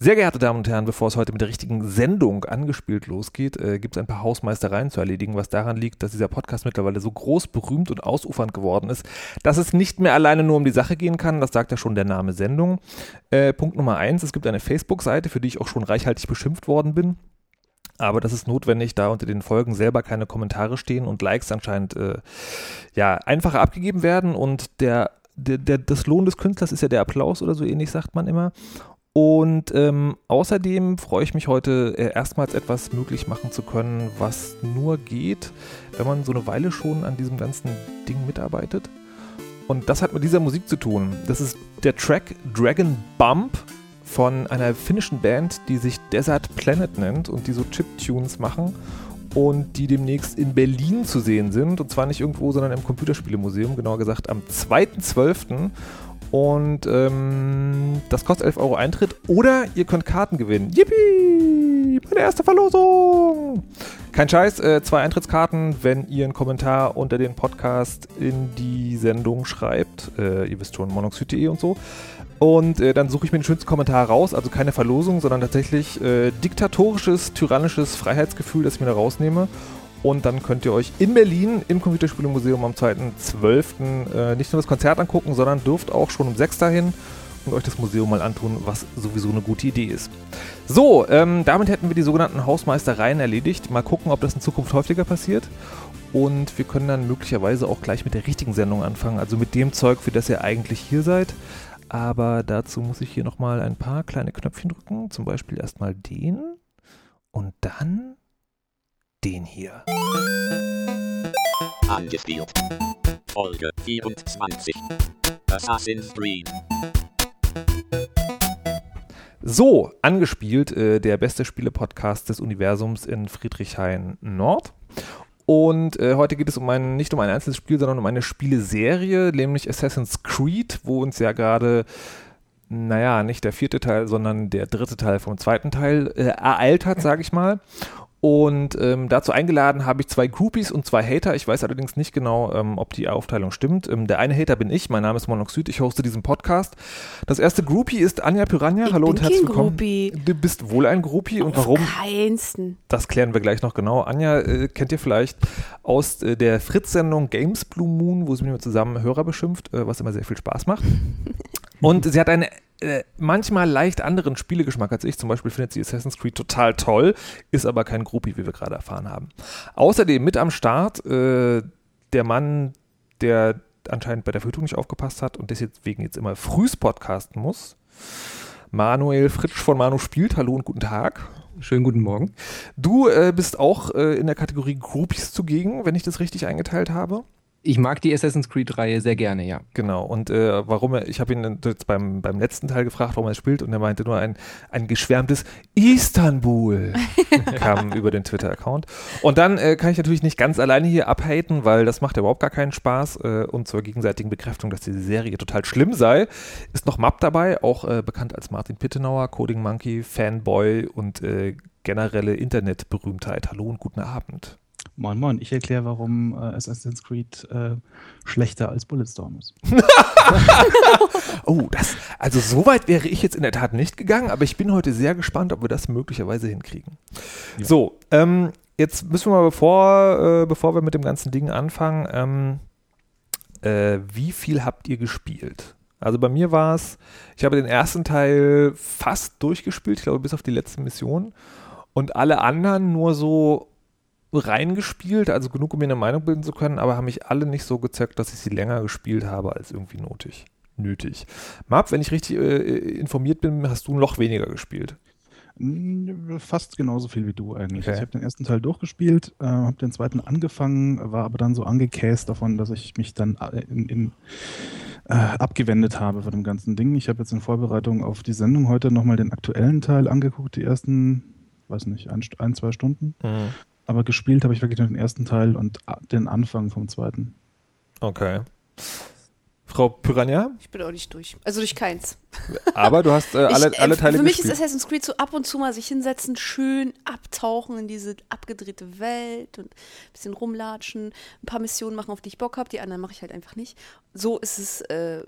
Sehr 0.00 0.14
geehrte 0.14 0.38
Damen 0.38 0.58
und 0.58 0.68
Herren, 0.68 0.84
bevor 0.84 1.08
es 1.08 1.16
heute 1.16 1.32
mit 1.32 1.40
der 1.40 1.48
richtigen 1.48 1.88
Sendung 1.88 2.44
angespielt 2.44 3.08
losgeht, 3.08 3.56
äh, 3.56 3.80
gibt 3.80 3.96
es 3.96 4.00
ein 4.00 4.06
paar 4.06 4.22
Hausmeistereien 4.22 4.92
zu 4.92 5.00
erledigen, 5.00 5.34
was 5.34 5.48
daran 5.48 5.76
liegt, 5.76 6.04
dass 6.04 6.12
dieser 6.12 6.28
Podcast 6.28 6.64
mittlerweile 6.64 7.00
so 7.00 7.10
groß, 7.10 7.48
berühmt 7.48 7.90
und 7.90 8.04
ausufernd 8.04 8.54
geworden 8.54 8.90
ist, 8.90 9.04
dass 9.42 9.56
es 9.56 9.72
nicht 9.72 9.98
mehr 9.98 10.14
alleine 10.14 10.44
nur 10.44 10.56
um 10.56 10.64
die 10.64 10.70
Sache 10.70 10.94
gehen 10.94 11.16
kann. 11.16 11.40
Das 11.40 11.50
sagt 11.50 11.72
ja 11.72 11.76
schon 11.76 11.96
der 11.96 12.04
Name 12.04 12.32
Sendung. 12.32 12.78
Äh, 13.32 13.52
Punkt 13.52 13.76
Nummer 13.76 13.96
eins, 13.96 14.22
es 14.22 14.32
gibt 14.32 14.46
eine 14.46 14.60
Facebook-Seite, 14.60 15.30
für 15.30 15.40
die 15.40 15.48
ich 15.48 15.60
auch 15.60 15.66
schon 15.66 15.82
reichhaltig 15.82 16.28
beschimpft 16.28 16.68
worden 16.68 16.94
bin. 16.94 17.16
Aber 17.98 18.20
das 18.20 18.32
ist 18.32 18.46
notwendig, 18.46 18.94
da 18.94 19.08
unter 19.08 19.26
den 19.26 19.42
Folgen 19.42 19.74
selber 19.74 20.04
keine 20.04 20.26
Kommentare 20.26 20.76
stehen 20.76 21.06
und 21.06 21.22
Likes 21.22 21.50
anscheinend 21.50 21.96
äh, 21.96 22.18
ja 22.94 23.16
einfacher 23.26 23.60
abgegeben 23.60 24.04
werden 24.04 24.36
und 24.36 24.80
der 24.80 25.10
der, 25.38 25.58
der, 25.58 25.78
das 25.78 26.06
Lohn 26.06 26.24
des 26.24 26.36
Künstlers 26.36 26.72
ist 26.72 26.82
ja 26.82 26.88
der 26.88 27.00
Applaus 27.00 27.42
oder 27.42 27.54
so 27.54 27.64
ähnlich, 27.64 27.90
sagt 27.90 28.14
man 28.14 28.26
immer. 28.26 28.52
Und 29.20 29.72
ähm, 29.74 30.16
außerdem 30.28 30.96
freue 30.96 31.24
ich 31.24 31.34
mich 31.34 31.48
heute 31.48 31.92
äh, 31.98 32.14
erstmals 32.14 32.54
etwas 32.54 32.92
möglich 32.92 33.26
machen 33.26 33.50
zu 33.50 33.62
können, 33.62 34.12
was 34.20 34.54
nur 34.62 34.96
geht, 34.96 35.50
wenn 35.96 36.06
man 36.06 36.22
so 36.22 36.30
eine 36.30 36.46
Weile 36.46 36.70
schon 36.70 37.04
an 37.04 37.16
diesem 37.16 37.36
ganzen 37.36 37.68
Ding 38.08 38.24
mitarbeitet. 38.28 38.88
Und 39.66 39.88
das 39.88 40.02
hat 40.02 40.12
mit 40.12 40.22
dieser 40.22 40.38
Musik 40.38 40.68
zu 40.68 40.76
tun. 40.76 41.16
Das 41.26 41.40
ist 41.40 41.56
der 41.82 41.96
Track 41.96 42.36
Dragon 42.54 42.96
Bump 43.18 43.58
von 44.04 44.46
einer 44.46 44.72
finnischen 44.72 45.20
Band, 45.20 45.62
die 45.66 45.78
sich 45.78 45.98
Desert 46.12 46.54
Planet 46.54 46.96
nennt 46.96 47.28
und 47.28 47.48
die 47.48 47.52
so 47.52 47.64
Chiptunes 47.72 48.38
machen 48.38 48.72
und 49.34 49.78
die 49.78 49.88
demnächst 49.88 50.38
in 50.38 50.54
Berlin 50.54 51.04
zu 51.04 51.18
sehen 51.18 51.50
sind. 51.50 51.80
Und 51.80 51.90
zwar 51.90 52.06
nicht 52.06 52.20
irgendwo, 52.20 52.52
sondern 52.52 52.70
im 52.70 52.84
Computerspielemuseum, 52.84 53.74
genauer 53.74 53.98
gesagt 53.98 54.30
am 54.30 54.42
2.12. 54.48 55.70
Und 56.30 56.86
ähm, 56.86 58.02
das 58.10 58.24
kostet 58.24 58.46
11 58.46 58.58
Euro 58.58 58.74
Eintritt. 58.74 59.16
Oder 59.28 59.64
ihr 59.74 59.84
könnt 59.84 60.04
Karten 60.04 60.36
gewinnen. 60.36 60.70
Yippie! 60.70 62.00
Meine 62.08 62.20
erste 62.20 62.44
Verlosung! 62.44 63.62
Kein 64.12 64.28
Scheiß, 64.28 64.60
äh, 64.60 64.82
zwei 64.82 65.02
Eintrittskarten, 65.02 65.76
wenn 65.82 66.08
ihr 66.08 66.24
einen 66.24 66.32
Kommentar 66.32 66.96
unter 66.96 67.18
den 67.18 67.34
Podcast 67.34 68.08
in 68.18 68.54
die 68.56 68.96
Sendung 68.96 69.44
schreibt. 69.44 70.10
Äh, 70.18 70.48
ihr 70.48 70.60
wisst 70.60 70.74
schon, 70.74 70.90
monoxid.de 70.92 71.48
und 71.48 71.60
so. 71.60 71.76
Und 72.38 72.80
äh, 72.80 72.94
dann 72.94 73.08
suche 73.08 73.26
ich 73.26 73.32
mir 73.32 73.38
den 73.38 73.44
schönsten 73.44 73.66
Kommentar 73.66 74.06
raus. 74.06 74.34
Also 74.34 74.48
keine 74.48 74.72
Verlosung, 74.72 75.20
sondern 75.20 75.40
tatsächlich 75.40 76.00
äh, 76.00 76.30
diktatorisches, 76.30 77.32
tyrannisches 77.32 77.96
Freiheitsgefühl, 77.96 78.64
das 78.64 78.74
ich 78.74 78.80
mir 78.80 78.86
da 78.86 78.92
rausnehme. 78.92 79.48
Und 80.02 80.24
dann 80.24 80.42
könnt 80.42 80.64
ihr 80.64 80.72
euch 80.72 80.92
in 80.98 81.14
Berlin 81.14 81.62
im 81.68 81.80
Computerspielemuseum 81.80 82.64
am 82.64 82.72
2.12. 82.72 84.14
Äh, 84.14 84.36
nicht 84.36 84.52
nur 84.52 84.62
das 84.62 84.68
Konzert 84.68 84.98
angucken, 84.98 85.34
sondern 85.34 85.62
dürft 85.64 85.90
auch 85.90 86.10
schon 86.10 86.28
um 86.28 86.36
6 86.36 86.58
dahin 86.58 86.94
und 87.46 87.54
euch 87.54 87.64
das 87.64 87.78
Museum 87.78 88.08
mal 88.08 88.22
antun, 88.22 88.58
was 88.64 88.86
sowieso 88.96 89.30
eine 89.30 89.40
gute 89.40 89.66
Idee 89.66 89.86
ist. 89.86 90.10
So, 90.66 91.08
ähm, 91.08 91.44
damit 91.44 91.68
hätten 91.68 91.88
wir 91.88 91.94
die 91.94 92.02
sogenannten 92.02 92.46
Hausmeistereien 92.46 93.20
erledigt. 93.20 93.70
Mal 93.70 93.82
gucken, 93.82 94.12
ob 94.12 94.20
das 94.20 94.34
in 94.34 94.40
Zukunft 94.40 94.72
häufiger 94.72 95.04
passiert. 95.04 95.48
Und 96.12 96.56
wir 96.56 96.64
können 96.64 96.88
dann 96.88 97.06
möglicherweise 97.06 97.66
auch 97.66 97.82
gleich 97.82 98.04
mit 98.04 98.14
der 98.14 98.26
richtigen 98.26 98.54
Sendung 98.54 98.82
anfangen, 98.82 99.18
also 99.18 99.36
mit 99.36 99.54
dem 99.54 99.72
Zeug, 99.72 100.00
für 100.00 100.10
das 100.10 100.28
ihr 100.28 100.42
eigentlich 100.42 100.80
hier 100.80 101.02
seid. 101.02 101.34
Aber 101.88 102.42
dazu 102.42 102.80
muss 102.80 103.00
ich 103.00 103.12
hier 103.12 103.24
nochmal 103.24 103.60
ein 103.60 103.76
paar 103.76 104.04
kleine 104.04 104.32
Knöpfchen 104.32 104.70
drücken. 104.70 105.10
Zum 105.10 105.24
Beispiel 105.24 105.58
erstmal 105.58 105.94
den 105.94 106.38
und 107.30 107.52
dann 107.60 108.16
den 109.24 109.44
hier. 109.44 109.82
Angespielt. 111.88 112.52
Folge 113.32 113.70
24. 113.84 114.74
Assassin's 115.50 116.14
Creed. 116.14 116.48
So, 119.42 119.90
angespielt, 120.02 120.70
äh, 120.70 121.00
der 121.00 121.16
beste 121.16 121.44
Spiele-Podcast 121.44 122.28
des 122.28 122.38
Universums 122.38 123.06
in 123.06 123.28
Friedrichshain 123.28 124.18
Nord. 124.20 124.72
Und 125.46 125.98
äh, 125.98 126.14
heute 126.14 126.36
geht 126.36 126.48
es 126.48 126.56
um 126.56 126.68
ein, 126.68 126.96
nicht 126.96 127.12
um 127.12 127.18
ein 127.18 127.30
einzelnes 127.30 127.56
Spiel, 127.56 127.80
sondern 127.80 127.98
um 127.98 128.06
eine 128.06 128.22
Spieleserie, 128.22 129.32
nämlich 129.34 129.68
Assassin's 129.68 130.22
Creed, 130.22 130.78
wo 130.84 131.02
uns 131.02 131.18
ja 131.18 131.32
gerade, 131.32 131.86
naja, 132.68 133.24
nicht 133.24 133.42
der 133.42 133.52
vierte 133.52 133.80
Teil, 133.80 134.06
sondern 134.06 134.50
der 134.50 134.66
dritte 134.66 134.96
Teil 134.96 135.18
vom 135.18 135.38
zweiten 135.38 135.72
Teil 135.72 136.12
äh, 136.14 136.24
ereilt 136.24 136.86
hat, 136.86 137.00
sage 137.00 137.22
ich 137.22 137.32
mal. 137.32 137.60
Und 138.20 138.76
ähm, 138.80 139.08
dazu 139.08 139.30
eingeladen 139.30 139.86
habe 139.86 140.02
ich 140.02 140.08
zwei 140.08 140.26
Groupies 140.26 140.72
und 140.72 140.84
zwei 140.84 141.04
Hater. 141.04 141.36
Ich 141.36 141.46
weiß 141.46 141.62
allerdings 141.62 141.96
nicht 141.96 142.12
genau, 142.12 142.52
ähm, 142.52 142.76
ob 142.76 142.92
die 142.92 143.08
Aufteilung 143.08 143.52
stimmt. 143.52 143.88
Ähm, 143.88 144.08
der 144.08 144.18
eine 144.18 144.36
Hater 144.36 144.56
bin 144.56 144.70
ich, 144.70 144.90
mein 144.90 145.02
Name 145.02 145.16
ist 145.16 145.28
Monoxid, 145.28 145.68
ich 145.68 145.80
hoste 145.80 146.02
diesen 146.02 146.22
Podcast. 146.24 146.74
Das 147.26 147.38
erste 147.38 147.62
Groupie 147.62 147.98
ist 147.98 148.20
Anja 148.20 148.44
Piranha. 148.44 148.86
Ich 148.86 148.92
Hallo 148.92 149.06
und 149.06 149.20
herzlich 149.20 149.42
willkommen. 149.42 149.70
Groupie. 149.70 150.12
Du 150.24 150.34
bist 150.34 150.68
wohl 150.70 150.86
ein 150.86 151.02
Groupie 151.02 151.42
und 151.42 151.56
Auf 151.56 151.66
warum? 151.66 151.78
Keinsten. 151.78 152.76
Das 152.88 153.06
klären 153.06 153.34
wir 153.34 153.40
gleich 153.40 153.62
noch 153.62 153.74
genau. 153.74 154.00
Anja 154.00 154.40
äh, 154.40 154.66
kennt 154.66 154.90
ihr 154.90 154.98
vielleicht 154.98 155.38
aus 155.84 156.20
äh, 156.22 156.36
der 156.36 156.58
Fritz-Sendung 156.58 157.30
Games 157.30 157.64
Blue 157.64 157.88
Moon, 157.88 158.26
wo 158.26 158.34
sie 158.34 158.42
mit 158.42 158.52
mir 158.52 158.58
zusammen 158.58 159.00
Hörer 159.00 159.22
beschimpft, 159.22 159.72
äh, 159.72 159.86
was 159.86 160.00
immer 160.00 160.12
sehr 160.12 160.24
viel 160.24 160.36
Spaß 160.36 160.66
macht. 160.66 160.82
Und 161.80 162.04
sie 162.10 162.18
hat 162.18 162.28
einen 162.28 162.46
äh, 162.80 163.04
manchmal 163.16 163.68
leicht 163.68 164.00
anderen 164.00 164.36
Spielegeschmack 164.36 164.92
als 164.92 165.04
ich. 165.04 165.18
Zum 165.18 165.28
Beispiel 165.28 165.50
findet 165.50 165.72
sie 165.72 165.80
Assassin's 165.80 166.16
Creed 166.16 166.34
total 166.34 166.74
toll, 166.74 167.14
ist 167.50 167.66
aber 167.66 167.84
kein 167.84 168.04
Groupie, 168.04 168.36
wie 168.36 168.46
wir 168.46 168.52
gerade 168.52 168.74
erfahren 168.74 169.08
haben. 169.08 169.28
Außerdem 169.74 170.22
mit 170.22 170.36
am 170.36 170.50
Start 170.50 171.04
äh, 171.04 171.62
der 172.12 172.24
Mann, 172.24 172.72
der 173.20 173.60
anscheinend 173.88 174.24
bei 174.24 174.32
der 174.32 174.40
Verhütung 174.40 174.64
nicht 174.64 174.76
aufgepasst 174.76 175.22
hat 175.22 175.36
und 175.36 175.50
deswegen 175.50 176.02
jetzt 176.02 176.16
immer 176.16 176.36
frühs 176.36 176.76
podcasten 176.76 177.40
muss. 177.40 177.76
Manuel 178.70 179.30
Fritsch 179.30 179.56
von 179.56 179.78
Manu 179.78 179.98
spielt. 179.98 180.36
Hallo 180.36 180.54
und 180.54 180.64
guten 180.64 180.80
Tag. 180.80 181.26
Schönen 181.60 181.84
guten 181.84 182.00
Morgen. 182.00 182.32
Du 182.76 183.08
äh, 183.08 183.32
bist 183.34 183.58
auch 183.58 183.94
äh, 183.94 184.14
in 184.14 184.26
der 184.26 184.36
Kategorie 184.36 184.76
Groupies 184.76 185.32
zugegen, 185.32 185.84
wenn 185.84 185.94
ich 185.94 186.02
das 186.02 186.20
richtig 186.20 186.46
eingeteilt 186.46 186.90
habe. 186.90 187.24
Ich 187.68 187.76
mag 187.76 188.00
die 188.00 188.14
Assassin's 188.14 188.48
Creed-Reihe 188.48 189.02
sehr 189.02 189.14
gerne, 189.14 189.44
ja. 189.44 189.60
Genau. 189.74 190.02
Und 190.02 190.30
äh, 190.30 190.66
warum 190.66 190.94
er, 190.94 191.06
ich 191.06 191.20
habe 191.20 191.34
ihn 191.34 191.58
jetzt 191.62 191.86
beim, 191.86 192.22
beim 192.22 192.38
letzten 192.38 192.66
Teil 192.66 192.84
gefragt, 192.84 193.16
warum 193.16 193.28
er 193.28 193.34
spielt, 193.34 193.60
und 193.60 193.70
er 193.70 193.78
meinte 193.78 194.04
nur 194.04 194.16
ein, 194.16 194.38
ein 194.70 194.86
geschwärmtes 194.86 195.44
Istanbul 195.74 196.94
kam 197.56 197.92
über 197.92 198.10
den 198.10 198.24
Twitter-Account. 198.24 198.86
Und 199.20 199.36
dann 199.36 199.58
äh, 199.58 199.76
kann 199.76 199.90
ich 199.90 199.98
natürlich 199.98 200.22
nicht 200.22 200.38
ganz 200.38 200.58
alleine 200.58 200.88
hier 200.88 201.08
abhaten, 201.08 201.66
weil 201.66 201.84
das 201.84 202.00
macht 202.00 202.16
ja 202.16 202.20
überhaupt 202.20 202.40
gar 202.40 202.48
keinen 202.48 202.72
Spaß. 202.72 203.16
Äh, 203.16 203.44
und 203.44 203.68
zur 203.68 203.82
gegenseitigen 203.82 204.30
Bekräftigung, 204.30 204.70
dass 204.70 204.80
diese 204.80 205.02
Serie 205.02 205.36
total 205.36 205.66
schlimm 205.66 205.92
sei, 205.92 206.26
ist 206.72 206.86
noch 206.86 206.96
Map 206.96 207.20
dabei, 207.20 207.62
auch 207.62 207.84
äh, 207.84 208.00
bekannt 208.00 208.34
als 208.34 208.50
Martin 208.50 208.76
Pittenauer, 208.76 209.28
Coding 209.28 209.60
Monkey, 209.60 210.02
Fanboy 210.02 210.86
und 210.86 211.22
äh, 211.22 211.54
generelle 211.82 212.32
Internetberühmtheit. 212.32 213.50
Hallo 213.50 213.64
und 213.64 213.78
guten 213.78 214.00
Abend. 214.00 214.58
Moin 214.98 215.18
Moin, 215.18 215.38
ich 215.40 215.52
erkläre, 215.52 215.84
warum 215.84 216.32
äh, 216.32 216.56
Assassin's 216.56 217.04
Creed 217.04 217.46
äh, 217.52 217.76
schlechter 218.24 218.68
als 218.68 218.84
Bulletstorm 218.84 219.38
ist. 219.38 219.54
Oh, 221.46 221.66
das, 221.70 221.96
also 222.18 222.40
so 222.40 222.66
weit 222.66 222.88
wäre 222.88 223.08
ich 223.08 223.22
jetzt 223.22 223.34
in 223.34 223.42
der 223.42 223.52
Tat 223.52 223.72
nicht 223.72 223.96
gegangen, 223.96 224.30
aber 224.30 224.44
ich 224.44 224.56
bin 224.56 224.72
heute 224.72 224.92
sehr 224.92 225.14
gespannt, 225.14 225.52
ob 225.52 225.62
wir 225.62 225.68
das 225.68 225.88
möglicherweise 225.88 226.48
hinkriegen. 226.48 226.98
Ja. 227.56 227.64
So, 227.64 227.98
ähm, 228.10 228.52
jetzt 228.76 229.10
müssen 229.10 229.32
wir 229.32 229.36
mal, 229.36 229.44
bevor, 229.44 230.42
äh, 230.42 230.46
bevor 230.46 230.74
wir 230.74 230.82
mit 230.82 230.94
dem 230.94 231.02
ganzen 231.02 231.30
Ding 231.30 231.48
anfangen, 231.48 232.06
ähm, 232.12 232.60
äh, 233.62 234.00
wie 234.12 234.32
viel 234.32 234.64
habt 234.64 234.88
ihr 234.88 234.98
gespielt? 234.98 235.74
Also 236.00 236.18
bei 236.18 236.28
mir 236.28 236.52
war 236.52 236.74
es, 236.74 236.98
ich 237.36 237.44
habe 237.44 237.56
den 237.56 237.66
ersten 237.66 238.04
Teil 238.04 238.72
fast 238.74 239.42
durchgespielt, 239.42 239.98
ich 239.98 240.04
glaube 240.04 240.20
bis 240.20 240.34
auf 240.34 240.42
die 240.42 240.50
letzte 240.50 240.80
Mission 240.80 241.32
und 241.92 242.14
alle 242.14 242.40
anderen 242.40 242.92
nur 242.92 243.14
so 243.14 243.67
reingespielt, 244.32 245.30
also 245.30 245.48
genug, 245.48 245.74
um 245.74 245.78
mir 245.78 245.86
eine 245.86 245.94
Meinung 245.94 246.24
bilden 246.24 246.42
zu 246.42 246.52
können, 246.52 246.78
aber 246.78 246.96
haben 246.96 247.06
mich 247.06 247.26
alle 247.26 247.46
nicht 247.46 247.64
so 247.64 247.78
gezeckt, 247.78 248.18
dass 248.18 248.32
ich 248.32 248.38
sie 248.38 248.50
länger 248.50 248.82
gespielt 248.82 249.24
habe 249.24 249.56
als 249.56 249.70
irgendwie 249.70 249.98
nötig. 249.98 250.44
nötig. 250.76 251.26
Map, 251.68 251.90
wenn 251.92 252.00
ich 252.00 252.10
richtig 252.10 252.36
äh, 252.36 252.56
informiert 252.98 253.40
bin, 253.40 253.68
hast 253.68 253.88
du 253.88 253.98
noch 253.98 254.18
weniger 254.18 254.46
gespielt. 254.46 254.96
Mm, 255.58 256.38
Fast 256.38 256.76
genauso 256.76 257.08
viel 257.08 257.26
wie 257.26 257.32
du 257.32 257.54
eigentlich. 257.54 257.86
Okay. 257.86 257.96
Ich 257.96 258.00
habe 258.00 258.12
den 258.12 258.22
ersten 258.22 258.44
Teil 258.44 258.60
durchgespielt, 258.60 259.34
äh, 259.40 259.46
habe 259.46 259.76
den 259.76 259.92
zweiten 259.92 260.20
angefangen, 260.20 261.10
war 261.10 261.24
aber 261.24 261.38
dann 261.38 261.54
so 261.54 261.64
angekäst 261.64 262.28
davon, 262.28 262.58
dass 262.58 262.70
ich 262.70 262.96
mich 262.96 263.14
dann 263.14 263.36
äh, 263.36 263.64
in, 263.68 263.88
in, 263.88 264.12
äh, 265.06 265.14
abgewendet 265.14 265.98
habe 265.98 266.22
von 266.22 266.30
dem 266.30 266.44
ganzen 266.44 266.76
Ding. 266.76 266.94
Ich 266.94 267.08
habe 267.08 267.20
jetzt 267.20 267.32
in 267.32 267.40
Vorbereitung 267.40 268.04
auf 268.04 268.22
die 268.22 268.34
Sendung 268.34 268.68
heute 268.68 268.92
nochmal 268.92 269.16
den 269.16 269.32
aktuellen 269.32 269.80
Teil 269.80 270.06
angeguckt, 270.06 270.56
die 270.56 270.62
ersten, 270.62 271.24
weiß 271.68 271.86
nicht, 271.86 272.10
ein, 272.10 272.22
ein 272.38 272.54
zwei 272.54 272.72
Stunden. 272.72 273.14
Aber 273.88 274.04
gespielt 274.04 274.44
habe 274.44 274.52
ich 274.52 274.60
wirklich 274.60 274.78
nur 274.78 274.86
den 274.86 274.96
ersten 274.96 275.24
Teil 275.24 275.56
und 275.56 275.78
den 276.12 276.28
Anfang 276.28 276.68
vom 276.70 276.88
zweiten. 276.88 277.34
Okay. 278.00 278.42
Frau 279.64 279.88
Piranha, 279.88 280.50
Ich 280.60 280.68
bin 280.68 280.82
auch 280.82 280.90
nicht 280.90 281.12
durch. 281.14 281.36
Also 281.44 281.60
durch 281.60 281.74
keins. 281.74 282.18
aber 282.74 283.02
du 283.02 283.12
hast 283.12 283.34
äh, 283.34 283.38
alle, 283.52 283.68
ich, 283.68 283.78
äh, 283.78 283.80
alle 283.82 283.96
Teile 283.96 284.18
Für 284.18 284.22
mich 284.22 284.36
gespielt. 284.36 284.52
ist 284.52 284.60
Assassin's 284.60 284.86
Creed 284.88 285.04
so 285.04 285.16
ab 285.16 285.32
und 285.32 285.46
zu 285.46 285.58
mal 285.58 285.72
sich 285.72 285.88
hinsetzen, 285.88 286.36
schön 286.36 286.92
abtauchen 287.06 287.78
in 287.78 287.88
diese 287.88 288.16
abgedrehte 288.28 288.98
Welt 288.98 289.58
und 289.58 289.66
ein 289.66 290.12
bisschen 290.12 290.34
rumlatschen, 290.34 291.06
ein 291.42 291.46
paar 291.46 291.60
Missionen 291.60 291.96
machen, 291.96 292.10
auf 292.10 292.20
die 292.20 292.28
ich 292.28 292.36
Bock 292.38 292.58
habe, 292.58 292.68
die 292.68 292.80
anderen 292.80 293.00
mache 293.00 293.12
ich 293.12 293.22
halt 293.22 293.32
einfach 293.32 293.56
nicht. 293.56 293.78
So 294.12 294.38
ist 294.38 294.58
es 294.58 294.82
äh, 294.82 295.22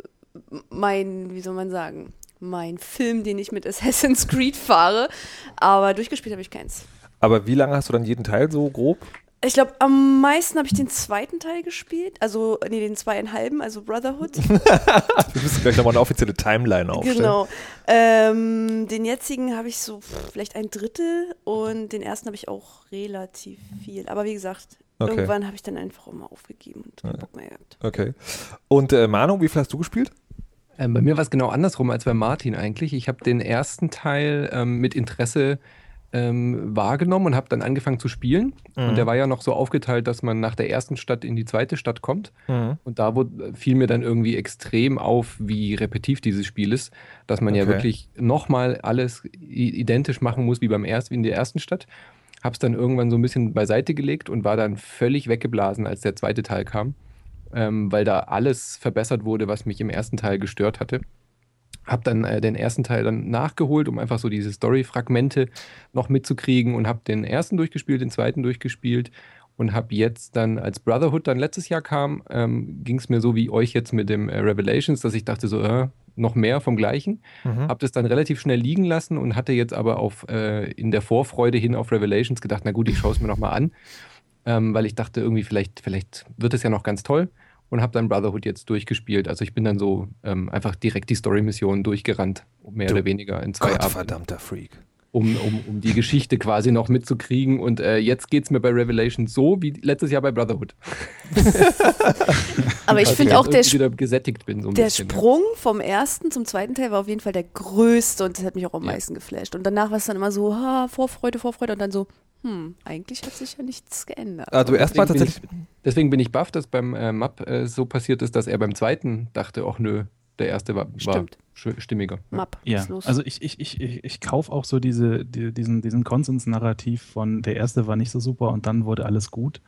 mein, 0.69 1.35
wie 1.35 1.41
soll 1.41 1.55
man 1.55 1.71
sagen, 1.71 2.13
mein 2.41 2.77
Film, 2.77 3.25
den 3.25 3.39
ich 3.39 3.53
mit 3.53 3.67
Assassin's 3.67 4.29
Creed 4.29 4.57
fahre. 4.57 5.09
Aber 5.57 5.95
durchgespielt 5.95 6.33
habe 6.33 6.43
ich 6.43 6.51
keins. 6.51 6.85
Aber 7.21 7.47
wie 7.47 7.55
lange 7.55 7.77
hast 7.77 7.89
du 7.89 7.93
dann 7.93 8.05
jeden 8.05 8.25
Teil 8.25 8.51
so 8.51 8.69
grob? 8.71 8.99
Ich 9.43 9.55
glaube, 9.55 9.73
am 9.79 10.21
meisten 10.21 10.59
habe 10.59 10.67
ich 10.67 10.75
den 10.75 10.89
zweiten 10.89 11.39
Teil 11.39 11.63
gespielt. 11.63 12.17
Also, 12.21 12.59
nee, 12.69 12.81
den 12.81 12.95
zweieinhalben, 12.95 13.63
also 13.63 13.81
Brotherhood. 13.81 14.37
Wir 14.49 15.43
müssen 15.43 15.63
gleich 15.63 15.79
nochmal 15.79 15.93
eine 15.93 16.01
offizielle 16.01 16.35
Timeline 16.35 16.93
aufstellen. 16.93 17.19
Genau. 17.19 17.49
Ähm, 17.87 18.87
den 18.89 19.07
jetzigen 19.07 19.57
habe 19.57 19.69
ich 19.69 19.79
so 19.79 20.01
vielleicht 20.33 20.57
ein 20.57 20.69
Drittel 20.69 21.35
und 21.45 21.93
den 21.93 22.03
ersten 22.03 22.27
habe 22.27 22.37
ich 22.37 22.49
auch 22.49 22.83
relativ 22.93 23.59
viel. 23.83 24.09
Aber 24.09 24.25
wie 24.25 24.35
gesagt, 24.35 24.77
Okay. 25.01 25.13
irgendwann 25.13 25.47
habe 25.47 25.55
ich 25.57 25.63
dann 25.63 25.79
einfach 25.79 26.09
auch 26.09 26.13
mal 26.13 26.27
aufgegeben 26.27 26.83
und 26.83 27.01
keinen 27.01 27.19
Bock 27.19 27.35
mehr 27.35 27.49
gehabt. 27.49 27.79
Okay. 27.83 28.13
Und 28.69 28.93
äh, 28.93 29.09
Manu, 29.09 29.41
wie 29.41 29.49
viel 29.49 29.61
hast 29.61 29.73
du 29.73 29.79
gespielt? 29.79 30.11
Ähm, 30.79 30.93
bei 30.93 31.01
mir 31.01 31.17
war 31.17 31.23
es 31.23 31.31
genau 31.31 31.49
andersrum 31.49 31.89
als 31.91 32.05
bei 32.05 32.13
Martin 32.13 32.55
eigentlich. 32.55 32.93
Ich 32.93 33.09
habe 33.09 33.25
den 33.25 33.41
ersten 33.41 33.89
Teil 33.91 34.51
ähm, 34.53 34.77
mit 34.77 34.95
Interesse 34.95 35.59
ähm, 36.13 36.77
wahrgenommen 36.77 37.27
und 37.27 37.35
habe 37.37 37.49
dann 37.49 37.63
angefangen 37.63 37.99
zu 37.99 38.09
spielen. 38.09 38.53
Und 38.89 38.97
der 38.97 39.07
war 39.07 39.15
ja 39.15 39.27
noch 39.27 39.43
so 39.43 39.53
aufgeteilt, 39.53 40.07
dass 40.07 40.23
man 40.23 40.41
nach 40.41 40.55
der 40.55 40.69
ersten 40.71 40.97
Stadt 40.97 41.25
in 41.25 41.37
die 41.37 41.45
zweite 41.45 41.77
Stadt 41.77 42.03
kommt. 42.03 42.33
Mhm. 42.49 42.79
Und 42.83 42.99
da 42.99 43.15
wurde, 43.15 43.53
fiel 43.55 43.75
mir 43.77 43.87
dann 43.87 44.03
irgendwie 44.03 44.37
extrem 44.37 44.99
auf, 44.99 45.37
wie 45.39 45.75
repetitiv 45.75 46.21
dieses 46.21 46.47
Spiel 46.47 46.73
ist, 46.73 46.93
dass 47.27 47.41
man 47.41 47.55
ja 47.55 47.63
Okay. 47.63 47.73
wirklich 47.73 48.09
nochmal 48.17 48.81
alles 48.83 49.23
identisch 49.39 50.21
machen 50.21 50.45
muss 50.47 50.61
wie 50.61 50.69
beim 50.69 50.85
ersten, 50.85 51.13
wie 51.13 51.17
in 51.17 51.23
der 51.23 51.37
ersten 51.37 51.59
Stadt. 51.59 51.87
Hab's 52.43 52.59
dann 52.59 52.75
irgendwann 52.75 53.11
so 53.11 53.19
ein 53.19 53.23
bisschen 53.23 53.53
beiseite 53.53 53.95
gelegt 53.95 54.31
und 54.31 54.45
war 54.45 54.57
dann 54.57 54.77
völlig 54.79 55.29
weggeblasen, 55.29 55.87
als 55.87 56.01
der 56.01 56.17
zweite 56.17 56.43
Teil 56.43 56.65
kam, 56.65 56.95
ähm, 57.53 57.93
weil 57.93 58.05
da 58.05 58.21
alles 58.21 58.79
verbessert 58.79 59.25
wurde, 59.25 59.47
was 59.47 59.67
mich 59.67 59.81
im 59.81 59.91
ersten 59.91 60.17
Teil 60.17 60.39
gestört 60.39 60.81
hatte. 60.81 61.03
Hab 61.91 62.05
dann 62.05 62.25
äh, 62.25 62.41
den 62.41 62.55
ersten 62.55 62.85
Teil 62.85 63.03
dann 63.03 63.31
nachgeholt, 63.31 63.89
um 63.89 63.99
einfach 63.99 64.21
so 64.21 64.29
diese 64.29 64.53
Story-Fragmente 64.53 65.49
noch 65.93 66.09
mitzukriegen 66.09 66.75
und 66.77 66.87
habe 66.87 67.01
den 67.07 67.25
ersten 67.25 67.57
durchgespielt, 67.57 68.01
den 68.01 68.11
zweiten 68.11 68.43
durchgespielt 68.43 69.11
und 69.57 69.73
habe 69.73 69.95
jetzt 69.95 70.37
dann, 70.37 70.59
als 70.59 70.79
Brotherhood 70.79 71.27
dann 71.27 71.39
letztes 71.39 71.69
Jahr 71.69 71.83
kam, 71.83 72.23
ähm, 72.31 72.83
ging 72.85 72.99
es 72.99 73.09
mir 73.09 73.21
so 73.21 73.35
wie 73.35 73.51
euch 73.51 73.73
jetzt 73.73 73.93
mit 73.93 74.09
dem 74.09 74.29
äh, 74.29 74.39
Revelations, 74.39 75.01
dass 75.01 75.15
ich 75.15 75.25
dachte 75.25 75.49
so, 75.49 75.61
äh, 75.61 75.89
noch 76.17 76.35
mehr 76.35 76.61
vom 76.61 76.77
Gleichen. 76.77 77.23
Mhm. 77.45 77.69
Habe 77.69 77.81
das 77.81 77.93
dann 77.93 78.07
relativ 78.07 78.41
schnell 78.41 78.61
liegen 78.61 78.85
lassen 78.85 79.19
und 79.19 79.37
hatte 79.37 79.53
jetzt 79.53 79.75
aber 79.75 79.99
auf, 79.99 80.27
äh, 80.29 80.71
in 80.73 80.91
der 80.91 81.03
Vorfreude 81.03 81.59
hin 81.59 81.75
auf 81.75 81.91
Revelations 81.91 82.41
gedacht, 82.41 82.63
na 82.65 82.73
gut, 82.73 82.89
ich 82.89 82.99
schaue 82.99 83.13
es 83.13 83.21
mir 83.21 83.27
nochmal 83.27 83.53
an, 83.53 83.73
ähm, 84.47 84.75
weil 84.75 84.87
ich 84.87 84.95
dachte 84.95 85.21
irgendwie, 85.21 85.43
vielleicht, 85.43 85.81
vielleicht 85.81 86.25
wird 86.37 86.55
es 86.55 86.63
ja 86.63 86.71
noch 86.71 86.83
ganz 86.83 87.03
toll 87.03 87.29
und 87.71 87.81
habe 87.81 87.93
dann 87.93 88.09
Brotherhood 88.09 88.45
jetzt 88.45 88.69
durchgespielt. 88.69 89.29
Also 89.29 89.43
ich 89.43 89.55
bin 89.55 89.65
dann 89.65 89.79
so 89.79 90.09
ähm, 90.23 90.49
einfach 90.51 90.75
direkt 90.75 91.09
die 91.09 91.15
Story-Mission 91.15 91.83
durchgerannt, 91.83 92.45
mehr 92.71 92.89
Du 92.89 92.95
oder 92.95 93.05
weniger 93.05 93.43
in 93.43 93.55
zwei 93.55 93.67
Abenden, 93.67 93.83
Gottverdammter 93.83 94.39
Freak. 94.39 94.79
Um, 95.13 95.37
um, 95.37 95.65
um 95.67 95.81
die 95.81 95.93
Geschichte 95.95 96.39
quasi 96.39 96.71
noch 96.73 96.89
mitzukriegen. 96.89 97.61
Und 97.61 97.81
äh, 97.81 97.97
jetzt 97.99 98.31
geht 98.31 98.45
es 98.45 98.51
mir 98.51 98.61
bei 98.61 98.71
Revelations 98.71 99.33
so 99.35 99.57
wie 99.61 99.71
letztes 99.83 100.11
Jahr 100.11 100.23
bei 100.23 100.31
Brotherhood. 100.31 100.75
Aber 102.87 103.01
ich 103.01 103.09
Also 103.09 103.17
finde 103.17 103.33
ich 103.33 103.37
auch, 103.39 103.47
der, 103.47 103.65
wieder 103.65 103.91
gesättigt 103.91 104.47
bin. 104.47 104.63
So 104.63 104.69
ein 104.69 104.75
der 104.75 104.85
bisschen. 104.85 105.11
Sprung 105.11 105.43
vom 105.55 105.81
ersten 105.81 106.31
zum 106.31 106.45
zweiten 106.45 106.75
Teil 106.75 106.91
war 106.91 107.01
auf 107.01 107.09
jeden 107.09 107.21
Fall 107.21 107.33
der 107.33 107.45
größte 107.45 108.25
und 108.25 108.39
das 108.39 108.45
hat 108.45 108.55
mich 108.55 108.67
auch 108.67 108.75
am 108.75 108.85
Ja. 108.85 108.93
meisten 108.93 109.15
geflasht. 109.15 109.55
Und 109.55 109.65
danach 109.65 109.91
war 109.91 109.99
es 109.99 110.07
dann 110.07 110.17
immer 110.17 110.33
so, 110.33 110.55
ha, 110.55 110.89
Vorfreude, 110.89 111.39
Vorfreude 111.39 111.73
und 111.75 111.81
dann 111.81 111.91
so, 111.91 112.07
hm, 112.43 112.75
eigentlich 112.85 113.23
hat 113.23 113.33
sich 113.35 113.57
ja 113.59 113.65
nichts 113.65 114.07
geändert. 114.07 114.53
Also 114.53 114.75
erstmal 114.75 115.07
Deswegen 115.07 115.25
bin 115.25 115.33
tatsächlich. 115.35 115.51
Deswegen 115.85 116.11
bin 116.11 116.21
ich 116.21 116.33
baff, 116.33 116.51
dass 116.51 116.67
beim 116.67 116.95
äh, 116.95 117.13
Map 117.13 117.49
äh, 117.49 117.67
so 117.67 117.85
passiert 117.85 118.23
ist, 118.23 118.35
dass 118.37 118.47
er 118.47 118.59
beim 118.59 118.75
zweiten 118.75 119.29
dachte, 119.33 119.65
ach 119.67 119.79
nö, 119.79 120.05
der 120.41 120.49
erste 120.49 120.75
war, 120.75 120.89
war 121.05 121.27
stimmiger. 121.55 122.19
Map, 122.31 122.57
Ja, 122.65 122.79
was 122.79 122.85
ist 122.85 122.91
los? 122.91 123.07
also 123.07 123.23
ich, 123.25 123.43
ich, 123.43 123.61
ich, 123.61 123.81
ich, 123.81 124.05
ich 124.05 124.21
kaufe 124.21 124.51
auch 124.51 124.65
so 124.65 124.81
diese, 124.81 125.25
die, 125.25 125.53
diesen, 125.53 125.83
diesen 125.83 126.05
Konsensnarrativ 126.05 127.03
von 127.03 127.43
der 127.43 127.57
erste 127.57 127.87
war 127.87 127.97
nicht 127.97 128.11
so 128.11 128.19
super 128.19 128.49
und 128.49 128.67
dann 128.67 128.85
wurde 128.85 129.05
alles 129.05 129.31
gut. 129.31 129.61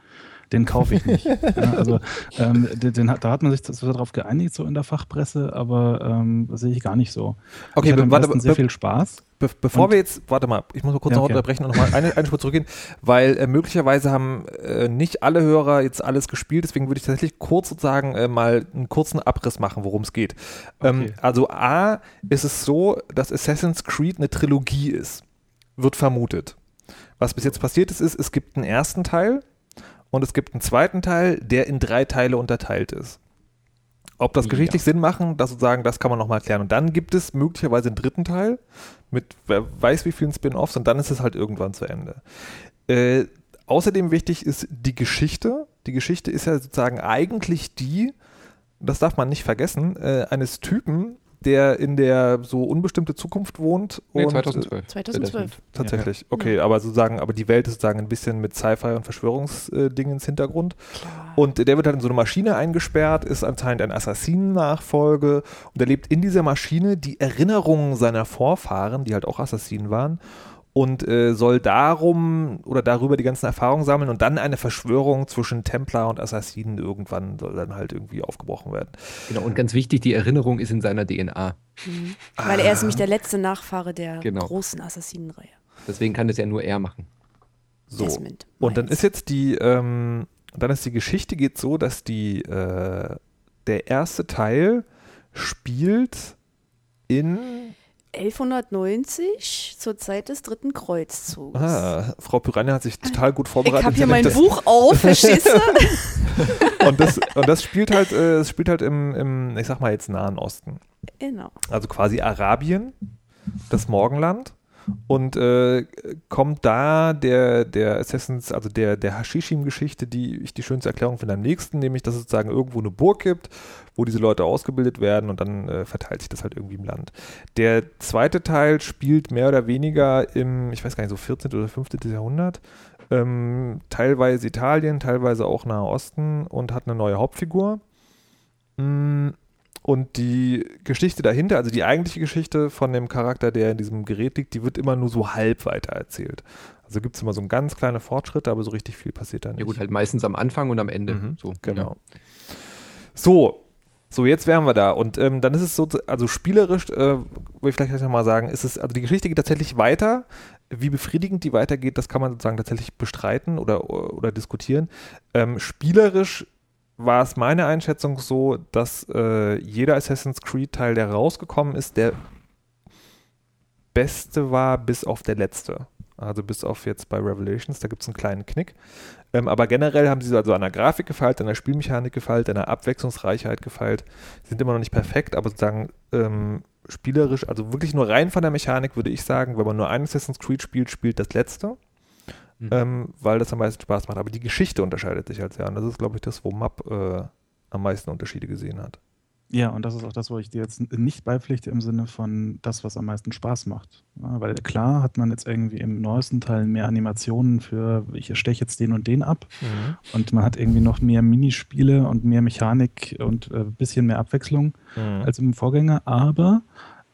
Den 0.52 0.66
kaufe 0.66 0.96
ich 0.96 1.06
nicht. 1.06 1.24
ja, 1.56 1.72
also 1.76 1.98
ähm, 2.38 2.68
den, 2.74 2.92
den, 2.92 3.06
da 3.06 3.30
hat 3.30 3.42
man 3.42 3.52
sich 3.52 3.62
so 3.64 3.90
darauf 3.90 4.12
geeinigt, 4.12 4.54
so 4.54 4.64
in 4.64 4.74
der 4.74 4.84
Fachpresse, 4.84 5.54
aber 5.54 6.00
ähm, 6.02 6.46
das 6.50 6.60
sehe 6.60 6.72
ich 6.72 6.80
gar 6.80 6.96
nicht 6.96 7.12
so. 7.12 7.36
Okay, 7.74 7.88
ich 7.88 7.92
hatte 7.92 8.10
warte, 8.10 8.40
sehr 8.40 8.54
viel 8.54 8.68
Spaß. 8.68 9.24
Be 9.42 9.50
bevor 9.60 9.84
Und- 9.86 9.90
wir 9.90 9.98
jetzt, 9.98 10.22
warte 10.28 10.46
mal, 10.46 10.62
ich 10.72 10.84
muss 10.84 10.92
mal 10.94 11.00
kurz 11.00 11.12
Ja, 11.12 11.16
noch 11.16 11.24
okay. 11.24 11.32
unterbrechen 11.32 11.64
und 11.64 11.70
nochmal 11.76 11.92
eine, 11.94 12.16
eine 12.16 12.26
Spur 12.26 12.38
zurückgehen, 12.38 12.64
weil 13.00 13.36
äh, 13.38 13.46
möglicherweise 13.48 14.12
haben 14.12 14.46
äh, 14.62 14.88
nicht 14.88 15.22
alle 15.24 15.40
Hörer 15.42 15.80
jetzt 15.82 16.02
alles 16.04 16.28
gespielt, 16.28 16.62
deswegen 16.62 16.86
würde 16.88 16.98
ich 17.00 17.04
tatsächlich 17.04 17.40
kurz 17.40 17.68
sozusagen 17.70 18.14
äh, 18.14 18.28
mal 18.28 18.64
einen 18.72 18.88
kurzen 18.88 19.18
Abriss 19.20 19.58
machen, 19.58 19.82
worum 19.82 20.02
es 20.02 20.12
geht. 20.12 20.36
Ähm, 20.80 21.02
Okay. 21.02 21.14
also 21.20 21.48
A 21.50 22.00
ist 22.30 22.44
es 22.44 22.64
so, 22.64 22.98
dass 23.12 23.32
Assassin's 23.32 23.82
Creed 23.82 24.18
eine 24.18 24.30
Trilogie 24.30 24.90
ist, 24.90 25.24
wird 25.76 25.96
vermutet. 25.96 26.56
Was 27.18 27.34
bis 27.34 27.42
jetzt 27.42 27.58
passiert 27.60 27.90
ist, 27.90 28.00
ist, 28.00 28.14
es 28.14 28.30
gibt 28.30 28.56
einen 28.56 28.64
ersten 28.64 29.02
Teil 29.02 29.40
und 30.10 30.22
es 30.22 30.34
gibt 30.34 30.54
einen 30.54 30.60
zweiten 30.60 31.02
Teil, 31.02 31.40
der 31.40 31.66
in 31.66 31.80
drei 31.80 32.04
Teile 32.04 32.36
unterteilt 32.36 32.92
ist. 32.92 33.18
Ob 34.22 34.32
das 34.34 34.46
Ja. 34.46 34.50
geschichtlich 34.50 34.82
Sinn 34.82 35.00
machen, 35.00 35.36
das 35.36 35.50
sozusagen, 35.50 35.82
das 35.82 35.98
kann 35.98 36.10
man 36.10 36.18
nochmal 36.18 36.40
klären. 36.40 36.60
Und 36.62 36.72
dann 36.72 36.92
gibt 36.92 37.14
es 37.14 37.34
möglicherweise 37.34 37.88
einen 37.88 37.96
dritten 37.96 38.24
Teil 38.24 38.58
mit 39.10 39.36
wer 39.46 39.66
weiß 39.80 40.04
wie 40.04 40.12
vielen 40.12 40.32
Spin-offs 40.32 40.76
und 40.76 40.86
dann 40.86 40.98
ist 40.98 41.10
es 41.10 41.20
halt 41.20 41.34
irgendwann 41.34 41.74
zu 41.74 41.84
Ende. 41.86 42.22
Äh, 42.88 43.24
außerdem 43.66 44.10
wichtig 44.10 44.46
ist 44.46 44.66
die 44.70 44.94
Geschichte. 44.94 45.66
Die 45.86 45.92
Geschichte 45.92 46.30
ist 46.30 46.46
ja 46.46 46.58
sozusagen 46.58 47.00
eigentlich 47.00 47.74
die, 47.74 48.12
das 48.80 48.98
darf 49.00 49.16
man 49.16 49.28
nicht 49.28 49.42
vergessen, 49.44 49.96
äh, 49.96 50.26
eines 50.30 50.60
Typen, 50.60 51.16
der 51.42 51.78
in 51.78 51.96
der 51.96 52.40
so 52.42 52.64
unbestimmte 52.64 53.14
Zukunft 53.14 53.58
wohnt. 53.58 54.02
Nee, 54.12 54.24
und, 54.24 54.30
2012. 54.30 54.86
2012. 54.86 55.62
Tatsächlich, 55.72 56.26
okay, 56.30 56.58
aber 56.58 56.80
sozusagen, 56.80 57.20
aber 57.20 57.32
die 57.32 57.48
Welt 57.48 57.66
ist 57.66 57.74
sozusagen 57.74 57.98
ein 57.98 58.08
bisschen 58.08 58.40
mit 58.40 58.54
Sci-Fi 58.54 58.94
und 58.94 59.04
Verschwörungsdingen 59.04 60.14
ins 60.14 60.26
Hintergrund. 60.26 60.76
Und 61.36 61.58
der 61.66 61.76
wird 61.76 61.86
halt 61.86 61.96
in 61.96 62.00
so 62.00 62.08
eine 62.08 62.14
Maschine 62.14 62.56
eingesperrt, 62.56 63.24
ist 63.24 63.44
anscheinend 63.44 63.82
ein 63.82 63.92
Assassinen-Nachfolge 63.92 65.42
und 65.74 65.80
er 65.80 65.86
lebt 65.86 66.06
in 66.08 66.20
dieser 66.20 66.42
Maschine 66.42 66.96
die 66.96 67.20
Erinnerungen 67.20 67.96
seiner 67.96 68.24
Vorfahren, 68.24 69.04
die 69.04 69.14
halt 69.14 69.26
auch 69.26 69.38
Assassinen 69.38 69.90
waren, 69.90 70.20
und 70.72 71.06
äh, 71.06 71.34
soll 71.34 71.60
darum 71.60 72.60
oder 72.64 72.82
darüber 72.82 73.16
die 73.16 73.24
ganzen 73.24 73.46
Erfahrungen 73.46 73.84
sammeln 73.84 74.08
und 74.08 74.22
dann 74.22 74.38
eine 74.38 74.56
Verschwörung 74.56 75.28
zwischen 75.28 75.64
Templar 75.64 76.08
und 76.08 76.18
Assassinen 76.18 76.78
irgendwann 76.78 77.38
soll 77.38 77.54
dann 77.54 77.74
halt 77.74 77.92
irgendwie 77.92 78.22
aufgebrochen 78.22 78.72
werden. 78.72 78.88
Genau, 79.28 79.42
und 79.42 79.54
ganz 79.54 79.74
wichtig, 79.74 80.00
die 80.00 80.14
Erinnerung 80.14 80.58
ist 80.58 80.70
in 80.70 80.80
seiner 80.80 81.06
DNA. 81.06 81.56
Mhm. 81.86 82.16
Weil 82.36 82.60
er 82.60 82.72
ist 82.72 82.80
nämlich 82.80 82.96
der 82.96 83.06
letzte 83.06 83.36
Nachfahre 83.38 83.92
der 83.92 84.18
Genau. 84.18 84.46
großen 84.46 84.80
Assassinenreihe. 84.80 85.48
Deswegen 85.86 86.14
kann 86.14 86.28
es 86.28 86.38
ja 86.38 86.46
nur 86.46 86.62
er 86.62 86.78
machen. 86.78 87.06
So. 87.86 88.04
Desmond. 88.04 88.46
Und 88.58 88.78
dann 88.78 88.88
ist 88.88 89.02
jetzt 89.02 89.28
die, 89.28 89.56
ähm, 89.56 90.26
dann 90.56 90.70
ist 90.70 90.84
die 90.86 90.92
Geschichte 90.92 91.36
geht 91.36 91.58
so, 91.58 91.76
dass 91.76 92.04
die, 92.04 92.42
äh, 92.42 93.16
der 93.66 93.86
erste 93.88 94.26
Teil 94.26 94.84
spielt 95.32 96.36
in, 97.08 97.38
1190 98.14 99.76
zur 99.78 99.96
Zeit 99.96 100.28
des 100.28 100.42
dritten 100.42 100.72
Kreuzzugs. 100.74 101.58
ah, 101.60 102.14
Frau 102.18 102.40
Piranha 102.40 102.74
hat 102.74 102.82
sich 102.82 102.98
total 102.98 103.32
gut 103.32 103.48
ich 103.48 103.52
vorbereitet. 103.52 103.84
habe 103.86 103.96
hier 103.96 104.06
mein 104.06 104.30
Buch 104.32 104.62
auf, 104.66 105.00
verstehst 105.00 105.46
du? 105.46 105.52
das, 105.52 106.88
und, 106.88 107.00
das, 107.00 107.20
und 107.34 107.48
das 107.48 107.62
spielt 107.62 107.94
halt, 107.94 108.12
äh, 108.12 108.38
es 108.40 108.48
spielt 108.48 108.68
halt 108.68 108.82
im, 108.82 109.14
im, 109.14 109.56
ich 109.56 109.66
sag 109.66 109.80
mal 109.80 109.92
jetzt 109.92 110.08
Nahen 110.08 110.38
Osten. 110.38 110.78
genau. 111.18 111.50
Also 111.70 111.88
quasi 111.88 112.20
Arabien, 112.20 112.92
das 113.70 113.88
Morgenland. 113.88 114.52
Und 115.06 115.36
äh, 115.36 115.86
kommt 116.28 116.64
da 116.64 117.12
der, 117.12 117.64
der 117.64 117.98
Assassins, 117.98 118.52
also 118.52 118.68
der, 118.68 118.96
der 118.96 119.18
Hashishim-Geschichte, 119.18 120.06
die 120.06 120.36
ich 120.38 120.54
die 120.54 120.62
schönste 120.62 120.88
Erklärung 120.88 121.18
finde 121.18 121.34
am 121.34 121.40
nächsten, 121.40 121.78
nämlich, 121.78 122.02
dass 122.02 122.14
es 122.14 122.22
sozusagen 122.22 122.50
irgendwo 122.50 122.80
eine 122.80 122.90
Burg 122.90 123.20
gibt, 123.20 123.48
wo 123.94 124.04
diese 124.04 124.18
Leute 124.18 124.44
ausgebildet 124.44 125.00
werden 125.00 125.30
und 125.30 125.40
dann 125.40 125.68
äh, 125.68 125.84
verteilt 125.84 126.22
sich 126.22 126.28
das 126.28 126.42
halt 126.42 126.56
irgendwie 126.56 126.76
im 126.76 126.84
Land. 126.84 127.12
Der 127.56 127.98
zweite 127.98 128.42
Teil 128.42 128.80
spielt 128.80 129.30
mehr 129.30 129.48
oder 129.48 129.66
weniger 129.66 130.34
im, 130.34 130.72
ich 130.72 130.84
weiß 130.84 130.96
gar 130.96 131.04
nicht, 131.04 131.10
so 131.10 131.16
14. 131.16 131.52
oder 131.52 131.68
15. 131.68 132.10
Jahrhundert, 132.10 132.60
ähm, 133.10 133.80
teilweise 133.90 134.46
Italien, 134.46 134.98
teilweise 134.98 135.46
auch 135.46 135.64
Nahe 135.64 135.84
Osten 135.84 136.46
und 136.46 136.72
hat 136.72 136.86
eine 136.86 136.96
neue 136.96 137.18
Hauptfigur. 137.18 137.80
Mm, 138.78 139.30
Und 139.80 140.16
die 140.16 140.64
Geschichte 140.84 141.22
dahinter, 141.22 141.56
also 141.56 141.70
die 141.70 141.82
eigentliche 141.82 142.20
Geschichte 142.20 142.70
von 142.70 142.92
dem 142.92 143.08
Charakter, 143.08 143.50
der 143.50 143.72
in 143.72 143.78
diesem 143.78 144.04
Gerät 144.04 144.36
liegt, 144.36 144.54
die 144.54 144.62
wird 144.62 144.78
immer 144.78 144.94
nur 144.94 145.08
so 145.08 145.34
halb 145.34 145.66
weiter 145.66 145.92
erzählt. 145.92 146.44
Also 146.84 147.00
gibt 147.00 147.16
es 147.16 147.22
immer 147.22 147.32
so 147.32 147.40
einen 147.40 147.48
ganz 147.48 147.74
kleine 147.74 147.98
Fortschritte, 147.98 148.50
aber 148.50 148.62
so 148.62 148.70
richtig 148.70 148.96
viel 148.96 149.10
passiert 149.12 149.44
da 149.44 149.48
nicht. 149.50 149.60
Ja 149.60 149.64
gut, 149.64 149.78
halt 149.78 149.90
meistens 149.90 150.24
am 150.24 150.36
Anfang 150.36 150.70
und 150.70 150.78
am 150.78 150.88
Ende. 150.88 151.14
Mhm, 151.14 151.36
So, 151.40 151.52
Genau. 151.62 151.96
So, 153.14 153.64
so 154.08 154.26
jetzt 154.26 154.46
wären 154.46 154.66
wir 154.66 154.74
da. 154.74 154.90
Und 154.90 155.18
ähm, 155.18 155.40
dann 155.40 155.54
ist 155.54 155.62
es 155.62 155.74
so, 155.74 155.88
also 156.06 156.28
spielerisch, 156.28 156.88
äh, 156.90 156.96
würde 156.96 157.24
ich 157.64 157.74
vielleicht 157.74 157.92
nochmal 158.02 158.24
sagen, 158.24 158.48
ist 158.48 158.62
es, 158.64 158.78
also 158.78 158.92
die 158.92 159.00
Geschichte 159.00 159.28
geht 159.28 159.36
tatsächlich 159.36 159.76
weiter. 159.76 160.26
Wie 160.70 160.90
befriedigend 160.90 161.44
die 161.44 161.52
weitergeht, 161.52 161.98
das 161.98 162.08
kann 162.08 162.20
man 162.20 162.32
sozusagen 162.32 162.56
tatsächlich 162.56 162.94
bestreiten 162.94 163.58
oder, 163.58 163.90
oder 163.90 164.30
diskutieren. 164.30 164.88
Ähm, 165.34 165.58
spielerisch 165.58 166.46
war 166.96 167.22
es 167.22 167.36
meine 167.36 167.66
Einschätzung 167.66 168.18
so, 168.18 168.58
dass 168.72 169.06
äh, 169.12 169.58
jeder 169.60 169.96
Assassin's 169.96 170.40
Creed-Teil, 170.40 170.94
der 170.94 171.10
rausgekommen 171.10 171.74
ist, 171.74 171.96
der 171.96 172.12
beste 173.94 174.50
war, 174.50 174.78
bis 174.78 175.04
auf 175.04 175.22
der 175.22 175.36
letzte. 175.36 175.86
Also 176.16 176.42
bis 176.42 176.62
auf 176.62 176.86
jetzt 176.86 177.08
bei 177.08 177.18
Revelations, 177.18 177.80
da 177.80 177.88
gibt 177.88 178.02
es 178.02 178.08
einen 178.08 178.14
kleinen 178.14 178.46
Knick. 178.46 178.74
Ähm, 179.32 179.48
aber 179.48 179.66
generell 179.66 180.08
haben 180.08 180.20
sie 180.20 180.36
also 180.36 180.54
an 180.54 180.60
der 180.60 180.70
Grafik 180.70 181.06
gefeilt, 181.06 181.40
an 181.40 181.46
der 181.46 181.54
Spielmechanik 181.54 182.12
gefeilt, 182.12 182.48
an 182.48 182.54
der 182.54 182.68
Abwechslungsreichheit 182.68 183.62
gefeilt. 183.62 184.04
Sind 184.44 184.60
immer 184.60 184.72
noch 184.72 184.78
nicht 184.78 184.92
perfekt, 184.92 185.34
aber 185.34 185.50
sozusagen 185.50 185.88
ähm, 186.12 186.62
spielerisch, 186.88 187.48
also 187.48 187.72
wirklich 187.72 187.94
nur 187.94 188.08
rein 188.08 188.30
von 188.30 188.42
der 188.42 188.50
Mechanik 188.50 188.94
würde 188.94 189.10
ich 189.10 189.24
sagen, 189.24 189.56
wenn 189.56 189.66
man 189.66 189.76
nur 189.76 189.88
ein 189.88 190.02
Assassin's 190.02 190.38
Creed 190.38 190.62
spielt, 190.62 190.90
spielt 190.90 191.18
das 191.18 191.32
letzte. 191.32 191.76
Mhm. 192.62 192.68
Ähm, 192.70 193.08
weil 193.20 193.38
das 193.40 193.52
am 193.52 193.58
meisten 193.58 193.82
Spaß 193.82 194.06
macht. 194.08 194.18
Aber 194.18 194.30
die 194.30 194.40
Geschichte 194.40 194.82
unterscheidet 194.82 195.26
sich 195.26 195.40
halt 195.40 195.52
sehr. 195.52 195.68
Und 195.68 195.74
das 195.74 195.84
ist, 195.84 195.98
glaube 195.98 196.16
ich, 196.16 196.20
das, 196.20 196.44
wo 196.44 196.52
Map 196.52 196.82
äh, 196.88 197.22
am 197.70 197.82
meisten 197.82 198.10
Unterschiede 198.10 198.46
gesehen 198.46 198.78
hat. 198.78 199.00
Ja, 199.54 199.68
und 199.68 199.84
das 199.84 199.94
ist 199.94 200.02
auch 200.02 200.14
das, 200.14 200.30
wo 200.30 200.38
ich 200.38 200.48
dir 200.48 200.62
jetzt 200.62 200.80
nicht 200.96 201.24
beipflichte 201.24 201.68
im 201.70 201.82
Sinne 201.82 202.06
von 202.06 202.58
das, 202.62 202.84
was 202.84 202.96
am 202.96 203.04
meisten 203.04 203.32
Spaß 203.32 203.66
macht. 203.66 204.02
Ja, 204.18 204.40
weil 204.40 204.54
klar 204.54 205.02
hat 205.02 205.18
man 205.18 205.30
jetzt 205.30 205.46
irgendwie 205.46 205.76
im 205.76 206.00
neuesten 206.00 206.40
Teil 206.40 206.64
mehr 206.64 206.88
Animationen 206.88 207.60
für, 207.60 208.06
ich 208.14 208.34
steche 208.38 208.60
jetzt 208.60 208.80
den 208.80 208.94
und 208.94 209.06
den 209.06 209.22
ab. 209.22 209.46
Mhm. 209.60 209.96
Und 210.14 210.32
man 210.32 210.42
hat 210.44 210.56
irgendwie 210.56 210.80
noch 210.80 211.02
mehr 211.02 211.20
Minispiele 211.20 212.08
und 212.08 212.24
mehr 212.24 212.40
Mechanik 212.40 213.16
und 213.18 213.50
ein 213.52 213.60
äh, 213.60 213.64
bisschen 213.64 214.06
mehr 214.06 214.18
Abwechslung 214.18 214.72
Mhm. 214.96 215.22
als 215.24 215.38
im 215.38 215.52
Vorgänger. 215.52 216.00
Aber 216.06 216.62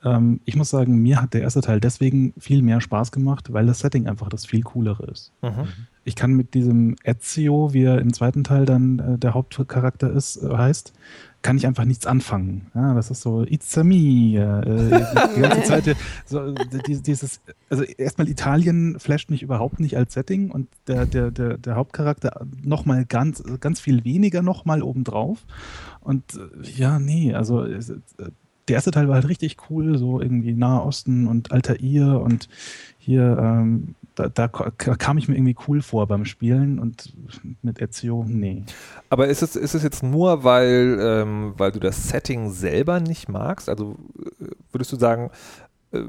ähm, 0.05 0.41
ich 0.45 0.57
muss 0.57 0.71
sagen, 0.71 0.99
mir 1.03 1.21
hat 1.21 1.35
der 1.35 1.43
erste 1.43 1.61
Teil 1.61 1.81
deswegen 1.81 2.33
viel 2.39 2.63
mehr 2.63 2.81
Spaß 2.81 3.13
gemacht, 3.13 3.53
weil 3.53 3.67
das 3.67 3.81
Setting 3.81 4.07
einfach 4.07 4.29
das 4.29 4.47
viel 4.47 4.63
coolere 4.63 5.07
ist. 5.11 5.33
Mhm. 5.43 5.69
Ich 6.05 6.15
kann 6.15 6.33
mit 6.33 6.55
diesem 6.55 6.97
Ezio, 7.05 7.75
wie 7.75 7.83
er 7.83 8.01
im 8.01 8.13
zweiten 8.15 8.43
Teil 8.45 8.65
dann 8.65 8.99
äh, 8.99 9.19
der 9.19 9.35
Hauptcharakter 9.35 10.11
ist, 10.11 10.37
äh, 10.43 10.49
heißt, 10.57 10.93
kann 11.43 11.57
ich 11.57 11.67
einfach 11.67 11.85
nichts 11.85 12.07
anfangen. 12.07 12.67
Ja, 12.75 12.95
das 12.95 13.11
ist 13.11 13.21
so, 13.21 13.43
it's 13.45 13.77
a 13.79 13.85
me. 13.85 13.95
Äh, 14.37 15.05
die 15.37 15.41
ganze 15.41 15.63
Zeit, 15.65 15.87
äh, 15.87 15.95
so, 16.25 16.53
die- 16.53 17.03
dieses, 17.03 17.41
also 17.69 17.83
erstmal 17.85 18.29
Italien 18.29 18.99
flasht 18.99 19.31
mich 19.31 19.43
überhaupt 19.43 19.79
nicht 19.81 19.97
als 19.97 20.15
Setting 20.15 20.51
und 20.51 20.69
der, 20.87 21.07
der, 21.07 21.31
der, 21.31 21.59
der 21.59 21.77
Hauptcharakter 21.77 22.45
nochmal 22.63 23.05
ganz, 23.05 23.43
ganz 23.61 23.79
viel 23.79 24.05
weniger 24.05 24.43
nochmal 24.43 24.83
obendrauf. 24.83 25.45
Und 26.01 26.25
äh, 26.35 26.69
ja, 26.77 26.99
nee, 26.99 27.35
also 27.35 27.63
es, 27.65 27.91
äh, 27.91 27.97
der 28.69 28.77
erste 28.77 28.91
Teil 28.91 29.09
war 29.09 29.17
halt 29.17 29.29
richtig 29.29 29.57
cool, 29.69 29.99
so 29.99 30.21
irgendwie 30.21 30.53
Nahe 30.53 30.83
Osten 30.83 31.27
und 31.27 31.53
Altair 31.53 32.21
und 32.21 32.49
hier, 32.99 33.39
ähm, 33.41 33.95
da, 34.15 34.29
da 34.29 34.49
kam 34.49 35.17
ich 35.17 35.29
mir 35.29 35.37
irgendwie 35.37 35.57
cool 35.67 35.81
vor 35.81 36.07
beim 36.07 36.25
Spielen 36.25 36.79
und 36.79 37.13
mit 37.63 37.81
Ezio, 37.81 38.25
nee. 38.29 38.65
Aber 39.09 39.29
ist 39.29 39.43
es, 39.43 39.57
ist 39.57 39.75
es 39.75 39.83
jetzt 39.83 40.03
nur, 40.03 40.45
weil, 40.45 40.99
ähm, 41.01 41.55
weil 41.57 41.73
du 41.73 41.81
das 41.81 42.09
Setting 42.09 42.51
selber 42.51 43.01
nicht 43.01 43.29
magst? 43.29 43.69
Also 43.69 43.97
äh, 44.41 44.47
würdest 44.73 44.93
du 44.93 44.97
sagen, 44.97 45.31
äh, 45.93 46.03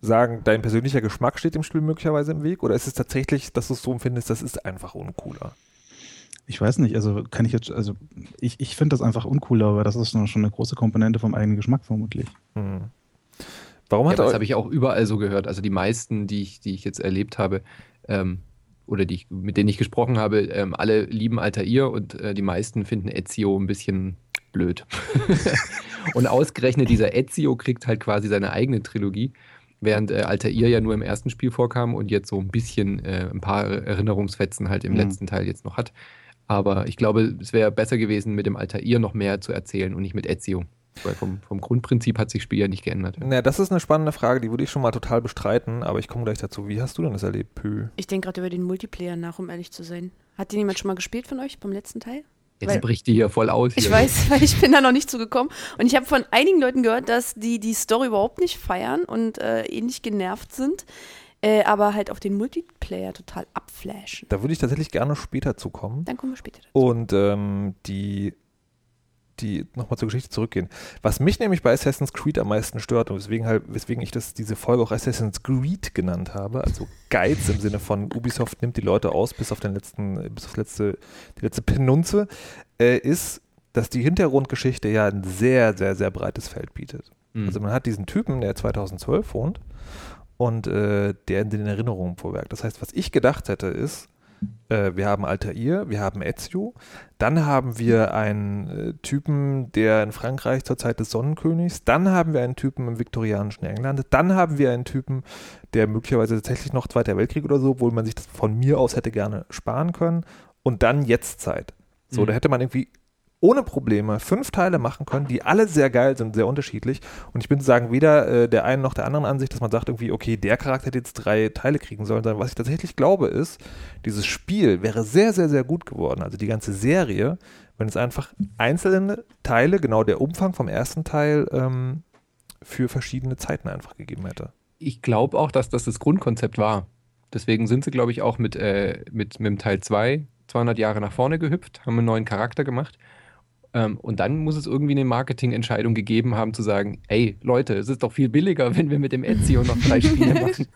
sagen, 0.00 0.40
dein 0.44 0.62
persönlicher 0.62 1.00
Geschmack 1.00 1.38
steht 1.38 1.54
dem 1.54 1.62
Spiel 1.62 1.80
möglicherweise 1.80 2.32
im 2.32 2.42
Weg? 2.42 2.62
Oder 2.62 2.74
ist 2.74 2.86
es 2.86 2.94
tatsächlich, 2.94 3.52
dass 3.52 3.68
du 3.68 3.74
es 3.74 3.82
so 3.82 3.92
empfindest, 3.92 4.30
das 4.30 4.42
ist 4.42 4.64
einfach 4.64 4.94
uncooler? 4.94 5.52
Ich 6.46 6.60
weiß 6.60 6.78
nicht, 6.78 6.94
also 6.94 7.24
kann 7.30 7.46
ich 7.46 7.52
jetzt, 7.52 7.70
also 7.70 7.94
ich, 8.38 8.60
ich 8.60 8.76
finde 8.76 8.94
das 8.94 9.02
einfach 9.02 9.24
uncooler, 9.24 9.66
aber 9.66 9.84
das 9.84 9.96
ist 9.96 10.10
schon 10.10 10.26
schon 10.26 10.44
eine 10.44 10.50
große 10.50 10.74
Komponente 10.74 11.18
vom 11.18 11.34
eigenen 11.34 11.56
Geschmack 11.56 11.84
vermutlich. 11.84 12.26
Hm. 12.54 12.82
Warum 13.88 14.06
Ja, 14.06 14.12
hat 14.12 14.18
aber 14.20 14.26
das 14.26 14.34
habe 14.34 14.44
ich 14.44 14.54
auch 14.54 14.66
überall 14.66 15.06
so 15.06 15.16
gehört. 15.16 15.46
Also 15.46 15.62
die 15.62 15.70
meisten, 15.70 16.26
die 16.26 16.42
ich, 16.42 16.60
die 16.60 16.74
ich 16.74 16.84
jetzt 16.84 17.00
erlebt 17.00 17.38
habe, 17.38 17.62
ähm, 18.08 18.40
oder 18.86 19.06
die 19.06 19.14
ich, 19.14 19.26
mit 19.30 19.56
denen 19.56 19.68
ich 19.68 19.78
gesprochen 19.78 20.18
habe, 20.18 20.40
ähm, 20.40 20.74
alle 20.74 21.04
lieben 21.04 21.38
Altair 21.38 21.90
und 21.90 22.20
äh, 22.20 22.34
die 22.34 22.42
meisten 22.42 22.84
finden 22.84 23.08
Ezio 23.08 23.58
ein 23.58 23.66
bisschen 23.66 24.16
blöd. 24.52 24.84
und 26.14 26.26
ausgerechnet 26.26 26.88
dieser 26.90 27.14
Ezio 27.14 27.56
kriegt 27.56 27.86
halt 27.86 28.00
quasi 28.00 28.28
seine 28.28 28.52
eigene 28.52 28.82
Trilogie, 28.82 29.32
während 29.80 30.10
äh, 30.10 30.22
Altair 30.22 30.68
ja 30.68 30.80
nur 30.80 30.92
im 30.94 31.02
ersten 31.02 31.30
Spiel 31.30 31.50
vorkam 31.50 31.94
und 31.94 32.10
jetzt 32.10 32.28
so 32.28 32.38
ein 32.38 32.48
bisschen 32.48 33.02
äh, 33.04 33.28
ein 33.32 33.40
paar 33.40 33.64
Erinnerungsfetzen 33.66 34.68
halt 34.68 34.84
im 34.84 34.92
Mhm. 34.92 34.98
letzten 34.98 35.26
Teil 35.26 35.46
jetzt 35.46 35.64
noch 35.64 35.76
hat. 35.78 35.92
Aber 36.46 36.86
ich 36.86 36.96
glaube, 36.96 37.36
es 37.40 37.52
wäre 37.52 37.70
besser 37.70 37.96
gewesen, 37.98 38.34
mit 38.34 38.46
dem 38.46 38.56
Altair 38.56 38.98
noch 38.98 39.14
mehr 39.14 39.40
zu 39.40 39.52
erzählen 39.52 39.94
und 39.94 40.02
nicht 40.02 40.14
mit 40.14 40.26
Ezio. 40.26 40.64
Weil 41.02 41.14
vom, 41.14 41.40
vom 41.40 41.60
Grundprinzip 41.60 42.18
hat 42.18 42.30
sich 42.30 42.40
das 42.40 42.44
Spiel 42.44 42.60
ja 42.60 42.68
nicht 42.68 42.84
geändert. 42.84 43.16
Na, 43.18 43.42
das 43.42 43.58
ist 43.58 43.72
eine 43.72 43.80
spannende 43.80 44.12
Frage, 44.12 44.40
die 44.40 44.50
würde 44.50 44.62
ich 44.62 44.70
schon 44.70 44.82
mal 44.82 44.92
total 44.92 45.20
bestreiten, 45.22 45.82
aber 45.82 45.98
ich 45.98 46.06
komme 46.06 46.24
gleich 46.24 46.38
dazu. 46.38 46.68
Wie 46.68 46.80
hast 46.80 46.96
du 46.98 47.02
denn 47.02 47.12
das 47.12 47.24
erlebt, 47.24 47.54
Pü? 47.56 47.88
Ich 47.96 48.06
denke 48.06 48.26
gerade 48.26 48.40
über 48.40 48.50
den 48.50 48.62
Multiplayer 48.62 49.16
nach, 49.16 49.38
um 49.40 49.50
ehrlich 49.50 49.72
zu 49.72 49.82
sein. 49.82 50.12
Hat 50.38 50.52
den 50.52 50.58
jemand 50.60 50.78
schon 50.78 50.88
mal 50.88 50.94
gespielt 50.94 51.26
von 51.26 51.40
euch 51.40 51.58
beim 51.58 51.72
letzten 51.72 51.98
Teil? 51.98 52.22
Jetzt 52.60 52.70
Weil- 52.70 52.80
bricht 52.80 53.08
die 53.08 53.14
hier 53.14 53.28
voll 53.28 53.50
aus. 53.50 53.72
Ich 53.74 53.84
hier. 53.86 53.92
weiß, 53.92 54.26
weil 54.30 54.42
ich 54.42 54.60
bin 54.60 54.70
da 54.70 54.80
noch 54.80 54.92
nicht 54.92 55.10
zugekommen. 55.10 55.50
Und 55.78 55.86
ich 55.86 55.96
habe 55.96 56.06
von 56.06 56.24
einigen 56.30 56.60
Leuten 56.60 56.84
gehört, 56.84 57.08
dass 57.08 57.34
die 57.34 57.58
die 57.58 57.74
Story 57.74 58.06
überhaupt 58.06 58.38
nicht 58.38 58.58
feiern 58.58 59.02
und 59.04 59.38
äh, 59.38 59.64
ähnlich 59.64 60.02
genervt 60.02 60.52
sind, 60.54 60.86
äh, 61.44 61.62
aber 61.64 61.92
halt 61.92 62.10
auf 62.10 62.20
den 62.20 62.38
Multiplayer 62.38 63.12
total 63.12 63.46
abflashen. 63.52 64.26
Da 64.30 64.40
würde 64.40 64.54
ich 64.54 64.58
tatsächlich 64.58 64.90
gerne 64.90 65.14
später 65.14 65.58
zukommen. 65.58 66.06
Dann 66.06 66.16
kommen 66.16 66.32
wir 66.32 66.38
später 66.38 66.60
dazu. 66.62 66.70
Und 66.72 67.12
ähm, 67.12 67.74
die, 67.84 68.32
die 69.40 69.66
nochmal 69.76 69.98
zur 69.98 70.08
Geschichte 70.08 70.30
zurückgehen. 70.30 70.70
Was 71.02 71.20
mich 71.20 71.38
nämlich 71.40 71.62
bei 71.62 71.74
Assassin's 71.74 72.14
Creed 72.14 72.38
am 72.38 72.48
meisten 72.48 72.80
stört 72.80 73.10
und 73.10 73.18
weswegen 73.18 73.46
halt, 73.46 73.64
weswegen 73.66 74.02
ich 74.02 74.10
das 74.10 74.32
diese 74.32 74.56
Folge 74.56 74.82
auch 74.82 74.90
Assassin's 74.90 75.42
Creed 75.42 75.94
genannt 75.94 76.32
habe, 76.32 76.64
also 76.64 76.88
Geiz 77.10 77.46
im 77.50 77.60
Sinne 77.60 77.78
von 77.78 78.04
Ubisoft 78.14 78.62
nimmt 78.62 78.78
die 78.78 78.82
Leute 78.82 79.12
aus 79.12 79.34
bis 79.34 79.52
auf 79.52 79.60
den 79.60 79.74
letzten, 79.74 80.34
bis 80.34 80.46
auf 80.46 80.56
letzte, 80.56 80.96
die 81.38 81.44
letzte 81.44 81.60
Penunze, 81.60 82.26
äh, 82.80 82.96
ist, 82.96 83.42
dass 83.74 83.90
die 83.90 84.02
Hintergrundgeschichte 84.02 84.88
ja 84.88 85.08
ein 85.08 85.24
sehr, 85.24 85.76
sehr, 85.76 85.94
sehr 85.94 86.10
breites 86.10 86.48
Feld 86.48 86.72
bietet. 86.72 87.10
Mhm. 87.34 87.48
Also 87.48 87.60
man 87.60 87.70
hat 87.70 87.84
diesen 87.84 88.06
Typen, 88.06 88.40
der 88.40 88.54
2012 88.54 89.34
wohnt 89.34 89.60
und 90.36 90.66
äh, 90.66 91.14
der 91.28 91.42
in 91.42 91.50
den 91.50 91.66
Erinnerungen 91.66 92.16
vorwerkt. 92.16 92.52
Das 92.52 92.64
heißt, 92.64 92.82
was 92.82 92.92
ich 92.92 93.12
gedacht 93.12 93.48
hätte, 93.48 93.68
ist, 93.68 94.08
äh, 94.68 94.92
wir 94.94 95.06
haben 95.06 95.24
Altair, 95.24 95.88
wir 95.88 96.00
haben 96.00 96.20
Ezio, 96.22 96.74
dann 97.18 97.46
haben 97.46 97.78
wir 97.78 98.12
einen 98.14 98.68
äh, 98.68 98.92
Typen, 99.02 99.70
der 99.72 100.02
in 100.02 100.12
Frankreich 100.12 100.64
zur 100.64 100.76
Zeit 100.76 101.00
des 101.00 101.10
Sonnenkönigs, 101.10 101.84
dann 101.84 102.08
haben 102.10 102.32
wir 102.34 102.42
einen 102.42 102.56
Typen 102.56 102.88
im 102.88 102.98
viktorianischen 102.98 103.64
England, 103.64 104.02
dann 104.10 104.34
haben 104.34 104.58
wir 104.58 104.70
einen 104.72 104.84
Typen, 104.84 105.22
der 105.72 105.86
möglicherweise 105.86 106.34
tatsächlich 106.34 106.72
noch 106.72 106.88
Zweiter 106.88 107.16
Weltkrieg 107.16 107.44
oder 107.44 107.58
so, 107.58 107.70
obwohl 107.70 107.92
man 107.92 108.04
sich 108.04 108.14
das 108.14 108.26
von 108.26 108.58
mir 108.58 108.78
aus 108.78 108.96
hätte 108.96 109.10
gerne 109.10 109.46
sparen 109.50 109.92
können, 109.92 110.24
und 110.62 110.82
dann 110.82 111.02
Jetztzeit. 111.02 111.74
So, 112.08 112.22
Mhm. 112.22 112.26
da 112.26 112.32
hätte 112.32 112.48
man 112.48 112.60
irgendwie 112.60 112.88
ohne 113.44 113.62
Probleme 113.62 114.20
fünf 114.20 114.50
Teile 114.50 114.78
machen 114.78 115.04
können, 115.04 115.26
die 115.26 115.42
alle 115.42 115.68
sehr 115.68 115.90
geil 115.90 116.16
sind, 116.16 116.34
sehr 116.34 116.46
unterschiedlich. 116.46 117.02
Und 117.34 117.42
ich 117.42 117.48
bin 117.50 117.60
sagen, 117.60 117.92
weder 117.92 118.26
äh, 118.26 118.48
der 118.48 118.64
einen 118.64 118.80
noch 118.80 118.94
der 118.94 119.04
anderen 119.04 119.26
Ansicht, 119.26 119.52
dass 119.52 119.60
man 119.60 119.70
sagt 119.70 119.90
irgendwie, 119.90 120.12
okay, 120.12 120.38
der 120.38 120.56
Charakter 120.56 120.86
hätte 120.86 120.96
jetzt 120.96 121.12
drei 121.12 121.50
Teile 121.50 121.78
kriegen 121.78 122.06
sollen, 122.06 122.24
sondern 122.24 122.40
was 122.40 122.48
ich 122.48 122.54
tatsächlich 122.54 122.96
glaube 122.96 123.26
ist, 123.26 123.60
dieses 124.06 124.24
Spiel 124.24 124.80
wäre 124.80 125.04
sehr, 125.04 125.34
sehr, 125.34 125.50
sehr 125.50 125.62
gut 125.62 125.84
geworden. 125.84 126.22
Also 126.22 126.38
die 126.38 126.46
ganze 126.46 126.72
Serie, 126.72 127.36
wenn 127.76 127.86
es 127.86 127.98
einfach 127.98 128.32
einzelne 128.56 129.24
Teile, 129.42 129.78
genau 129.78 130.04
der 130.04 130.22
Umfang 130.22 130.54
vom 130.54 130.68
ersten 130.68 131.04
Teil, 131.04 131.46
ähm, 131.52 132.02
für 132.62 132.88
verschiedene 132.88 133.36
Zeiten 133.36 133.68
einfach 133.68 133.94
gegeben 133.94 134.24
hätte. 134.24 134.54
Ich 134.78 135.02
glaube 135.02 135.38
auch, 135.38 135.50
dass 135.50 135.68
das 135.68 135.84
das 135.84 135.98
Grundkonzept 135.98 136.56
war. 136.56 136.86
Deswegen 137.34 137.66
sind 137.66 137.84
sie, 137.84 137.90
glaube 137.90 138.10
ich, 138.10 138.22
auch 138.22 138.38
mit, 138.38 138.56
äh, 138.56 139.04
mit, 139.12 139.38
mit 139.38 139.50
dem 139.50 139.58
Teil 139.58 139.80
2 139.80 140.26
200 140.46 140.78
Jahre 140.78 141.00
nach 141.00 141.12
vorne 141.12 141.38
gehüpft, 141.38 141.84
haben 141.86 141.98
einen 141.98 142.06
neuen 142.06 142.24
Charakter 142.24 142.64
gemacht. 142.64 142.98
Ähm, 143.74 143.98
und 143.98 144.20
dann 144.20 144.38
muss 144.38 144.56
es 144.56 144.66
irgendwie 144.66 144.92
eine 144.92 145.04
Marketingentscheidung 145.04 145.94
gegeben 145.94 146.36
haben, 146.36 146.54
zu 146.54 146.62
sagen: 146.62 147.00
Ey, 147.08 147.36
Leute, 147.42 147.74
es 147.74 147.88
ist 147.88 148.02
doch 148.04 148.12
viel 148.12 148.28
billiger, 148.28 148.74
wenn 148.76 148.88
wir 148.88 148.98
mit 149.00 149.12
dem 149.12 149.24
Ezio 149.24 149.62
noch 149.64 149.76
drei 149.78 150.00
Spiele 150.00 150.34
machen. 150.40 150.66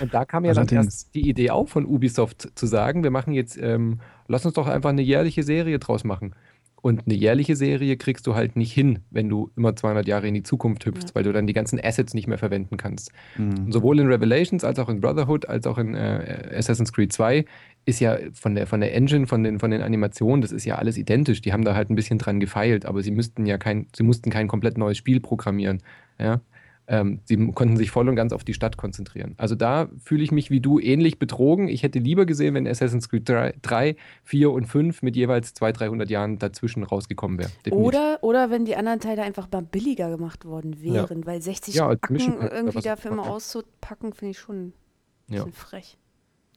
und 0.00 0.12
da 0.14 0.24
kam 0.24 0.44
ja 0.44 0.52
dann 0.52 0.68
Allerdings. 0.68 0.84
erst 0.86 1.14
die 1.14 1.28
Idee 1.28 1.50
auf 1.50 1.70
von 1.70 1.86
Ubisoft 1.86 2.50
zu 2.54 2.66
sagen: 2.66 3.02
Wir 3.02 3.10
machen 3.10 3.32
jetzt, 3.32 3.58
ähm, 3.60 4.00
lass 4.26 4.44
uns 4.44 4.54
doch 4.54 4.66
einfach 4.66 4.90
eine 4.90 5.02
jährliche 5.02 5.42
Serie 5.42 5.78
draus 5.78 6.04
machen. 6.04 6.34
Und 6.80 7.02
eine 7.06 7.16
jährliche 7.16 7.56
Serie 7.56 7.96
kriegst 7.96 8.24
du 8.28 8.36
halt 8.36 8.54
nicht 8.54 8.72
hin, 8.72 9.00
wenn 9.10 9.28
du 9.28 9.50
immer 9.56 9.74
200 9.74 10.06
Jahre 10.06 10.28
in 10.28 10.34
die 10.34 10.44
Zukunft 10.44 10.86
hüpfst, 10.86 11.08
Ja. 11.08 11.14
weil 11.16 11.24
du 11.24 11.32
dann 11.32 11.48
die 11.48 11.52
ganzen 11.52 11.80
Assets 11.82 12.14
nicht 12.14 12.28
mehr 12.28 12.38
verwenden 12.38 12.76
kannst. 12.76 13.10
Mhm. 13.36 13.64
Und 13.66 13.72
sowohl 13.72 13.98
in 13.98 14.06
Revelations 14.06 14.62
als 14.62 14.78
auch 14.78 14.88
in 14.88 15.00
Brotherhood 15.00 15.48
als 15.48 15.66
auch 15.66 15.76
in 15.78 15.94
äh, 15.96 16.52
Assassin's 16.56 16.92
Creed 16.92 17.12
2 17.12 17.44
ist 17.88 18.00
ja 18.00 18.18
von 18.34 18.54
der, 18.54 18.66
von 18.66 18.80
der 18.80 18.94
Engine, 18.94 19.26
von 19.26 19.42
den, 19.42 19.58
von 19.58 19.70
den 19.70 19.80
Animationen, 19.80 20.42
das 20.42 20.52
ist 20.52 20.66
ja 20.66 20.76
alles 20.76 20.98
identisch. 20.98 21.40
Die 21.40 21.52
haben 21.54 21.64
da 21.64 21.74
halt 21.74 21.88
ein 21.88 21.94
bisschen 21.96 22.18
dran 22.18 22.38
gefeilt, 22.38 22.84
aber 22.84 23.02
sie 23.02 23.10
müssten 23.10 23.46
ja 23.46 23.56
kein, 23.56 23.86
sie 23.96 24.02
mussten 24.02 24.30
kein 24.30 24.46
komplett 24.46 24.76
neues 24.76 24.98
Spiel 24.98 25.20
programmieren. 25.20 25.82
Ja? 26.18 26.42
Ähm, 26.86 27.20
sie 27.24 27.36
konnten 27.52 27.76
sich 27.78 27.90
voll 27.90 28.08
und 28.08 28.16
ganz 28.16 28.32
auf 28.32 28.44
die 28.44 28.52
Stadt 28.54 28.76
konzentrieren. 28.76 29.34
Also 29.38 29.54
da 29.54 29.88
fühle 30.02 30.22
ich 30.22 30.32
mich 30.32 30.50
wie 30.50 30.60
du 30.60 30.78
ähnlich 30.78 31.18
betrogen. 31.18 31.68
Ich 31.68 31.82
hätte 31.82 31.98
lieber 31.98 32.26
gesehen, 32.26 32.54
wenn 32.54 32.66
Assassin's 32.66 33.08
Creed 33.08 33.26
3, 33.28 33.54
3 33.62 33.96
4 34.24 34.50
und 34.50 34.66
5 34.66 35.02
mit 35.02 35.16
jeweils 35.16 35.54
200, 35.54 35.80
300 35.80 36.10
Jahren 36.10 36.38
dazwischen 36.38 36.82
rausgekommen 36.82 37.38
wäre. 37.38 37.50
Oder, 37.70 38.18
oder 38.22 38.50
wenn 38.50 38.64
die 38.66 38.76
anderen 38.76 39.00
Teile 39.00 39.22
einfach 39.22 39.48
mal 39.50 39.62
billiger 39.62 40.10
gemacht 40.10 40.44
worden 40.44 40.82
wären, 40.82 41.24
weil 41.26 41.40
60 41.40 41.74
Ja, 41.74 41.86
oder 41.88 41.98
irgendwie 42.10 42.80
dafür 42.80 43.12
immer, 43.12 43.22
mal 43.22 43.28
ja. 43.28 43.34
auszupacken, 43.34 44.12
finde 44.12 44.32
ich 44.32 44.38
schon 44.38 44.56
ein 44.66 44.72
Ja. 45.28 45.44
bisschen 45.44 45.52
frech. 45.52 45.98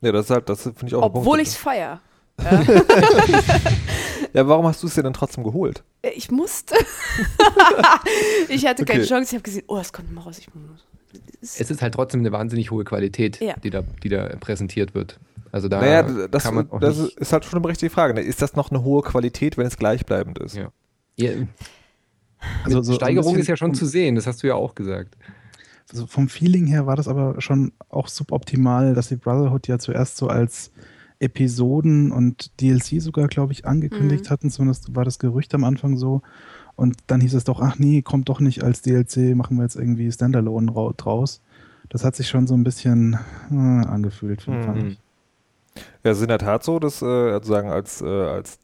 Ja, 0.01 0.11
das 0.11 0.25
ist 0.25 0.31
halt, 0.31 0.49
das 0.49 0.63
finde 0.63 0.87
ich 0.87 0.95
auch 0.95 1.03
Obwohl 1.03 1.23
Punkt. 1.23 1.41
ich 1.41 1.47
es 1.49 1.55
feier. 1.55 1.99
Ja, 4.33 4.47
warum 4.47 4.65
hast 4.65 4.81
du 4.81 4.87
es 4.87 4.93
dir 4.95 5.03
denn 5.03 5.11
trotzdem 5.13 5.43
geholt? 5.43 5.83
Ich 6.15 6.31
musste. 6.31 6.73
ich 8.47 8.65
hatte 8.65 8.85
keine 8.85 8.99
Okay. 9.01 9.09
Chance. 9.09 9.31
Ich 9.31 9.33
habe 9.33 9.43
gesehen, 9.43 9.63
oh, 9.67 9.77
es 9.77 9.91
kommt 9.91 10.09
mal 10.13 10.21
raus. 10.21 10.37
Ich 10.39 10.47
muss 10.55 10.85
Es 11.59 11.69
ist 11.69 11.81
halt 11.81 11.93
trotzdem 11.93 12.21
eine 12.21 12.31
wahnsinnig 12.31 12.71
hohe 12.71 12.85
Qualität, 12.85 13.41
Ja. 13.41 13.55
die, 13.61 13.69
da, 13.69 13.83
die 14.03 14.07
da 14.09 14.29
präsentiert 14.39 14.95
wird. 14.95 15.19
Also 15.51 15.67
da 15.67 15.81
naja, 15.81 16.03
das, 16.29 16.43
kann 16.43 16.55
man 16.55 16.71
auch 16.71 16.79
das 16.79 16.97
nicht, 16.97 17.17
ist 17.17 17.33
halt 17.33 17.43
schon 17.43 17.55
eine 17.55 17.61
berechtigte 17.61 17.93
Frage. 17.93 18.13
ne? 18.13 18.21
Ist 18.21 18.41
das 18.41 18.55
noch 18.55 18.71
eine 18.71 18.83
hohe 18.83 19.01
Qualität, 19.01 19.57
wenn 19.57 19.67
es 19.67 19.77
gleichbleibend 19.77 20.39
ist? 20.39 20.55
Ja. 20.55 20.71
ja, 21.17 21.31
Also 22.63 22.81
so 22.83 22.93
Steigerung 22.93 23.33
bisschen 23.33 23.41
ist 23.41 23.47
ja 23.49 23.57
schon 23.57 23.71
vom- 23.71 23.75
zu 23.75 23.85
sehen, 23.85 24.15
das 24.15 24.27
hast 24.27 24.41
du 24.43 24.47
ja 24.47 24.55
auch 24.55 24.75
gesagt. 24.75 25.17
Also 25.91 26.07
vom 26.07 26.29
Feeling 26.29 26.67
her 26.67 26.85
war 26.87 26.95
das 26.95 27.07
aber 27.07 27.41
schon 27.41 27.73
auch 27.89 28.07
suboptimal, 28.07 28.93
dass 28.93 29.09
die 29.09 29.17
Brotherhood 29.17 29.67
ja 29.67 29.77
zuerst 29.77 30.17
so 30.17 30.27
als 30.27 30.71
Episoden 31.19 32.11
und 32.11 32.59
DLC 32.61 32.99
sogar, 33.01 33.27
glaube 33.27 33.53
ich, 33.53 33.65
angekündigt 33.65 34.25
Mhm. 34.25 34.29
hatten. 34.29 34.49
Zumindest 34.49 34.95
war 34.95 35.05
das 35.05 35.19
Gerücht 35.19 35.53
am 35.53 35.63
Anfang 35.63 35.97
so. 35.97 36.21
Und 36.75 36.95
dann 37.07 37.21
hieß 37.21 37.33
es 37.35 37.43
doch, 37.43 37.59
ach 37.61 37.77
nee, 37.77 38.01
kommt 38.01 38.27
doch 38.29 38.39
nicht 38.39 38.63
als 38.63 38.81
DLC, 38.81 39.35
machen 39.35 39.57
wir 39.57 39.63
jetzt 39.63 39.75
irgendwie 39.75 40.11
Standalone 40.11 40.71
rau- 40.71 40.93
draus. 40.95 41.41
Das 41.89 42.03
hat 42.03 42.15
sich 42.15 42.27
schon 42.29 42.47
so 42.47 42.55
ein 42.55 42.63
bisschen 42.63 43.19
äh, 43.51 43.55
angefühlt, 43.55 44.47
Mhm. 44.47 44.63
fand 44.63 44.83
ich. 44.83 44.99
Ja, 46.03 46.11
es 46.11 46.17
ist 46.17 46.23
in 46.23 46.29
der 46.29 46.39
Tat 46.39 46.63
so, 46.63 46.79
dass 46.79 47.01
äh, 47.01 47.33
sozusagen 47.33 47.69
als, 47.69 48.01
äh, 48.01 48.05
als 48.07 48.59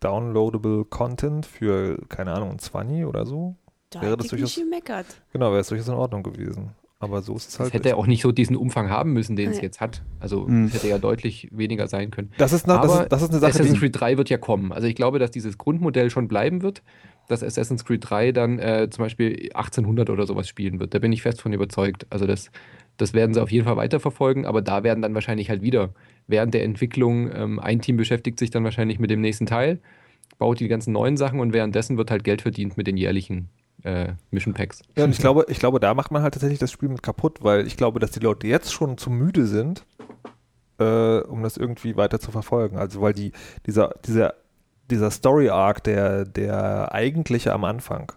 downloadable 0.00 0.84
Content 0.84 1.46
für, 1.46 1.96
keine 2.08 2.32
Ahnung, 2.32 2.50
ein 2.50 2.58
20 2.58 3.04
oder 3.06 3.24
so, 3.24 3.54
da 3.92 4.02
wäre 4.02 4.16
das 4.16 4.26
ich 4.26 4.32
nicht 4.32 4.42
durchaus- 4.42 4.56
gemeckert. 4.56 5.06
genau, 5.32 5.50
wäre 5.50 5.60
es 5.60 5.68
durchaus 5.68 5.88
in 5.88 5.94
Ordnung 5.94 6.22
gewesen. 6.22 6.70
Aber 6.98 7.20
so 7.20 7.34
ist 7.34 7.48
es 7.48 7.56
Das 7.56 7.60
halt. 7.64 7.74
hätte 7.74 7.96
auch 7.96 8.06
nicht 8.06 8.22
so 8.22 8.30
diesen 8.30 8.54
Umfang 8.54 8.88
haben 8.88 9.12
müssen, 9.12 9.34
den 9.34 9.50
es 9.50 9.60
jetzt 9.60 9.80
hat. 9.80 10.02
Also 10.20 10.46
Mhm. 10.46 10.66
es 10.66 10.74
hätte 10.74 10.86
ja 10.88 10.98
deutlich 10.98 11.48
weniger 11.50 11.88
sein 11.88 12.12
können. 12.12 12.30
das 12.38 12.52
ist, 12.52 12.68
noch, 12.68 12.80
das, 12.80 13.00
ist, 13.00 13.08
das 13.12 13.22
ist 13.22 13.30
eine 13.30 13.38
Sache, 13.40 13.50
Assassin's 13.50 13.80
Creed 13.80 13.98
3 14.00 14.16
wird 14.18 14.30
ja 14.30 14.38
kommen. 14.38 14.72
Also 14.72 14.86
ich 14.86 14.94
glaube, 14.94 15.18
dass 15.18 15.32
dieses 15.32 15.58
Grundmodell 15.58 16.10
schon 16.10 16.28
bleiben 16.28 16.62
wird, 16.62 16.82
dass 17.28 17.42
Assassin's 17.42 17.84
Creed 17.84 18.08
3 18.08 18.30
dann 18.30 18.60
äh, 18.60 18.88
zum 18.88 19.04
Beispiel 19.04 19.50
1800 19.52 20.10
oder 20.10 20.26
sowas 20.28 20.46
spielen 20.46 20.78
wird. 20.78 20.94
Da 20.94 21.00
bin 21.00 21.10
ich 21.12 21.22
fest 21.22 21.42
von 21.42 21.52
überzeugt. 21.52 22.06
Also 22.10 22.28
das, 22.28 22.52
das 22.98 23.14
werden 23.14 23.34
sie 23.34 23.42
auf 23.42 23.50
jeden 23.50 23.64
Fall 23.66 23.76
weiterverfolgen, 23.76 24.46
aber 24.46 24.62
da 24.62 24.84
werden 24.84 25.02
dann 25.02 25.14
wahrscheinlich 25.14 25.50
halt 25.50 25.60
wieder 25.62 25.90
während 26.28 26.54
der 26.54 26.62
Entwicklung 26.62 27.32
ähm, 27.34 27.58
ein 27.58 27.80
Team 27.80 27.96
beschäftigt 27.96 28.38
sich 28.38 28.50
dann 28.50 28.62
wahrscheinlich 28.62 29.00
mit 29.00 29.10
dem 29.10 29.20
nächsten 29.20 29.46
Teil, 29.46 29.80
baut 30.38 30.60
die 30.60 30.68
ganzen 30.68 30.92
neuen 30.92 31.16
Sachen 31.16 31.40
und 31.40 31.52
währenddessen 31.52 31.96
wird 31.98 32.12
halt 32.12 32.22
Geld 32.22 32.42
verdient 32.42 32.76
mit 32.76 32.86
den 32.86 32.96
jährlichen 32.96 33.48
äh, 33.84 34.14
Mission 34.30 34.54
Packs. 34.54 34.82
Ja, 34.96 35.04
und 35.04 35.10
ich 35.10 35.18
glaube, 35.18 35.46
ich 35.48 35.58
glaube, 35.58 35.80
da 35.80 35.94
macht 35.94 36.10
man 36.10 36.22
halt 36.22 36.34
tatsächlich 36.34 36.58
das 36.58 36.70
Spiel 36.70 36.88
mit 36.88 37.02
kaputt, 37.02 37.38
weil 37.42 37.66
ich 37.66 37.76
glaube, 37.76 38.00
dass 38.00 38.10
die 38.12 38.20
Leute 38.20 38.46
jetzt 38.46 38.72
schon 38.72 38.98
zu 38.98 39.10
müde 39.10 39.46
sind, 39.46 39.84
äh, 40.78 41.20
um 41.20 41.42
das 41.42 41.56
irgendwie 41.56 41.96
weiter 41.96 42.20
zu 42.20 42.30
verfolgen. 42.30 42.76
Also 42.78 43.00
weil 43.00 43.12
die, 43.12 43.32
dieser, 43.66 43.94
dieser, 44.06 44.34
dieser 44.90 45.10
Story-Arc, 45.10 45.82
der, 45.84 46.24
der 46.24 46.92
eigentliche 46.92 47.52
am 47.52 47.64
Anfang, 47.64 48.12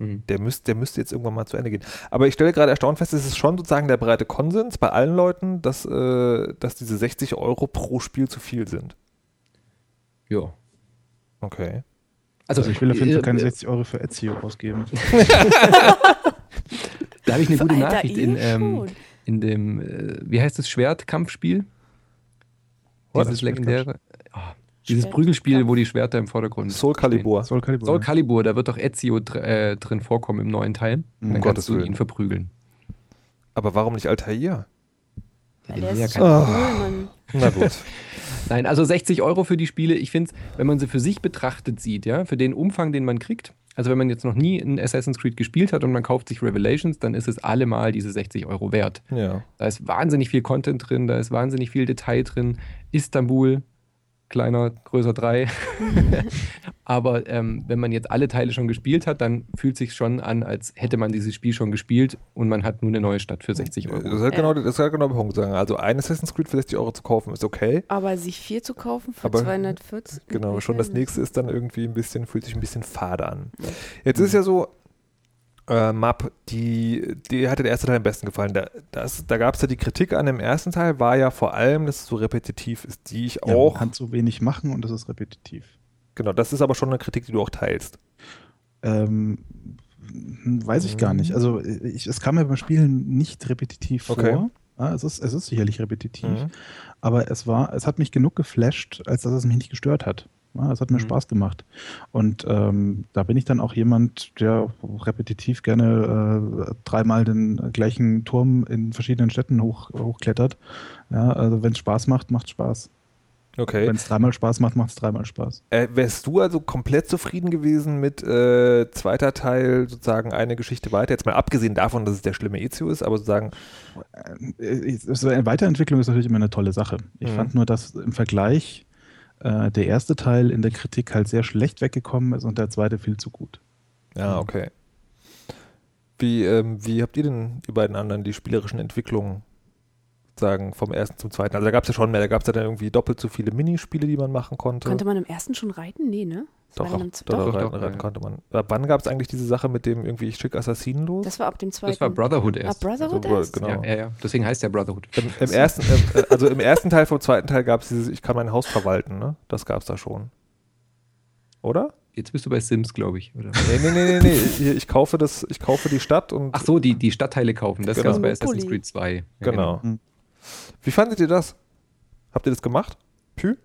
Mhm. 0.00 0.22
der 0.28 0.40
müsste, 0.40 0.66
der 0.66 0.74
müsste 0.76 1.00
jetzt 1.00 1.10
irgendwann 1.10 1.34
mal 1.34 1.46
zu 1.46 1.56
Ende 1.56 1.70
gehen. 1.70 1.82
Aber 2.12 2.28
ich 2.28 2.34
stelle 2.34 2.52
gerade 2.52 2.70
erstaunt 2.70 2.98
fest, 2.98 3.12
es 3.14 3.26
ist 3.26 3.36
schon 3.36 3.58
sozusagen 3.58 3.88
der 3.88 3.96
breite 3.96 4.24
Konsens 4.24 4.78
bei 4.78 4.90
allen 4.90 5.16
Leuten, 5.16 5.60
dass, 5.60 5.84
äh, 5.84 6.54
dass 6.60 6.76
diese 6.76 6.96
60 6.96 7.34
Euro 7.34 7.66
pro 7.66 7.98
Spiel 7.98 8.28
zu 8.28 8.38
viel 8.38 8.68
sind. 8.68 8.96
Ja. 10.28 10.52
Okay. 11.40 11.82
Also, 12.48 12.62
Also 12.62 12.70
ich 12.72 12.80
will 12.80 12.90
auf 12.90 12.96
jeden 12.98 13.12
Fall 13.12 13.20
äh, 13.20 13.22
keine 13.22 13.38
äh, 13.38 13.42
60 13.42 13.68
Euro 13.68 13.84
für 13.84 14.00
Ezio 14.00 14.34
ausgeben. 14.40 14.84
Da 17.24 17.34
habe 17.34 17.42
ich 17.42 17.48
eine 17.50 17.58
Für 17.58 17.64
gute 17.66 17.74
Alter 17.74 17.94
Nachricht 17.96 18.16
in, 18.16 18.36
ähm, 18.38 18.86
in 19.26 19.40
dem, 19.42 19.80
äh, 19.80 20.18
wie 20.22 20.40
heißt 20.40 20.58
das, 20.58 20.68
Schwertkampfspiel? 20.68 21.66
Was? 23.12 23.26
Dieses 23.28 23.42
legendäre, 23.42 24.00
ah, 24.32 24.54
dieses 24.88 25.08
Prügelspiel, 25.10 25.66
wo 25.68 25.74
die 25.74 25.84
Schwerter 25.84 26.18
im 26.18 26.26
Vordergrund 26.26 26.72
Soul 26.72 26.94
Calibur. 26.94 27.44
Soul 27.44 27.60
Calibur. 27.60 27.86
Soul 27.86 28.00
Calibur, 28.00 28.42
da 28.44 28.56
wird 28.56 28.68
doch 28.68 28.78
Ezio 28.78 29.20
dr 29.20 29.42
äh, 29.44 29.76
drin 29.76 30.00
vorkommen 30.00 30.40
im 30.40 30.48
neuen 30.48 30.72
Teil. 30.72 31.04
Und 31.20 31.32
dann 31.34 31.40
Gottes 31.42 31.66
kannst 31.66 31.68
du 31.68 31.74
Willen. 31.74 31.86
ihn 31.88 31.94
verprügeln. 31.96 32.50
Aber 33.54 33.74
warum 33.74 33.92
nicht 33.94 34.06
Altair? 34.06 34.66
Ja, 35.66 35.74
der 35.74 35.88
sind 35.88 35.98
ja 35.98 36.04
ist 36.06 36.14
kein- 36.14 36.22
cool. 36.22 36.78
Mann. 36.78 37.08
Na 37.34 37.50
gut. 37.50 37.72
Nein, 38.50 38.66
also 38.66 38.84
60 38.84 39.22
Euro 39.22 39.44
für 39.44 39.56
die 39.56 39.66
Spiele, 39.66 39.94
ich 39.94 40.10
finde 40.10 40.32
wenn 40.56 40.66
man 40.66 40.78
sie 40.78 40.86
für 40.86 41.00
sich 41.00 41.20
betrachtet 41.20 41.80
sieht, 41.80 42.06
ja, 42.06 42.24
für 42.24 42.36
den 42.36 42.54
Umfang, 42.54 42.92
den 42.92 43.04
man 43.04 43.18
kriegt, 43.18 43.54
also 43.78 43.90
wenn 43.90 43.98
man 43.98 44.10
jetzt 44.10 44.24
noch 44.24 44.34
nie 44.34 44.60
ein 44.60 44.80
Assassin's 44.80 45.18
Creed 45.18 45.36
gespielt 45.36 45.72
hat 45.72 45.84
und 45.84 45.92
man 45.92 46.02
kauft 46.02 46.28
sich 46.28 46.42
Revelations, 46.42 46.98
dann 46.98 47.14
ist 47.14 47.28
es 47.28 47.38
allemal 47.38 47.92
diese 47.92 48.10
60 48.10 48.46
Euro 48.46 48.72
wert. 48.72 49.02
ja. 49.10 49.44
Da 49.56 49.66
ist 49.66 49.86
wahnsinnig 49.86 50.30
viel 50.30 50.42
Content 50.42 50.88
drin, 50.88 51.06
da 51.06 51.18
ist 51.18 51.30
wahnsinnig 51.30 51.70
viel 51.70 51.86
Detail 51.86 52.24
drin. 52.24 52.58
Istanbul, 52.90 53.62
kleiner, 54.28 54.70
größer 54.70 55.12
3. 55.12 55.46
Aber 56.84 57.28
ähm, 57.28 57.64
wenn 57.66 57.78
man 57.78 57.92
jetzt 57.92 58.10
alle 58.10 58.28
Teile 58.28 58.52
schon 58.52 58.66
gespielt 58.66 59.06
hat, 59.06 59.20
dann 59.20 59.44
fühlt 59.56 59.76
sich 59.76 59.92
schon 59.94 60.20
an, 60.20 60.42
als 60.42 60.72
hätte 60.74 60.96
man 60.96 61.12
dieses 61.12 61.34
Spiel 61.34 61.52
schon 61.52 61.70
gespielt 61.70 62.16
und 62.34 62.48
man 62.48 62.62
hat 62.64 62.80
nur 62.82 62.88
eine 62.90 63.00
neue 63.00 63.20
Stadt 63.20 63.44
für 63.44 63.54
60 63.54 63.84
Das 63.88 63.92
Euro. 63.92 64.14
ist 64.16 64.22
halt 64.22 64.32
Ja. 64.34 64.40
genau, 64.40 64.54
das 64.54 64.64
ist 64.64 64.78
halt 64.78 64.92
genau 64.92 65.08
der 65.08 65.14
Punkt 65.14 65.34
sagen. 65.36 65.52
Also 65.52 65.76
ein 65.76 65.98
Assassin's 65.98 66.34
Creed 66.34 66.48
für 66.48 66.56
60 66.56 66.78
Euro 66.78 66.92
zu 66.92 67.02
kaufen 67.02 67.32
ist 67.34 67.44
okay. 67.44 67.84
Aber 67.88 68.16
sich 68.16 68.38
vier 68.40 68.62
zu 68.62 68.72
kaufen 68.74 69.12
für 69.12 69.26
Aber- 69.26 69.42
240. 69.42 70.26
Genau, 70.28 70.60
schon 70.60 70.78
das 70.78 70.90
nächste 70.92 71.20
ist 71.20 71.36
dann 71.36 71.48
irgendwie 71.50 71.84
ein 71.84 71.92
bisschen, 71.92 72.24
fühlt 72.26 72.44
sich 72.44 72.54
ein 72.54 72.60
bisschen 72.60 72.82
fade 72.82 73.26
an. 73.28 73.50
Jetzt 74.04 74.18
Mhm. 74.20 74.24
ist 74.26 74.32
ja 74.32 74.42
so, 74.42 74.68
äh, 75.68 75.92
Map, 75.92 76.32
die, 76.48 77.14
die 77.30 77.48
hatte 77.48 77.62
der 77.62 77.72
erste 77.72 77.86
Teil 77.86 77.96
am 77.96 78.02
besten 78.02 78.26
gefallen. 78.26 78.52
Da, 78.54 78.68
das, 78.90 79.26
da 79.26 79.36
gab 79.38 79.54
es 79.54 79.62
ja 79.62 79.68
die 79.68 79.76
Kritik 79.76 80.12
an 80.12 80.26
dem 80.26 80.40
ersten 80.40 80.72
Teil, 80.72 80.98
war 81.00 81.16
ja 81.16 81.30
vor 81.30 81.54
allem, 81.54 81.86
dass 81.86 82.00
es 82.00 82.06
so 82.06 82.16
repetitiv 82.16 82.84
ist, 82.84 83.10
die 83.10 83.26
ich 83.26 83.34
Ja, 83.46 83.54
auch, 83.54 83.74
man 83.74 83.78
kann 83.80 83.92
so 83.92 84.12
wenig 84.12 84.40
machen 84.40 84.72
und 84.72 84.82
das 84.82 84.90
ist 84.90 85.08
repetitiv. 85.08 85.64
genau, 86.14 86.32
das 86.32 86.52
ist 86.52 86.62
aber 86.62 86.74
schon 86.74 86.88
eine 86.88 86.98
Kritik, 86.98 87.26
die 87.26 87.32
du 87.32 87.40
auch 87.42 87.50
teilst. 87.50 87.98
Ähm, 88.82 89.38
weiß 90.44 90.84
ich 90.84 90.96
gar 90.96 91.14
nicht. 91.14 91.34
Also 91.34 91.60
ich, 91.62 92.06
es 92.06 92.20
kam 92.20 92.36
mir 92.36 92.44
beim 92.44 92.56
Spielen 92.56 93.08
nicht 93.08 93.48
repetitiv 93.48 94.08
Okay. 94.10 94.32
vor. 94.34 94.50
Ja, 94.78 94.94
es, 94.94 95.02
ist, 95.02 95.18
es 95.22 95.32
ist 95.32 95.46
sicherlich 95.46 95.80
repetitiv, 95.80 96.28
Mhm. 96.44 96.50
aber 97.00 97.30
es 97.30 97.48
war, 97.48 97.74
es 97.74 97.86
hat 97.86 97.98
mich 97.98 98.12
genug 98.12 98.36
geflasht, 98.36 99.02
als 99.06 99.22
dass 99.22 99.32
es 99.32 99.44
mich 99.44 99.56
nicht 99.56 99.70
gestört 99.70 100.06
hat. 100.06 100.28
Es 100.72 100.80
hat 100.80 100.90
mir 100.90 100.96
Mhm. 100.98 101.02
Spaß 101.02 101.28
gemacht. 101.28 101.64
Und 102.10 102.44
ähm, 102.48 103.04
da 103.12 103.22
bin 103.22 103.36
ich 103.36 103.44
dann 103.44 103.60
auch 103.60 103.74
jemand, 103.74 104.32
der 104.40 104.68
repetitiv 104.82 105.62
gerne 105.62 106.66
äh, 106.70 106.74
dreimal 106.84 107.24
den 107.24 107.70
gleichen 107.72 108.24
Turm 108.24 108.64
in 108.68 108.92
verschiedenen 108.92 109.30
Städten 109.30 109.62
hoch, 109.62 109.90
hochklettert. 109.90 110.56
Ja, 111.10 111.30
also 111.32 111.62
wenn 111.62 111.72
es 111.72 111.78
Spaß 111.78 112.06
macht, 112.08 112.30
macht 112.30 112.50
Spaß. 112.50 112.90
Okay. 113.56 113.88
Wenn 113.88 113.96
es 113.96 114.04
dreimal 114.06 114.32
Spaß 114.32 114.60
macht, 114.60 114.76
macht 114.76 114.90
es 114.90 114.94
dreimal 114.94 115.24
Spaß. 115.24 115.64
Äh, 115.70 115.88
wärst 115.94 116.26
du 116.28 116.38
also 116.40 116.60
komplett 116.60 117.08
zufrieden 117.08 117.50
gewesen 117.50 117.98
mit 117.98 118.22
äh, 118.22 118.88
zweiter 118.92 119.34
Teil, 119.34 119.88
sozusagen 119.88 120.32
eine 120.32 120.54
Geschichte 120.54 120.92
weiter? 120.92 121.12
Jetzt 121.12 121.26
mal 121.26 121.34
abgesehen 121.34 121.74
davon, 121.74 122.04
dass 122.04 122.14
es 122.14 122.22
der 122.22 122.34
schlimme 122.34 122.60
Ezio 122.60 122.88
ist, 122.88 123.02
aber 123.02 123.16
sozusagen, 123.18 123.50
Äh, 124.58 124.98
eine 125.28 125.46
Weiterentwicklung 125.46 125.98
ist 126.00 126.06
natürlich 126.06 126.26
immer 126.28 126.36
eine 126.36 126.50
tolle 126.50 126.72
Sache. 126.72 126.98
Ich 127.18 127.30
Mhm. 127.32 127.36
fand 127.36 127.54
nur, 127.56 127.66
dass 127.66 127.90
im 127.96 128.12
Vergleich 128.12 128.86
äh, 129.40 129.70
der 129.70 129.86
erste 129.86 130.16
Teil 130.16 130.50
in 130.50 130.62
der 130.62 130.70
Kritik 130.70 131.14
halt 131.14 131.28
sehr 131.28 131.42
schlecht 131.42 131.80
weggekommen 131.80 132.32
ist 132.32 132.44
und 132.44 132.58
der 132.58 132.70
zweite 132.70 132.98
viel 132.98 133.16
zu 133.16 133.30
gut. 133.30 133.60
ja, 134.16 134.38
okay. 134.38 134.70
Wie, 136.18 136.44
ähm, 136.44 136.84
wie 136.84 137.00
habt 137.02 137.16
ihr 137.16 137.22
denn, 137.22 137.62
die 137.68 137.72
beiden 137.72 137.94
anderen, 137.94 138.24
die 138.24 138.32
spielerischen 138.32 138.80
Entwicklungen 138.80 139.42
sagen 140.36 140.74
vom 140.74 140.92
ersten 140.92 141.16
zum 141.18 141.30
zweiten? 141.30 141.54
Also 141.54 141.64
da 141.64 141.70
gab 141.70 141.84
es 141.84 141.88
ja 141.88 141.94
schon 141.94 142.10
mehr, 142.10 142.20
da 142.20 142.26
gab 142.26 142.42
es 142.42 142.46
ja 142.48 142.52
dann 142.52 142.64
irgendwie 142.64 142.90
doppelt 142.90 143.20
so 143.20 143.28
viele 143.28 143.52
Minispiele, 143.52 144.06
die 144.06 144.16
man 144.16 144.32
machen 144.32 144.58
konnte. 144.58 144.88
Konnte 144.88 145.04
man 145.04 145.16
im 145.16 145.24
ersten 145.24 145.54
schon 145.54 145.70
reiten? 145.70 146.10
Nee, 146.10 146.24
ne? 146.24 146.46
Doch, 146.74 146.86
doch, 146.86 146.98
doch, 146.98 147.00
doch, 147.00 147.24
doch, 147.24 147.54
reiten, 147.54 147.70
doch, 147.72 147.72
reiten 147.82 147.92
ja. 147.94 147.98
konnte 147.98 148.20
man. 148.20 148.38
Ab 148.52 148.66
wann 148.68 148.86
gab 148.86 149.00
es 149.00 149.06
eigentlich 149.08 149.28
diese 149.28 149.46
Sache 149.46 149.68
mit 149.68 149.86
dem 149.86 150.04
irgendwie, 150.04 150.26
ich 150.28 150.36
schicke 150.36 150.58
Assassinen 150.58 151.06
los? 151.06 151.24
Das 151.24 151.38
war 151.40 151.46
ab 151.46 151.58
dem 151.58 151.72
zweiten. 151.72 151.92
Das 151.92 152.00
war 152.00 152.10
Brotherhood 152.10 152.56
Ah, 152.58 152.60
erst. 152.60 152.80
Brotherhood 152.80 153.24
Also, 153.24 153.36
erst? 153.36 153.52
genau. 153.54 153.68
Ja, 153.68 153.84
ja, 153.84 153.96
ja. 153.96 154.12
Deswegen 154.22 154.44
heißt 154.44 154.62
der 154.62 154.68
Brotherhood. 154.68 155.08
Im, 155.16 155.24
im 155.40 155.50
ersten, 155.50 155.82
äh, 156.16 156.22
also 156.30 156.46
im 156.46 156.60
ersten 156.60 156.90
Teil 156.90 157.06
vom 157.06 157.20
zweiten 157.20 157.46
Teil 157.48 157.64
gab 157.64 157.80
es 157.82 157.88
dieses, 157.88 158.08
ich 158.08 158.22
kann 158.22 158.36
mein 158.36 158.52
Haus 158.52 158.66
verwalten, 158.66 159.18
ne? 159.18 159.34
Das 159.48 159.64
gab 159.66 159.80
es 159.80 159.86
da 159.86 159.96
schon. 159.96 160.30
Oder? 161.62 161.94
Jetzt 162.12 162.32
bist 162.32 162.46
du 162.46 162.50
bei 162.50 162.60
Sims, 162.60 162.94
glaube 162.94 163.18
ich. 163.18 163.32
Oder? 163.34 163.50
Nee, 163.50 163.78
nee, 163.82 163.90
nee, 163.90 164.04
nee, 164.04 164.20
nee. 164.20 164.34
Hier, 164.36 164.76
ich 164.76 164.86
kaufe 164.88 165.18
das, 165.18 165.46
ich 165.48 165.60
kaufe 165.60 165.88
die 165.88 166.00
Stadt 166.00 166.32
und 166.32 166.54
Ach 166.54 166.62
so, 166.64 166.78
die, 166.78 166.94
die 166.96 167.10
Stadtteile 167.12 167.54
kaufen. 167.54 167.84
Das 167.86 167.96
Genau. 167.96 168.08
gab 168.10 168.16
es 168.16 168.22
bei. 168.22 168.30
Assassin's 168.32 168.66
Creed 168.66 168.84
2. 168.84 169.14
Ja, 169.14 169.22
genau. 169.40 169.80
Mhm. 169.82 169.98
Wie 170.82 170.90
fandet 170.90 171.18
ihr 171.20 171.28
das? 171.28 171.56
Habt 172.32 172.46
ihr 172.46 172.50
das 172.50 172.60
gemacht? 172.62 172.96
Pü? 173.36 173.56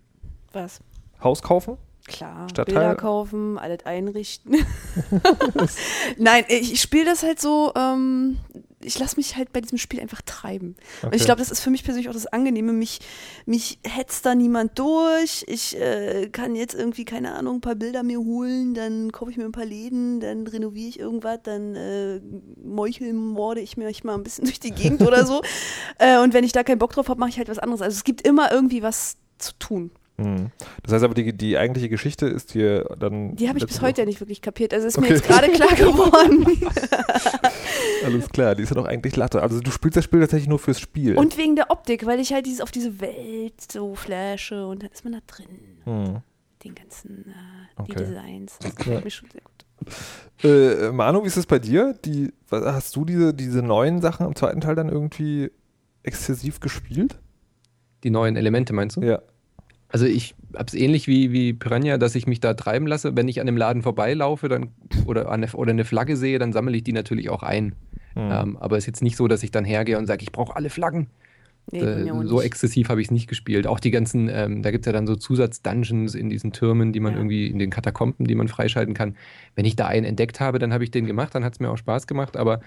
Was? 0.52 0.82
Haus 1.24 1.42
kaufen? 1.42 1.78
Klar, 2.06 2.48
Stadtteil- 2.50 2.66
Bilder 2.66 2.96
kaufen, 2.96 3.58
alles 3.58 3.86
einrichten. 3.86 4.58
Nein, 6.18 6.44
ich, 6.50 6.74
ich 6.74 6.82
spiele 6.82 7.06
das 7.06 7.24
halt 7.24 7.40
so, 7.40 7.72
ähm, 7.78 8.38
ich 8.82 9.00
lasse 9.00 9.16
mich 9.16 9.38
halt 9.38 9.54
bei 9.54 9.62
diesem 9.62 9.78
Spiel 9.78 10.02
einfach 10.02 10.22
treiben. 10.22 10.76
Und 11.02 11.16
ich 11.16 11.22
Okay. 11.22 11.26
glaube, 11.26 11.40
das 11.40 11.50
ist 11.50 11.62
für 11.62 11.70
mich 11.70 11.84
persönlich 11.86 12.10
auch 12.10 12.14
das 12.14 12.28
Angenehme. 12.28 12.74
Mich, 12.74 13.00
mich 13.46 13.80
hetzt 13.88 14.26
da 14.26 14.36
niemand 14.36 14.78
durch. 14.80 15.46
Ich 15.48 15.80
äh, 15.80 16.28
kann 16.30 16.56
jetzt 16.56 16.74
irgendwie, 16.76 17.06
keine 17.06 17.36
Ahnung, 17.36 17.56
ein 17.58 17.62
paar 17.62 17.76
Bilder 17.76 18.04
mir 18.04 18.20
holen, 18.20 18.74
dann 18.74 19.12
kaufe 19.14 19.32
ich 19.32 19.38
mir 19.38 19.46
ein 19.46 19.54
paar 19.54 19.66
Läden, 19.66 20.20
dann 20.20 20.46
renoviere 20.46 20.90
ich 20.90 21.00
irgendwas, 21.00 21.40
dann 21.44 21.76
äh, 21.76 22.20
meuchelmorde 22.62 23.62
ich 23.62 23.78
mir 23.78 23.90
mal 24.04 24.16
ein 24.16 24.24
bisschen 24.24 24.44
durch 24.46 24.60
die 24.60 24.72
Gegend 24.72 25.02
oder 25.02 25.26
so. 25.26 25.42
Äh, 26.00 26.18
und 26.20 26.34
wenn 26.34 26.44
ich 26.44 26.52
da 26.52 26.64
keinen 26.64 26.80
Bock 26.80 26.92
drauf 26.94 27.08
habe, 27.08 27.20
mache 27.20 27.30
ich 27.30 27.38
halt 27.38 27.48
was 27.50 27.60
anderes. 27.60 27.82
Also 27.82 27.96
es 27.96 28.04
gibt 28.04 28.28
immer 28.28 28.52
irgendwie 28.52 28.82
was 28.82 29.18
zu 29.38 29.54
tun. 29.60 29.92
Mhm. 30.18 30.52
Das 30.84 30.94
heißt 30.94 31.04
aber, 31.04 31.16
die, 31.16 31.34
die 31.36 31.58
eigentliche 31.58 31.90
Geschichte 31.90 32.28
ist 32.28 32.52
hier 32.52 32.84
dann. 33.00 33.36
Die 33.36 33.50
habe 33.50 33.58
ich 33.58 33.66
bis 33.66 33.82
heute 33.82 34.02
ja 34.02 34.06
nicht 34.06 34.20
wirklich 34.20 34.42
kapiert. 34.42 34.74
Also 34.74 34.88
ist 34.88 34.98
Okay. 34.98 35.10
mir 35.10 35.16
jetzt 35.16 35.28
gerade 35.28 35.50
klar 35.50 35.70
geworden. 35.76 36.46
Alles 38.06 38.30
klar, 38.30 38.56
die 38.56 38.64
ist 38.64 38.70
ja 38.70 38.76
doch 38.76 38.86
eigentlich 38.86 39.16
Latte. 39.16 39.42
Also 39.42 39.60
du 39.60 39.72
spielst 39.72 39.98
das 39.98 40.04
Spiel 40.06 40.20
tatsächlich 40.20 40.50
nur 40.50 40.60
fürs 40.60 40.80
Spiel. 40.80 41.18
Und 41.18 41.38
wegen 41.38 41.56
der 41.56 41.72
Optik, 41.72 42.06
weil 42.06 42.20
ich 42.20 42.34
halt 42.34 42.46
dieses 42.46 42.62
auf 42.62 42.72
diese 42.72 43.00
Welt 43.02 43.54
so 43.72 43.96
flashe 43.96 44.68
und 44.68 44.84
dann 44.84 44.92
ist 44.92 45.04
man 45.04 45.14
da 45.14 45.20
drin. 45.26 45.48
Hm. 45.86 46.18
Den 46.64 46.76
ganzen, 46.76 47.26
äh, 47.28 47.82
Okay. 47.82 47.94
die 47.98 48.04
Designs. 48.06 48.58
Das 48.60 48.70
Ja. 48.72 48.76
gefällt 48.78 49.04
mir 49.06 49.10
schon 49.12 49.30
sehr 49.32 49.42
gut. 49.42 49.66
Äh, 50.44 50.92
Manu, 50.92 51.24
wie 51.24 51.28
ist 51.28 51.38
es 51.38 51.46
bei 51.48 51.60
dir? 51.60 51.94
Die, 52.06 52.32
was- 52.50 52.64
hast 52.66 52.96
du 52.96 53.04
diese, 53.04 53.34
diese 53.34 53.62
neuen 53.64 54.02
Sachen 54.02 54.26
im 54.28 54.36
zweiten 54.36 54.62
Teil 54.62 54.76
dann 54.76 54.90
irgendwie 54.90 55.52
exzessiv 56.04 56.60
gespielt? 56.60 57.18
Die 58.04 58.10
neuen 58.12 58.36
Elemente 58.36 58.74
meinst 58.74 58.98
du? 58.98 59.02
Ja. 59.02 59.22
Also 59.94 60.08
ich 60.08 60.34
habe 60.56 60.66
es 60.66 60.74
ähnlich 60.74 61.08
wie, 61.08 61.32
wie 61.32 61.54
Piranha, 61.54 62.00
dass 62.00 62.16
ich 62.16 62.26
mich 62.26 62.40
da 62.40 62.56
treiben 62.56 62.88
lasse. 62.88 63.16
Wenn 63.16 63.28
ich 63.28 63.40
an 63.40 63.46
dem 63.46 63.58
Laden 63.58 63.84
vorbeilaufe 63.84 64.50
dann, 64.50 64.70
oder, 65.06 65.28
an 65.30 65.44
eine, 65.44 65.52
oder 65.54 65.70
eine 65.70 65.86
Flagge 65.86 66.18
sehe, 66.18 66.40
dann 66.40 66.52
sammle 66.52 66.76
ich 66.76 66.84
die 66.84 66.94
natürlich 66.94 67.30
auch 67.30 67.44
ein. 67.44 67.76
Hm. 68.16 68.30
Ähm, 68.32 68.58
aber 68.58 68.76
es 68.76 68.86
ist 68.86 68.88
jetzt 68.88 69.04
nicht 69.04 69.16
so, 69.16 69.28
dass 69.28 69.44
ich 69.44 69.52
dann 69.52 69.66
hergehe 69.66 70.00
und 70.00 70.08
sage, 70.08 70.24
ich 70.24 70.32
brauche 70.32 70.56
alle 70.56 70.72
Flaggen. 70.72 71.08
Nee, 71.72 71.80
Äh, 71.80 72.26
so 72.26 72.42
exzessiv 72.42 72.90
habe 72.90 73.02
ich 73.02 73.08
es 73.08 73.12
nicht 73.12 73.28
gespielt. 73.28 73.68
Auch 73.68 73.80
die 73.80 73.92
ganzen, 73.92 74.30
ähm, 74.30 74.64
da 74.64 74.72
gibt 74.72 74.84
es 74.84 74.88
ja 74.88 74.94
dann 74.94 75.06
so 75.06 75.16
Zusatz-Dungeons 75.16 76.16
in 76.16 76.30
diesen 76.30 76.54
Türmen, 76.54 76.92
die 76.92 77.00
man 77.00 77.14
Ja. 77.14 77.20
irgendwie, 77.20 77.48
in 77.48 77.60
den 77.60 77.70
Katakomben, 77.70 78.26
die 78.26 78.36
man 78.36 78.48
freischalten 78.48 78.96
kann. 78.96 79.16
Wenn 79.56 79.66
ich 79.66 79.76
da 79.76 79.86
einen 79.86 80.06
entdeckt 80.08 80.40
habe, 80.40 80.58
dann 80.58 80.74
habe 80.74 80.84
ich 80.84 80.90
den 80.90 81.06
gemacht, 81.06 81.36
dann 81.36 81.46
hat 81.46 81.54
es 81.54 81.60
mir 81.60 81.70
auch 81.70 81.78
Spaß 81.78 82.08
gemacht. 82.08 82.36
Aber 82.36 82.62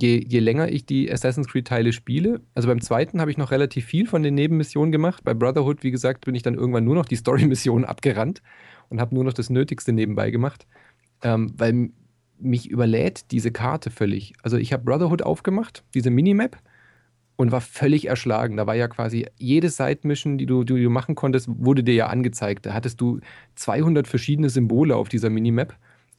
je, 0.00 0.22
je 0.26 0.40
länger 0.40 0.68
ich 0.68 0.86
die 0.86 1.10
Assassin's 1.10 1.48
Creed-Teile 1.48 1.92
spiele, 1.92 2.40
also 2.54 2.68
beim 2.68 2.80
zweiten 2.80 3.20
habe 3.20 3.30
ich 3.30 3.38
noch 3.38 3.50
relativ 3.50 3.86
viel 3.86 4.06
von 4.06 4.22
den 4.22 4.34
Nebenmissionen 4.34 4.92
gemacht. 4.92 5.24
Bei 5.24 5.34
Brotherhood, 5.34 5.82
wie 5.82 5.90
gesagt, 5.90 6.24
bin 6.24 6.34
ich 6.34 6.42
dann 6.42 6.54
irgendwann 6.54 6.84
nur 6.84 6.94
noch 6.94 7.06
die 7.06 7.16
Story-Missionen 7.16 7.84
abgerannt 7.84 8.42
und 8.88 9.00
habe 9.00 9.14
nur 9.14 9.24
noch 9.24 9.32
das 9.32 9.50
Nötigste 9.50 9.92
nebenbei 9.92 10.30
gemacht. 10.30 10.66
Ähm, 11.22 11.52
weil 11.56 11.90
mich 12.38 12.68
überlädt 12.68 13.30
diese 13.30 13.50
Karte 13.50 13.90
völlig. 13.90 14.34
Also 14.42 14.58
ich 14.58 14.72
habe 14.72 14.84
Brotherhood 14.84 15.22
aufgemacht, 15.22 15.84
diese 15.94 16.10
Minimap, 16.10 16.58
und 17.36 17.52
war 17.52 17.60
völlig 17.60 18.08
erschlagen. 18.08 18.56
Da 18.56 18.66
war 18.66 18.74
ja 18.74 18.88
quasi 18.88 19.26
jede 19.36 19.68
Side-Mission, 19.68 20.38
die 20.38 20.46
du, 20.46 20.64
die 20.64 20.82
du 20.82 20.90
machen 20.90 21.14
konntest, 21.14 21.48
wurde 21.50 21.84
dir 21.84 21.94
ja 21.94 22.06
angezeigt. 22.06 22.66
Da 22.66 22.72
hattest 22.72 23.00
du 23.00 23.20
200 23.56 24.08
verschiedene 24.08 24.48
Symbole 24.48 24.96
auf 24.96 25.08
dieser 25.10 25.30
Minimap 25.30 25.76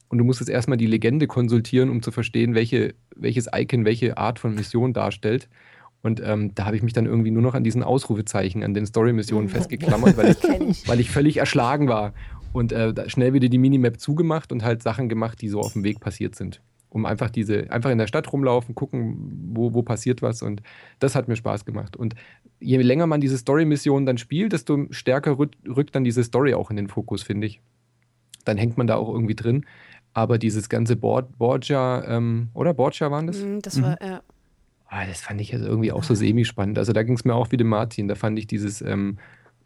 und 0.08 0.18
du 0.18 0.24
musstest 0.24 0.50
erstmal 0.50 0.78
die 0.78 0.86
Legende 0.86 1.26
konsultieren, 1.26 1.90
um 1.90 2.02
zu 2.02 2.10
verstehen, 2.10 2.54
welche, 2.54 2.94
welches 3.14 3.48
Icon 3.54 3.84
welche 3.84 4.16
Art 4.16 4.38
von 4.38 4.54
Mission 4.54 4.92
darstellt. 4.92 5.48
Und 6.02 6.22
ähm, 6.24 6.54
da 6.54 6.64
habe 6.64 6.76
ich 6.76 6.82
mich 6.82 6.92
dann 6.92 7.06
irgendwie 7.06 7.30
nur 7.30 7.42
noch 7.42 7.54
an 7.54 7.64
diesen 7.64 7.82
Ausrufezeichen, 7.82 8.62
an 8.62 8.72
den 8.72 8.86
Story-Missionen 8.86 9.48
festgeklammert, 9.48 10.16
weil 10.16 10.30
ich, 10.70 10.88
weil 10.88 11.00
ich 11.00 11.10
völlig 11.10 11.38
erschlagen 11.38 11.88
war. 11.88 12.14
Und 12.52 12.72
äh, 12.72 13.08
schnell 13.10 13.34
wieder 13.34 13.48
die 13.48 13.58
Minimap 13.58 14.00
zugemacht 14.00 14.52
und 14.52 14.64
halt 14.64 14.82
Sachen 14.82 15.08
gemacht, 15.08 15.42
die 15.42 15.48
so 15.48 15.60
auf 15.60 15.74
dem 15.74 15.84
Weg 15.84 16.00
passiert 16.00 16.34
sind. 16.34 16.62
Um 16.88 17.04
einfach 17.04 17.28
diese, 17.28 17.70
einfach 17.70 17.90
in 17.90 17.98
der 17.98 18.06
Stadt 18.06 18.32
rumlaufen, 18.32 18.74
gucken, 18.74 19.50
wo, 19.52 19.74
wo 19.74 19.82
passiert 19.82 20.22
was. 20.22 20.40
Und 20.40 20.62
das 20.98 21.14
hat 21.14 21.28
mir 21.28 21.36
Spaß 21.36 21.66
gemacht. 21.66 21.96
Und 21.96 22.14
je 22.60 22.78
länger 22.78 23.06
man 23.06 23.20
diese 23.20 23.36
Story-Missionen 23.36 24.06
dann 24.06 24.16
spielt, 24.16 24.54
desto 24.54 24.86
stärker 24.90 25.38
rückt, 25.38 25.56
rückt 25.68 25.94
dann 25.94 26.04
diese 26.04 26.24
Story 26.24 26.54
auch 26.54 26.70
in 26.70 26.76
den 26.76 26.88
Fokus, 26.88 27.22
finde 27.22 27.46
ich. 27.46 27.60
Dann 28.46 28.56
hängt 28.56 28.78
man 28.78 28.86
da 28.86 28.96
auch 28.96 29.12
irgendwie 29.12 29.34
drin. 29.34 29.66
Aber 30.14 30.38
dieses 30.38 30.68
ganze 30.68 30.96
Bord, 30.96 31.38
Borgia, 31.38 32.04
ähm, 32.04 32.48
oder 32.54 32.74
Borgia 32.74 33.10
waren 33.10 33.26
das? 33.26 33.38
Mm, 33.38 33.58
Das 33.62 33.80
war, 33.82 34.02
ja. 34.02 34.22
Ah, 34.88 35.06
das 35.06 35.20
fand 35.20 35.40
ich 35.40 35.52
also 35.52 35.66
irgendwie 35.66 35.92
auch 35.92 36.02
so 36.02 36.14
semi-spannend. 36.14 36.78
Also 36.78 36.92
da 36.92 37.02
ging 37.02 37.14
es 37.14 37.24
mir 37.24 37.34
auch 37.34 37.52
wie 37.52 37.58
dem 37.58 37.68
Martin. 37.68 38.08
Da 38.08 38.14
fand 38.14 38.38
ich 38.38 38.46
dieses 38.46 38.80
ähm, 38.80 39.18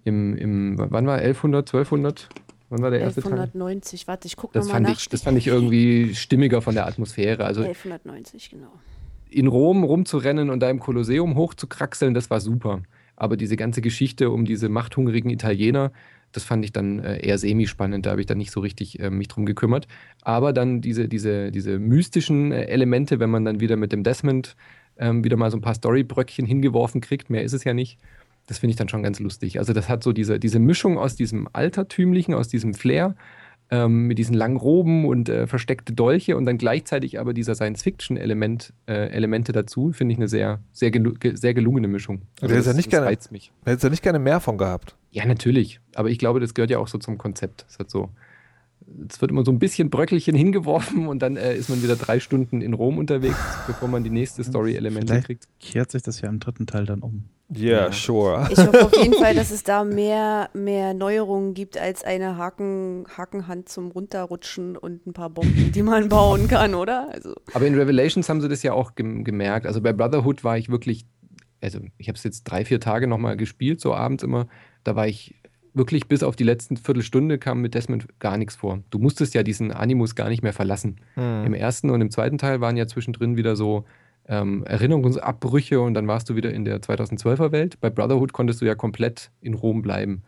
im, 0.04 0.36
im, 0.36 0.74
wann 0.78 1.06
war 1.06 1.16
1100, 1.16 1.68
1200? 1.68 2.28
Wann 2.70 2.82
war 2.82 2.90
der 2.90 3.00
erste 3.00 3.20
Teil? 3.22 3.32
1190, 3.32 4.08
warte, 4.08 4.26
ich 4.26 4.36
gucke 4.36 4.58
nochmal 4.58 4.80
nach. 4.80 4.90
ich, 4.90 5.08
das 5.08 5.22
fand 5.22 5.38
ich 5.38 5.46
irgendwie 5.46 6.14
stimmiger 6.14 6.62
von 6.62 6.74
der 6.74 6.86
Atmosphäre. 6.86 7.44
Also 7.44 7.62
1190, 7.62 8.50
genau. 8.50 8.72
in 9.30 9.46
Rom 9.46 9.84
rumzurennen 9.84 10.50
und 10.50 10.60
da 10.60 10.70
im 10.70 10.80
Kolosseum 10.80 11.36
hochzukraxeln, 11.36 12.14
das 12.14 12.30
war 12.30 12.40
super. 12.40 12.82
Aber 13.14 13.36
diese 13.36 13.56
ganze 13.56 13.82
Geschichte 13.82 14.30
um 14.30 14.44
diese 14.44 14.68
machthungrigen 14.68 15.30
Italiener, 15.30 15.92
das 16.32 16.44
fand 16.44 16.64
ich 16.64 16.72
dann 16.72 16.98
äh, 17.00 17.24
eher 17.24 17.38
semi-spannend. 17.38 18.06
Da 18.06 18.10
habe 18.10 18.20
ich 18.20 18.26
dann 18.26 18.38
nicht 18.38 18.50
so 18.50 18.60
richtig 18.60 18.98
äh, 19.00 19.10
mich 19.10 19.28
drum 19.28 19.46
gekümmert. 19.46 19.86
Aber 20.22 20.52
dann 20.52 20.80
diese, 20.80 21.08
diese, 21.08 21.52
diese 21.52 21.78
mystischen 21.78 22.52
äh, 22.52 22.64
Elemente, 22.64 23.20
wenn 23.20 23.30
man 23.30 23.44
dann 23.44 23.60
wieder 23.60 23.76
mit 23.76 23.92
dem 23.92 24.02
Desmond 24.02 24.56
ähm, 24.98 25.24
wieder 25.24 25.36
mal 25.36 25.50
so 25.50 25.56
ein 25.58 25.62
paar 25.62 25.74
Storybröckchen 25.74 26.46
hingeworfen 26.46 27.00
kriegt, 27.00 27.30
mehr 27.30 27.42
ist 27.42 27.52
es 27.52 27.64
ja 27.64 27.74
nicht. 27.74 27.98
Das 28.46 28.58
finde 28.58 28.72
ich 28.72 28.76
dann 28.76 28.88
schon 28.88 29.02
ganz 29.02 29.20
lustig. 29.20 29.58
Also 29.58 29.72
das 29.72 29.88
hat 29.88 30.02
so 30.02 30.12
diese, 30.12 30.40
diese 30.40 30.58
Mischung 30.58 30.98
aus 30.98 31.14
diesem 31.14 31.48
Altertümlichen, 31.52 32.34
aus 32.34 32.48
diesem 32.48 32.74
Flair, 32.74 33.14
ähm, 33.70 34.06
mit 34.06 34.18
diesen 34.18 34.34
langen 34.34 34.56
Roben 34.56 35.06
und 35.06 35.28
äh, 35.28 35.46
versteckte 35.46 35.92
Dolche 35.94 36.36
und 36.36 36.44
dann 36.44 36.58
gleichzeitig 36.58 37.18
aber 37.18 37.32
dieser 37.32 37.54
Science-Fiction-Element, 37.54 38.74
äh, 38.86 39.08
Elemente 39.10 39.52
dazu, 39.52 39.92
finde 39.92 40.12
ich 40.12 40.18
eine 40.18 40.28
sehr, 40.28 40.60
sehr, 40.72 40.90
gelu 40.90 41.14
ge 41.14 41.36
sehr 41.36 41.54
gelungene 41.54 41.88
Mischung. 41.88 42.22
Du 42.40 42.48
hättest 42.48 42.66
ja 42.66 42.72
das, 42.72 42.76
nicht 42.76 42.90
gerne- 42.90 43.16
mich. 43.30 43.52
Hättest 43.64 43.84
du 43.84 43.88
nicht 43.90 44.02
gerne 44.02 44.18
mehr 44.18 44.40
von 44.40 44.58
gehabt. 44.58 44.96
Ja, 45.12 45.24
natürlich. 45.26 45.80
Aber 45.94 46.08
ich 46.10 46.18
glaube, 46.18 46.40
das 46.40 46.54
gehört 46.54 46.70
ja 46.70 46.78
auch 46.78 46.88
so 46.88 46.98
zum 46.98 47.18
Konzept. 47.18 47.66
Es 47.68 47.78
hat 47.78 47.90
so, 47.90 48.08
es 49.08 49.20
wird 49.20 49.30
immer 49.30 49.44
so 49.44 49.52
ein 49.52 49.58
bisschen 49.58 49.90
Bröckelchen 49.90 50.34
hingeworfen 50.34 51.06
und 51.06 51.20
dann 51.20 51.36
äh, 51.36 51.54
ist 51.54 51.68
man 51.68 51.82
wieder 51.82 51.96
drei 51.96 52.18
Stunden 52.18 52.62
in 52.62 52.72
Rom 52.72 52.96
unterwegs, 52.98 53.36
bevor 53.66 53.88
man 53.88 54.02
die 54.04 54.10
nächste 54.10 54.42
Story-Elemente 54.42 55.06
Vielleicht 55.12 55.26
kriegt. 55.26 55.48
kehrt 55.60 55.90
sich 55.92 56.02
das 56.02 56.20
ja 56.22 56.28
im 56.30 56.40
dritten 56.40 56.66
Teil 56.66 56.86
dann 56.86 57.00
um. 57.00 57.24
Yeah, 57.54 57.88
Ja. 57.88 57.92
sure. 57.92 58.48
Ich 58.50 58.58
hoffe 58.58 58.86
auf 58.86 58.96
jeden 58.96 59.12
Fall, 59.12 59.34
dass 59.34 59.50
es 59.50 59.62
da 59.62 59.84
mehr, 59.84 60.48
mehr 60.54 60.94
Neuerungen 60.94 61.52
gibt 61.52 61.76
als 61.76 62.02
eine 62.02 62.38
Haken, 62.38 63.04
Hakenhand 63.14 63.68
zum 63.68 63.90
Runterrutschen 63.90 64.78
und 64.78 65.06
ein 65.06 65.12
paar 65.12 65.28
Bomben, 65.28 65.70
die 65.72 65.82
man 65.82 66.08
bauen 66.08 66.48
kann, 66.48 66.74
oder? 66.74 67.10
Also, 67.12 67.34
Aber 67.52 67.66
in 67.66 67.74
Revelations 67.74 68.30
haben 68.30 68.40
sie 68.40 68.48
das 68.48 68.62
ja 68.62 68.72
auch 68.72 68.94
gem 68.94 69.24
gemerkt. 69.24 69.66
Also 69.66 69.82
bei 69.82 69.92
Brotherhood 69.92 70.42
war 70.44 70.56
ich 70.56 70.70
wirklich, 70.70 71.04
also 71.60 71.80
ich 71.98 72.08
habe 72.08 72.16
es 72.16 72.24
jetzt 72.24 72.44
drei, 72.44 72.64
vier 72.64 72.80
Tage 72.80 73.06
nochmal 73.06 73.36
gespielt, 73.36 73.82
so 73.82 73.92
abends 73.94 74.22
immer. 74.22 74.46
Da 74.84 74.96
war 74.96 75.06
ich 75.06 75.34
wirklich 75.74 76.06
bis 76.06 76.22
auf 76.22 76.36
die 76.36 76.44
letzten 76.44 76.76
Viertelstunde 76.76 77.38
kam 77.38 77.60
mit 77.60 77.74
Desmond 77.74 78.06
gar 78.18 78.36
nichts 78.36 78.56
vor. 78.56 78.82
Du 78.90 78.98
musstest 78.98 79.34
ja 79.34 79.42
diesen 79.42 79.72
Animus 79.72 80.14
gar 80.14 80.28
nicht 80.28 80.42
mehr 80.42 80.52
verlassen. 80.52 80.96
Hm. 81.14 81.46
Im 81.46 81.54
ersten 81.54 81.90
und 81.90 82.00
im 82.00 82.10
zweiten 82.10 82.38
Teil 82.38 82.60
waren 82.60 82.76
ja 82.76 82.86
zwischendrin 82.86 83.36
wieder 83.36 83.56
so 83.56 83.84
ähm, 84.28 84.64
Erinnerungsabbrüche 84.64 85.80
und 85.80 85.94
dann 85.94 86.06
warst 86.08 86.28
du 86.30 86.36
wieder 86.36 86.52
in 86.52 86.64
der 86.64 86.80
2012er 86.80 87.52
Welt. 87.52 87.80
Bei 87.80 87.90
Brotherhood 87.90 88.32
konntest 88.32 88.60
du 88.60 88.66
ja 88.66 88.74
komplett 88.74 89.30
in 89.40 89.54
Rom 89.54 89.82
bleiben. 89.82 90.22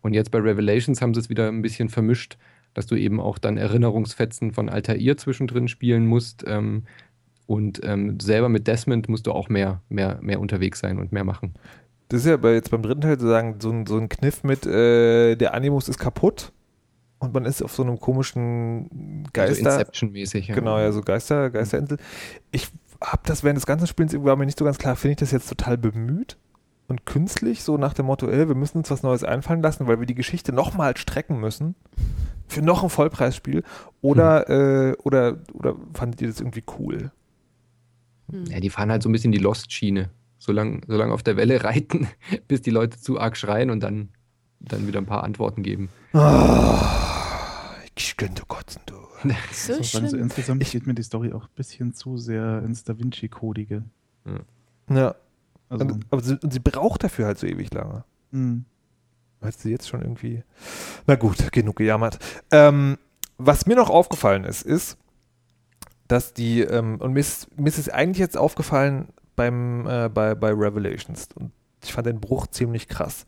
Und 0.00 0.14
jetzt 0.14 0.30
bei 0.30 0.38
Revelations 0.38 1.02
haben 1.02 1.14
sie 1.14 1.20
es 1.20 1.28
wieder 1.28 1.48
ein 1.48 1.62
bisschen 1.62 1.88
vermischt, 1.88 2.38
dass 2.74 2.86
du 2.86 2.94
eben 2.94 3.20
auch 3.20 3.38
dann 3.38 3.56
Erinnerungsfetzen 3.56 4.52
von 4.52 4.68
Altair 4.68 5.16
zwischendrin 5.16 5.68
spielen 5.68 6.06
musst. 6.06 6.44
Ähm, 6.46 6.84
und 7.46 7.80
ähm, 7.82 8.20
selber 8.20 8.48
mit 8.48 8.66
Desmond 8.66 9.08
musst 9.08 9.26
du 9.26 9.32
auch 9.32 9.48
mehr, 9.48 9.82
mehr, 9.88 10.18
mehr 10.20 10.38
unterwegs 10.38 10.80
sein 10.80 10.98
und 10.98 11.12
mehr 11.12 11.24
machen. 11.24 11.54
Das 12.08 12.20
ist 12.20 12.26
ja 12.26 12.36
bei, 12.36 12.54
jetzt 12.54 12.70
beim 12.70 12.82
dritten 12.82 13.02
Teil 13.02 13.18
sozusagen 13.18 13.60
so 13.60 13.70
ein, 13.70 13.86
so 13.86 13.98
ein 13.98 14.08
Kniff 14.08 14.42
mit, 14.42 14.66
äh, 14.66 15.36
der 15.36 15.54
Animus 15.54 15.88
ist 15.88 15.98
kaputt 15.98 16.52
und 17.18 17.34
man 17.34 17.44
ist 17.44 17.62
auf 17.62 17.74
so 17.74 17.82
einem 17.82 18.00
komischen 18.00 19.24
Also 19.24 19.30
Geister. 19.32 19.70
Inception-mäßig. 19.72 20.48
Ja. 20.48 20.54
Genau, 20.54 20.78
ja, 20.78 20.90
so 20.92 21.02
Geister, 21.02 21.50
Geisterinsel. 21.50 21.98
Ich 22.50 22.68
habe 23.02 23.22
das 23.26 23.44
während 23.44 23.58
des 23.58 23.66
ganzen 23.66 23.86
Spiels 23.86 24.12
irgendwie 24.12 24.28
war 24.28 24.36
mir 24.36 24.46
nicht 24.46 24.58
so 24.58 24.64
ganz 24.64 24.78
klar, 24.78 24.96
finde 24.96 25.12
ich 25.12 25.18
das 25.18 25.30
jetzt 25.32 25.48
total 25.48 25.76
bemüht 25.76 26.36
und 26.88 27.04
künstlich, 27.04 27.62
so 27.62 27.76
nach 27.76 27.92
dem 27.92 28.06
Motto, 28.06 28.28
ey, 28.28 28.48
wir 28.48 28.54
müssen 28.54 28.78
uns 28.78 28.90
was 28.90 29.02
Neues 29.02 29.22
einfallen 29.22 29.62
lassen, 29.62 29.86
weil 29.86 30.00
wir 30.00 30.06
die 30.06 30.14
Geschichte 30.14 30.52
nochmal 30.52 30.96
strecken 30.96 31.38
müssen 31.38 31.74
für 32.48 32.62
noch 32.62 32.82
ein 32.82 32.88
Vollpreisspiel 32.88 33.62
oder, 34.00 34.48
äh, 34.48 34.96
oder, 35.04 35.36
oder 35.52 35.76
fandet 35.92 36.22
ihr 36.22 36.28
das 36.28 36.40
irgendwie 36.40 36.64
cool? 36.78 37.10
hm. 38.30 38.46
Ja, 38.46 38.60
die 38.60 38.70
fahren 38.70 38.90
halt 38.90 39.02
so 39.02 39.08
ein 39.08 39.12
bisschen 39.12 39.32
die 39.32 39.38
Lost-Schiene. 39.38 40.10
So 40.38 40.52
lange 40.52 40.80
so 40.86 40.96
lang 40.96 41.10
auf 41.10 41.22
der 41.22 41.36
Welle 41.36 41.62
reiten, 41.64 42.08
bis 42.46 42.62
die 42.62 42.70
Leute 42.70 42.98
zu 43.00 43.18
arg 43.20 43.36
schreien 43.36 43.70
und 43.70 43.80
dann, 43.80 44.10
dann 44.60 44.86
wieder 44.86 45.00
ein 45.00 45.06
paar 45.06 45.24
Antworten 45.24 45.62
geben. 45.62 45.88
Ah, 46.12 47.74
ich 47.96 48.16
könnte 48.16 48.42
kotzen, 48.46 48.80
du. 48.86 48.94
so 49.52 49.74
So, 49.74 49.82
sagen, 49.82 49.82
so 49.82 50.16
schlimm. 50.16 50.22
insgesamt 50.24 50.64
geht 50.70 50.86
mir 50.86 50.94
die 50.94 51.02
Story 51.02 51.32
auch 51.32 51.44
ein 51.44 51.54
bisschen 51.56 51.92
zu 51.94 52.16
sehr 52.18 52.62
ins 52.64 52.84
Da 52.84 52.96
Vinci-Kodige. 52.98 53.82
Ja, 54.90 55.14
Also, 55.68 55.84
und, 55.84 56.06
aber 56.10 56.22
sie, 56.22 56.38
und 56.42 56.52
sie 56.52 56.60
braucht 56.60 57.02
dafür 57.04 57.26
halt 57.26 57.38
so 57.38 57.46
ewig 57.46 57.72
lange. 57.74 58.04
mh. 58.30 58.60
Weil 59.40 59.52
sie 59.52 59.70
jetzt 59.70 59.88
schon 59.88 60.02
irgendwie. 60.02 60.42
Na 61.06 61.14
gut, 61.14 61.52
genug 61.52 61.76
gejammert. 61.76 62.18
Ähm, 62.50 62.98
was 63.36 63.66
mir 63.66 63.76
noch 63.76 63.88
aufgefallen 63.88 64.42
ist, 64.42 64.62
ist, 64.62 64.98
dass 66.08 66.34
die, 66.34 66.60
ähm, 66.62 66.96
und 67.00 67.12
mir 67.12 67.20
ist, 67.20 67.56
mir 67.56 67.68
ist 67.68 67.78
es 67.78 67.88
eigentlich 67.88 68.18
jetzt 68.18 68.36
aufgefallen 68.36 69.08
beim, 69.38 69.86
äh, 69.86 70.10
bei, 70.12 70.34
bei 70.34 70.50
Revelations. 70.50 71.28
Und 71.34 71.52
ich 71.82 71.92
fand 71.92 72.06
den 72.06 72.20
Bruch 72.20 72.48
ziemlich 72.48 72.88
krass. 72.88 73.24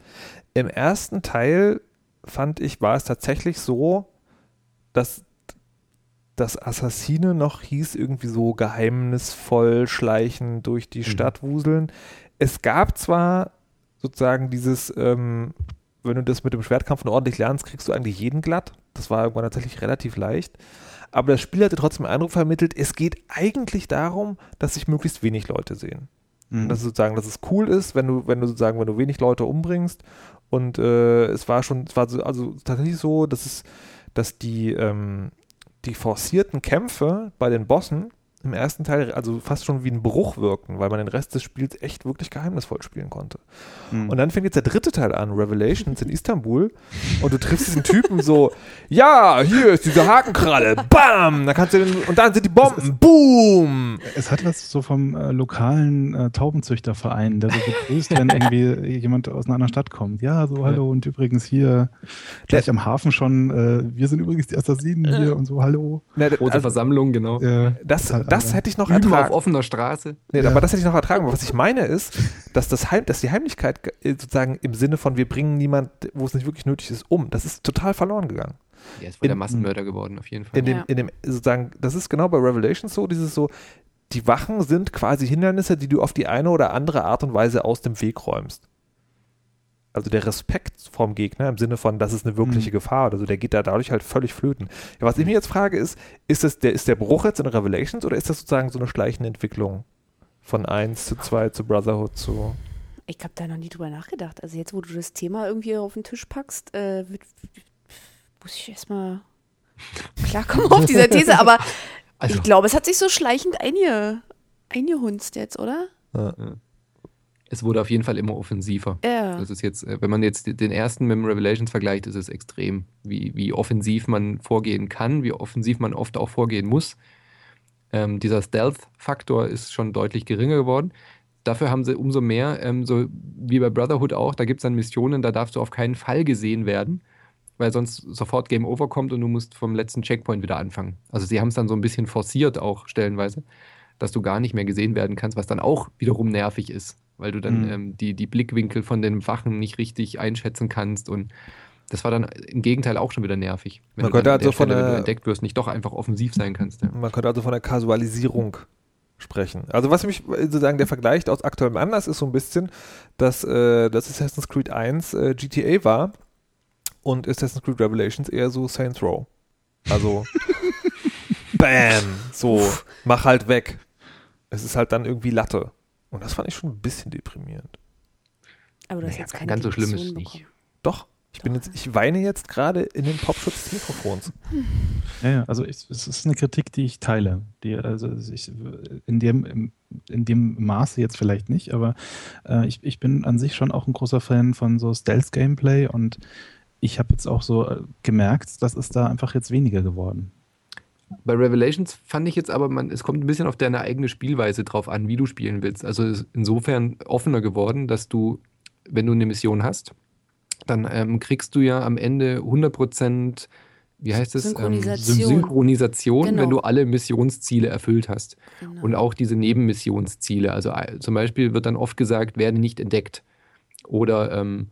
Im 0.52 0.68
ersten 0.68 1.22
Teil 1.22 1.80
fand 2.24 2.60
ich, 2.60 2.80
war 2.82 2.96
es 2.96 3.04
tatsächlich 3.04 3.58
so, 3.58 4.12
dass 4.92 5.24
das 6.36 6.60
Assassine 6.60 7.32
noch 7.34 7.62
hieß, 7.62 7.94
irgendwie 7.94 8.26
so 8.26 8.54
geheimnisvoll 8.54 9.86
schleichen 9.86 10.62
durch 10.62 10.90
die 10.90 11.00
Mhm. 11.00 11.04
Stadt 11.04 11.42
wuseln. 11.42 11.92
Es 12.38 12.60
gab 12.62 12.98
zwar 12.98 13.52
sozusagen 13.98 14.50
dieses, 14.50 14.92
ähm, 14.96 15.54
wenn 16.02 16.14
du 16.16 16.22
das 16.24 16.42
mit 16.42 16.54
dem 16.54 16.62
Schwertkampf 16.62 17.04
ordentlich 17.04 17.38
lernst, 17.38 17.66
kriegst 17.66 17.86
du 17.88 17.92
eigentlich 17.92 18.18
jeden 18.18 18.40
glatt. 18.40 18.72
Das 18.94 19.10
war 19.10 19.22
irgendwann 19.22 19.44
tatsächlich 19.44 19.80
relativ 19.82 20.16
leicht. 20.16 20.56
Aber 21.10 21.32
das 21.32 21.40
Spiel 21.40 21.64
hatte 21.64 21.76
trotzdem 21.76 22.04
den 22.04 22.12
Eindruck 22.12 22.30
vermittelt, 22.30 22.76
es 22.76 22.94
geht 22.94 23.16
eigentlich 23.28 23.88
darum, 23.88 24.36
dass 24.58 24.74
sich 24.74 24.88
möglichst 24.88 25.22
wenig 25.22 25.48
Leute 25.48 25.74
sehen. 25.74 26.08
Mhm. 26.50 26.68
Dass 26.68 26.78
es 26.78 26.84
sozusagen, 26.84 27.16
dass 27.16 27.26
es 27.26 27.40
cool 27.50 27.68
ist, 27.68 27.94
wenn 27.94 28.06
du, 28.06 28.26
wenn 28.26 28.40
du 28.40 28.46
sozusagen, 28.46 28.78
wenn 28.78 28.86
du 28.86 28.98
wenig 28.98 29.20
Leute 29.20 29.44
umbringst. 29.44 30.02
Und 30.50 30.78
äh, 30.78 31.26
es 31.26 31.48
war 31.48 31.62
schon, 31.62 31.84
es 31.88 31.96
war 31.96 32.08
so, 32.08 32.22
also 32.22 32.54
tatsächlich 32.64 32.96
so, 32.96 33.26
dass 33.26 33.46
es, 33.46 33.64
dass 34.14 34.38
die, 34.38 34.72
ähm, 34.72 35.30
die 35.84 35.94
forcierten 35.94 36.62
Kämpfe 36.62 37.32
bei 37.38 37.50
den 37.50 37.66
Bossen 37.66 38.10
im 38.42 38.54
ersten 38.54 38.84
Teil 38.84 39.12
also 39.12 39.38
fast 39.38 39.66
schon 39.66 39.84
wie 39.84 39.90
ein 39.90 40.02
Bruch 40.02 40.38
wirkten, 40.38 40.78
weil 40.78 40.88
man 40.88 40.98
den 40.98 41.08
Rest 41.08 41.34
des 41.34 41.42
Spiels 41.42 41.80
echt 41.82 42.06
wirklich 42.06 42.30
geheimnisvoll 42.30 42.82
spielen 42.82 43.10
konnte. 43.10 43.38
Mhm. 43.90 44.08
Und 44.08 44.16
dann 44.16 44.30
fängt 44.30 44.44
jetzt 44.44 44.54
der 44.54 44.62
dritte 44.62 44.92
Teil 44.92 45.14
an, 45.14 45.32
Revelations 45.32 46.00
in 46.00 46.08
Istanbul, 46.08 46.72
und 47.20 47.32
du 47.32 47.38
triffst 47.38 47.66
diesen 47.66 47.82
Typen 47.82 48.22
so, 48.22 48.52
ja, 48.88 49.42
hier 49.42 49.68
ist 49.68 49.84
diese 49.84 50.06
Hakenkralle, 50.06 50.76
bam, 50.88 51.44
dann 51.44 51.54
kannst 51.54 51.74
du 51.74 51.84
den, 51.84 51.94
und 52.04 52.16
dann 52.16 52.32
sind 52.32 52.46
die 52.46 52.50
Bomben, 52.50 52.96
boom. 52.98 53.98
Es 54.16 54.30
hat 54.30 54.42
was 54.44 54.70
so 54.70 54.80
vom 54.80 55.14
äh, 55.14 55.32
lokalen 55.32 56.14
äh, 56.14 56.30
Taubenzüchterverein, 56.30 57.40
der 57.40 57.50
so 57.50 57.58
begrüßt, 57.58 58.16
wenn 58.16 58.30
irgendwie 58.30 58.96
jemand 58.96 59.28
aus 59.28 59.46
einer 59.46 59.56
anderen 59.56 59.68
Stadt 59.68 59.90
kommt. 59.90 60.22
Ja, 60.22 60.46
so 60.46 60.64
hallo 60.64 60.88
und 60.88 61.04
übrigens 61.04 61.44
hier 61.44 61.90
gleich 62.46 62.70
am 62.70 62.86
Hafen 62.86 63.12
schon, 63.12 63.50
äh, 63.50 63.96
wir 63.96 64.08
sind 64.08 64.20
übrigens 64.20 64.46
die 64.46 64.56
Assassinen 64.56 65.14
hier 65.14 65.36
und 65.36 65.44
so, 65.44 65.62
hallo. 65.62 66.02
Ne, 66.16 66.30
Große 66.30 66.52
also, 66.52 66.62
Versammlung, 66.62 67.12
genau. 67.12 67.40
Äh, 67.40 67.72
das, 67.84 68.12
halt, 68.12 68.29
das 68.30 68.54
hätte 68.54 68.70
ich 68.70 68.78
noch 68.78 68.88
Üben 68.90 68.96
auf 69.06 69.12
ertragen. 69.12 69.34
offener 69.34 69.62
Straße. 69.62 70.16
Nee, 70.32 70.40
Ja. 70.40 70.50
aber 70.50 70.60
das 70.60 70.72
hätte 70.72 70.80
ich 70.80 70.86
noch 70.86 70.94
ertragen. 70.94 71.26
Was 71.30 71.42
ich 71.42 71.52
meine 71.52 71.82
ist, 71.86 72.18
dass, 72.52 72.68
das 72.68 72.90
Heim, 72.90 73.04
dass 73.06 73.20
die 73.20 73.30
Heimlichkeit 73.30 73.80
äh, 74.04 74.10
sozusagen 74.10 74.58
im 74.62 74.74
Sinne 74.74 74.96
von, 74.96 75.16
wir 75.16 75.28
bringen 75.28 75.58
niemand, 75.58 75.90
wo 76.14 76.24
es 76.24 76.34
nicht 76.34 76.46
wirklich 76.46 76.66
nötig 76.66 76.90
ist, 76.90 77.04
um, 77.08 77.28
das 77.30 77.44
ist 77.44 77.64
total 77.64 77.94
verloren 77.94 78.28
gegangen. 78.28 78.54
Er 79.02 79.08
ist 79.10 79.18
voll 79.18 79.28
der 79.28 79.36
Massenmörder 79.36 79.84
geworden, 79.84 80.18
auf 80.18 80.26
jeden 80.28 80.46
Fall. 80.46 80.58
In 80.58 80.64
dem, 80.64 80.76
Ja. 80.78 80.84
in 80.86 80.96
dem, 80.96 81.10
sozusagen, 81.22 81.70
das 81.78 81.94
ist 81.94 82.08
genau 82.08 82.28
bei 82.28 82.38
Revelations 82.38 82.94
so, 82.94 83.06
dieses 83.06 83.34
so, 83.34 83.50
die 84.12 84.26
Wachen 84.26 84.62
sind 84.62 84.92
quasi 84.92 85.26
Hindernisse, 85.26 85.76
die 85.76 85.86
du 85.86 86.00
auf 86.00 86.12
die 86.14 86.26
eine 86.26 86.50
oder 86.50 86.72
andere 86.72 87.04
Art 87.04 87.22
und 87.22 87.34
Weise 87.34 87.64
aus 87.64 87.82
dem 87.82 88.00
Weg 88.00 88.26
räumst. 88.26 88.68
Also 89.92 90.08
der 90.08 90.24
Respekt 90.24 90.88
vom 90.92 91.14
Gegner 91.16 91.48
im 91.48 91.58
Sinne 91.58 91.76
von, 91.76 91.98
das 91.98 92.12
ist 92.12 92.24
eine 92.24 92.36
wirkliche 92.36 92.70
Mhm. 92.70 92.74
Gefahr 92.74 93.06
oder 93.08 93.18
so, 93.18 93.26
der 93.26 93.38
geht 93.38 93.54
da 93.54 93.62
dadurch 93.62 93.90
halt 93.90 94.02
völlig 94.04 94.32
flöten. 94.32 94.68
Ja, 95.00 95.06
was 95.06 95.18
ich 95.18 95.26
mir 95.26 95.32
jetzt 95.32 95.48
frage 95.48 95.78
ist, 95.78 95.98
ist 96.28 96.44
das 96.44 96.58
der, 96.60 96.72
ist 96.72 96.86
der 96.86 96.94
Bruch 96.94 97.24
jetzt 97.24 97.40
in 97.40 97.46
Revelations 97.46 98.04
oder 98.04 98.16
ist 98.16 98.30
das 98.30 98.38
sozusagen 98.40 98.70
so 98.70 98.78
eine 98.78 98.86
schleichende 98.86 99.26
Entwicklung 99.26 99.84
von 100.42 100.64
1 100.64 101.06
zu 101.06 101.16
2 101.16 101.48
zu 101.50 101.64
Brotherhood 101.64 102.16
zu. 102.16 102.54
Ich 103.06 103.18
habe 103.22 103.32
da 103.34 103.48
noch 103.48 103.56
nie 103.56 103.68
drüber 103.68 103.90
nachgedacht. 103.90 104.42
Also 104.44 104.56
jetzt, 104.56 104.72
wo 104.72 104.80
du 104.80 104.94
das 104.94 105.12
Thema 105.12 105.48
irgendwie 105.48 105.76
auf 105.76 105.94
den 105.94 106.04
Tisch 106.04 106.24
packst, 106.26 106.72
äh, 106.74 107.08
wird, 107.10 107.22
muss 108.42 108.54
ich 108.54 108.68
erstmal 108.68 109.20
klarkommen 110.28 110.70
auf 110.70 110.84
dieser 110.86 111.08
These. 111.10 111.38
Aber 111.38 111.58
Also, 112.18 112.34
ich 112.36 112.42
glaube, 112.42 112.66
es 112.66 112.74
hat 112.74 112.84
sich 112.84 112.98
so 112.98 113.08
schleichend 113.08 113.60
einge, 113.62 114.22
eingehunzt 114.68 115.36
jetzt, 115.36 115.58
oder? 115.58 115.88
Es 117.52 117.64
wurde 117.64 117.80
auf 117.80 117.90
jeden 117.90 118.04
Fall 118.04 118.16
immer 118.16 118.36
offensiver. 118.36 118.98
Ja. 119.04 119.36
Das 119.36 119.50
ist 119.50 119.60
jetzt, 119.60 119.82
äh, 119.82 120.00
wenn 120.00 120.08
man 120.08 120.22
jetzt 120.22 120.46
den 120.46 120.70
ersten 120.70 121.06
mit 121.06 121.16
dem 121.16 121.24
Revelations 121.24 121.70
vergleicht, 121.70 122.06
ist 122.06 122.14
es 122.14 122.28
extrem, 122.28 122.84
wie, 123.02 123.32
wie 123.34 123.52
offensiv 123.52 124.06
man 124.06 124.38
vorgehen 124.38 124.88
kann, 124.88 125.24
wie 125.24 125.32
offensiv 125.32 125.80
man 125.80 125.92
oft 125.92 126.16
auch 126.16 126.28
vorgehen 126.28 126.66
muss. 126.66 126.96
Ähm, 127.92 128.20
dieser 128.20 128.40
Stealth-Faktor 128.40 129.48
ist 129.48 129.72
schon 129.72 129.92
deutlich 129.92 130.24
geringer 130.24 130.56
geworden. 130.56 130.92
Dafür 131.42 131.70
haben 131.70 131.84
sie 131.84 131.96
umso 131.96 132.20
mehr, 132.20 132.62
ähm, 132.62 132.86
so 132.86 133.06
wie 133.10 133.58
bei 133.58 133.68
Brotherhood 133.68 134.12
auch, 134.12 134.36
da 134.36 134.44
gibt 134.44 134.60
es 134.60 134.62
dann 134.62 134.74
Missionen, 134.74 135.20
da 135.20 135.32
darfst 135.32 135.56
du 135.56 135.60
auf 135.60 135.70
keinen 135.70 135.96
Fall 135.96 136.22
gesehen 136.22 136.66
werden, 136.66 137.02
weil 137.58 137.72
sonst 137.72 137.96
sofort 137.96 138.48
Game 138.48 138.64
Over 138.64 138.88
kommt 138.88 139.12
und 139.12 139.20
du 139.20 139.26
musst 139.26 139.56
vom 139.56 139.74
letzten 139.74 140.02
Checkpoint 140.02 140.42
wieder 140.42 140.58
anfangen. 140.58 140.98
Also 141.10 141.26
sie 141.26 141.40
haben 141.40 141.48
es 141.48 141.54
dann 141.54 141.66
so 141.66 141.74
ein 141.74 141.80
bisschen 141.80 142.06
forciert 142.06 142.58
auch 142.58 142.86
stellenweise, 142.86 143.42
dass 143.98 144.12
du 144.12 144.22
gar 144.22 144.38
nicht 144.38 144.54
mehr 144.54 144.64
gesehen 144.64 144.94
werden 144.94 145.16
kannst, 145.16 145.36
was 145.36 145.48
dann 145.48 145.58
auch 145.58 145.88
wiederum 145.98 146.28
nervig 146.28 146.70
ist, 146.70 146.96
weil 147.20 147.32
du 147.32 147.40
dann 147.40 147.62
Mhm. 147.62 147.70
ähm, 147.70 147.96
die, 147.96 148.14
die 148.14 148.26
Blickwinkel 148.26 148.82
von 148.82 149.02
den 149.02 149.26
Wachen 149.26 149.58
nicht 149.58 149.78
richtig 149.78 150.18
einschätzen 150.20 150.68
kannst 150.68 151.08
und 151.08 151.32
das 151.88 152.04
war 152.04 152.10
dann 152.12 152.24
im 152.24 152.62
Gegenteil 152.62 152.96
auch 152.96 153.10
schon 153.12 153.24
wieder 153.24 153.36
nervig. 153.36 153.82
Wenn 153.96 154.04
Man 154.04 154.12
du 154.12 154.18
dann 154.18 154.24
könnte 154.24 154.46
also 154.46 154.52
von 154.52 154.68
Stelle, 154.68 154.86
der- 154.88 154.96
entdeckt 154.98 155.26
wirst, 155.26 155.42
nicht 155.42 155.56
doch 155.58 155.66
einfach 155.68 155.92
offensiv 155.92 156.34
sein 156.34 156.54
kannst. 156.54 156.82
Ja. 156.82 156.90
Man 156.92 157.10
könnte 157.10 157.28
also 157.28 157.42
von 157.42 157.50
der 157.52 157.60
Kasualisierung 157.60 158.56
sprechen. 159.18 159.64
Also 159.70 159.90
was 159.90 160.06
mich 160.06 160.22
sozusagen 160.26 160.78
der 160.78 160.86
Vergleich 160.86 161.28
aus 161.28 161.42
aktuellem 161.42 161.76
Anlass 161.76 162.06
ist 162.08 162.18
so 162.18 162.26
ein 162.26 162.32
bisschen, 162.32 162.70
dass 163.16 163.42
äh, 163.44 163.90
das 163.90 164.08
Assassin's 164.08 164.48
Creed 164.48 164.70
1 164.70 165.14
äh, 165.14 165.34
GTA 165.34 165.84
war 165.84 166.12
und 167.02 167.28
Assassin's 167.28 167.62
Creed 167.62 167.80
Revelations 167.80 168.28
eher 168.28 168.50
so 168.50 168.66
Saints 168.68 169.02
Row. 169.02 169.26
Also 169.90 170.24
Bam, 171.58 172.04
so 172.32 172.62
mach 173.04 173.24
halt 173.24 173.48
weg. 173.48 173.78
Es 174.48 174.64
ist 174.64 174.76
halt 174.76 174.92
dann 174.92 175.04
irgendwie 175.04 175.30
Latte. 175.30 175.72
Und 176.10 176.22
das 176.22 176.34
fand 176.34 176.48
ich 176.48 176.54
schon 176.54 176.70
ein 176.70 176.78
bisschen 176.80 177.10
deprimierend. 177.10 177.78
Aber 178.88 179.00
du 179.00 179.06
hast 179.06 179.14
Naja, 179.14 179.24
jetzt 179.24 179.34
keine 179.34 179.48
ganz 179.48 179.62
so 179.62 179.70
schlimm 179.70 179.94
ist 179.94 180.04
es 180.04 180.12
nicht. 180.12 180.46
Doch, 180.82 181.06
ich 181.32 181.42
bin 181.42 181.54
jetzt, 181.54 181.70
ich 181.74 181.94
weine 181.94 182.18
jetzt 182.18 182.48
gerade 182.48 182.82
in 182.82 183.04
den 183.04 183.16
Popschutz 183.16 183.64
des 183.64 183.72
Mikrofons. 183.74 184.32
Ja, 185.22 185.30
ja, 185.30 185.44
also 185.46 185.64
ich, 185.64 185.88
es 185.88 186.08
ist 186.08 186.26
eine 186.26 186.34
Kritik, 186.34 186.72
die 186.72 186.84
ich 186.84 186.98
teile. 186.98 187.42
Die, 187.62 187.76
also 187.76 188.12
ich, 188.32 188.50
in, 189.06 189.20
dem, 189.20 189.70
in 190.08 190.24
dem 190.24 190.64
Maße 190.64 191.00
jetzt 191.00 191.16
vielleicht 191.16 191.48
nicht, 191.48 191.72
aber 191.72 191.94
äh, 192.48 192.66
ich, 192.66 192.82
ich 192.82 192.98
bin 192.98 193.24
an 193.24 193.38
sich 193.38 193.54
schon 193.54 193.70
auch 193.70 193.86
ein 193.86 193.92
großer 193.92 194.20
Fan 194.20 194.54
von 194.54 194.78
so 194.78 194.92
Stealth-Gameplay 194.92 195.86
und 195.86 196.18
ich 196.80 196.98
habe 196.98 197.12
jetzt 197.12 197.26
auch 197.26 197.42
so 197.42 197.68
äh, 197.68 197.82
gemerkt, 198.02 198.60
das 198.62 198.74
ist 198.74 198.96
da 198.96 199.06
einfach 199.06 199.34
jetzt 199.34 199.50
weniger 199.50 199.82
geworden. 199.82 200.32
Bei 201.24 201.34
Revelations 201.34 201.98
fand 202.04 202.28
ich 202.28 202.36
jetzt 202.36 202.50
aber, 202.50 202.68
man, 202.68 202.90
es 202.90 203.02
kommt 203.02 203.22
ein 203.22 203.26
bisschen 203.26 203.46
auf 203.46 203.56
deine 203.56 203.80
eigene 203.80 204.08
Spielweise 204.08 204.62
drauf 204.64 204.88
an, 204.88 205.08
wie 205.08 205.16
du 205.16 205.26
spielen 205.26 205.62
willst. 205.62 205.84
Also 205.84 206.04
ist 206.04 206.26
insofern 206.32 206.96
offener 207.04 207.40
geworden, 207.40 207.88
dass 207.88 208.08
du, 208.08 208.40
wenn 208.88 209.06
du 209.06 209.12
eine 209.12 209.26
Mission 209.26 209.62
hast, 209.62 209.92
dann 210.66 210.88
ähm, 210.90 211.18
kriegst 211.18 211.54
du 211.54 211.60
ja 211.60 211.82
am 211.82 211.96
Ende 211.96 212.38
100%, 212.38 213.48
wie 213.98 214.14
heißt 214.14 214.34
es? 214.36 214.44
Synchronisation. 214.44 215.18
Ähm, 215.18 215.26
Synchronisation, 215.26 216.24
Genau. 216.26 216.42
wenn 216.42 216.50
du 216.50 216.60
alle 216.60 216.86
Missionsziele 216.86 217.68
erfüllt 217.68 218.08
hast. 218.08 218.36
Genau. 218.60 218.82
Und 218.82 218.94
auch 218.94 219.12
diese 219.14 219.36
Nebenmissionsziele. 219.36 220.52
Also 220.52 220.70
äh, 220.70 220.98
zum 221.00 221.14
Beispiel 221.14 221.54
wird 221.54 221.66
dann 221.66 221.76
oft 221.76 221.96
gesagt, 221.96 222.36
werde 222.38 222.58
nicht 222.58 222.78
entdeckt. 222.78 223.24
Oder 223.88 224.30
ähm, 224.32 224.68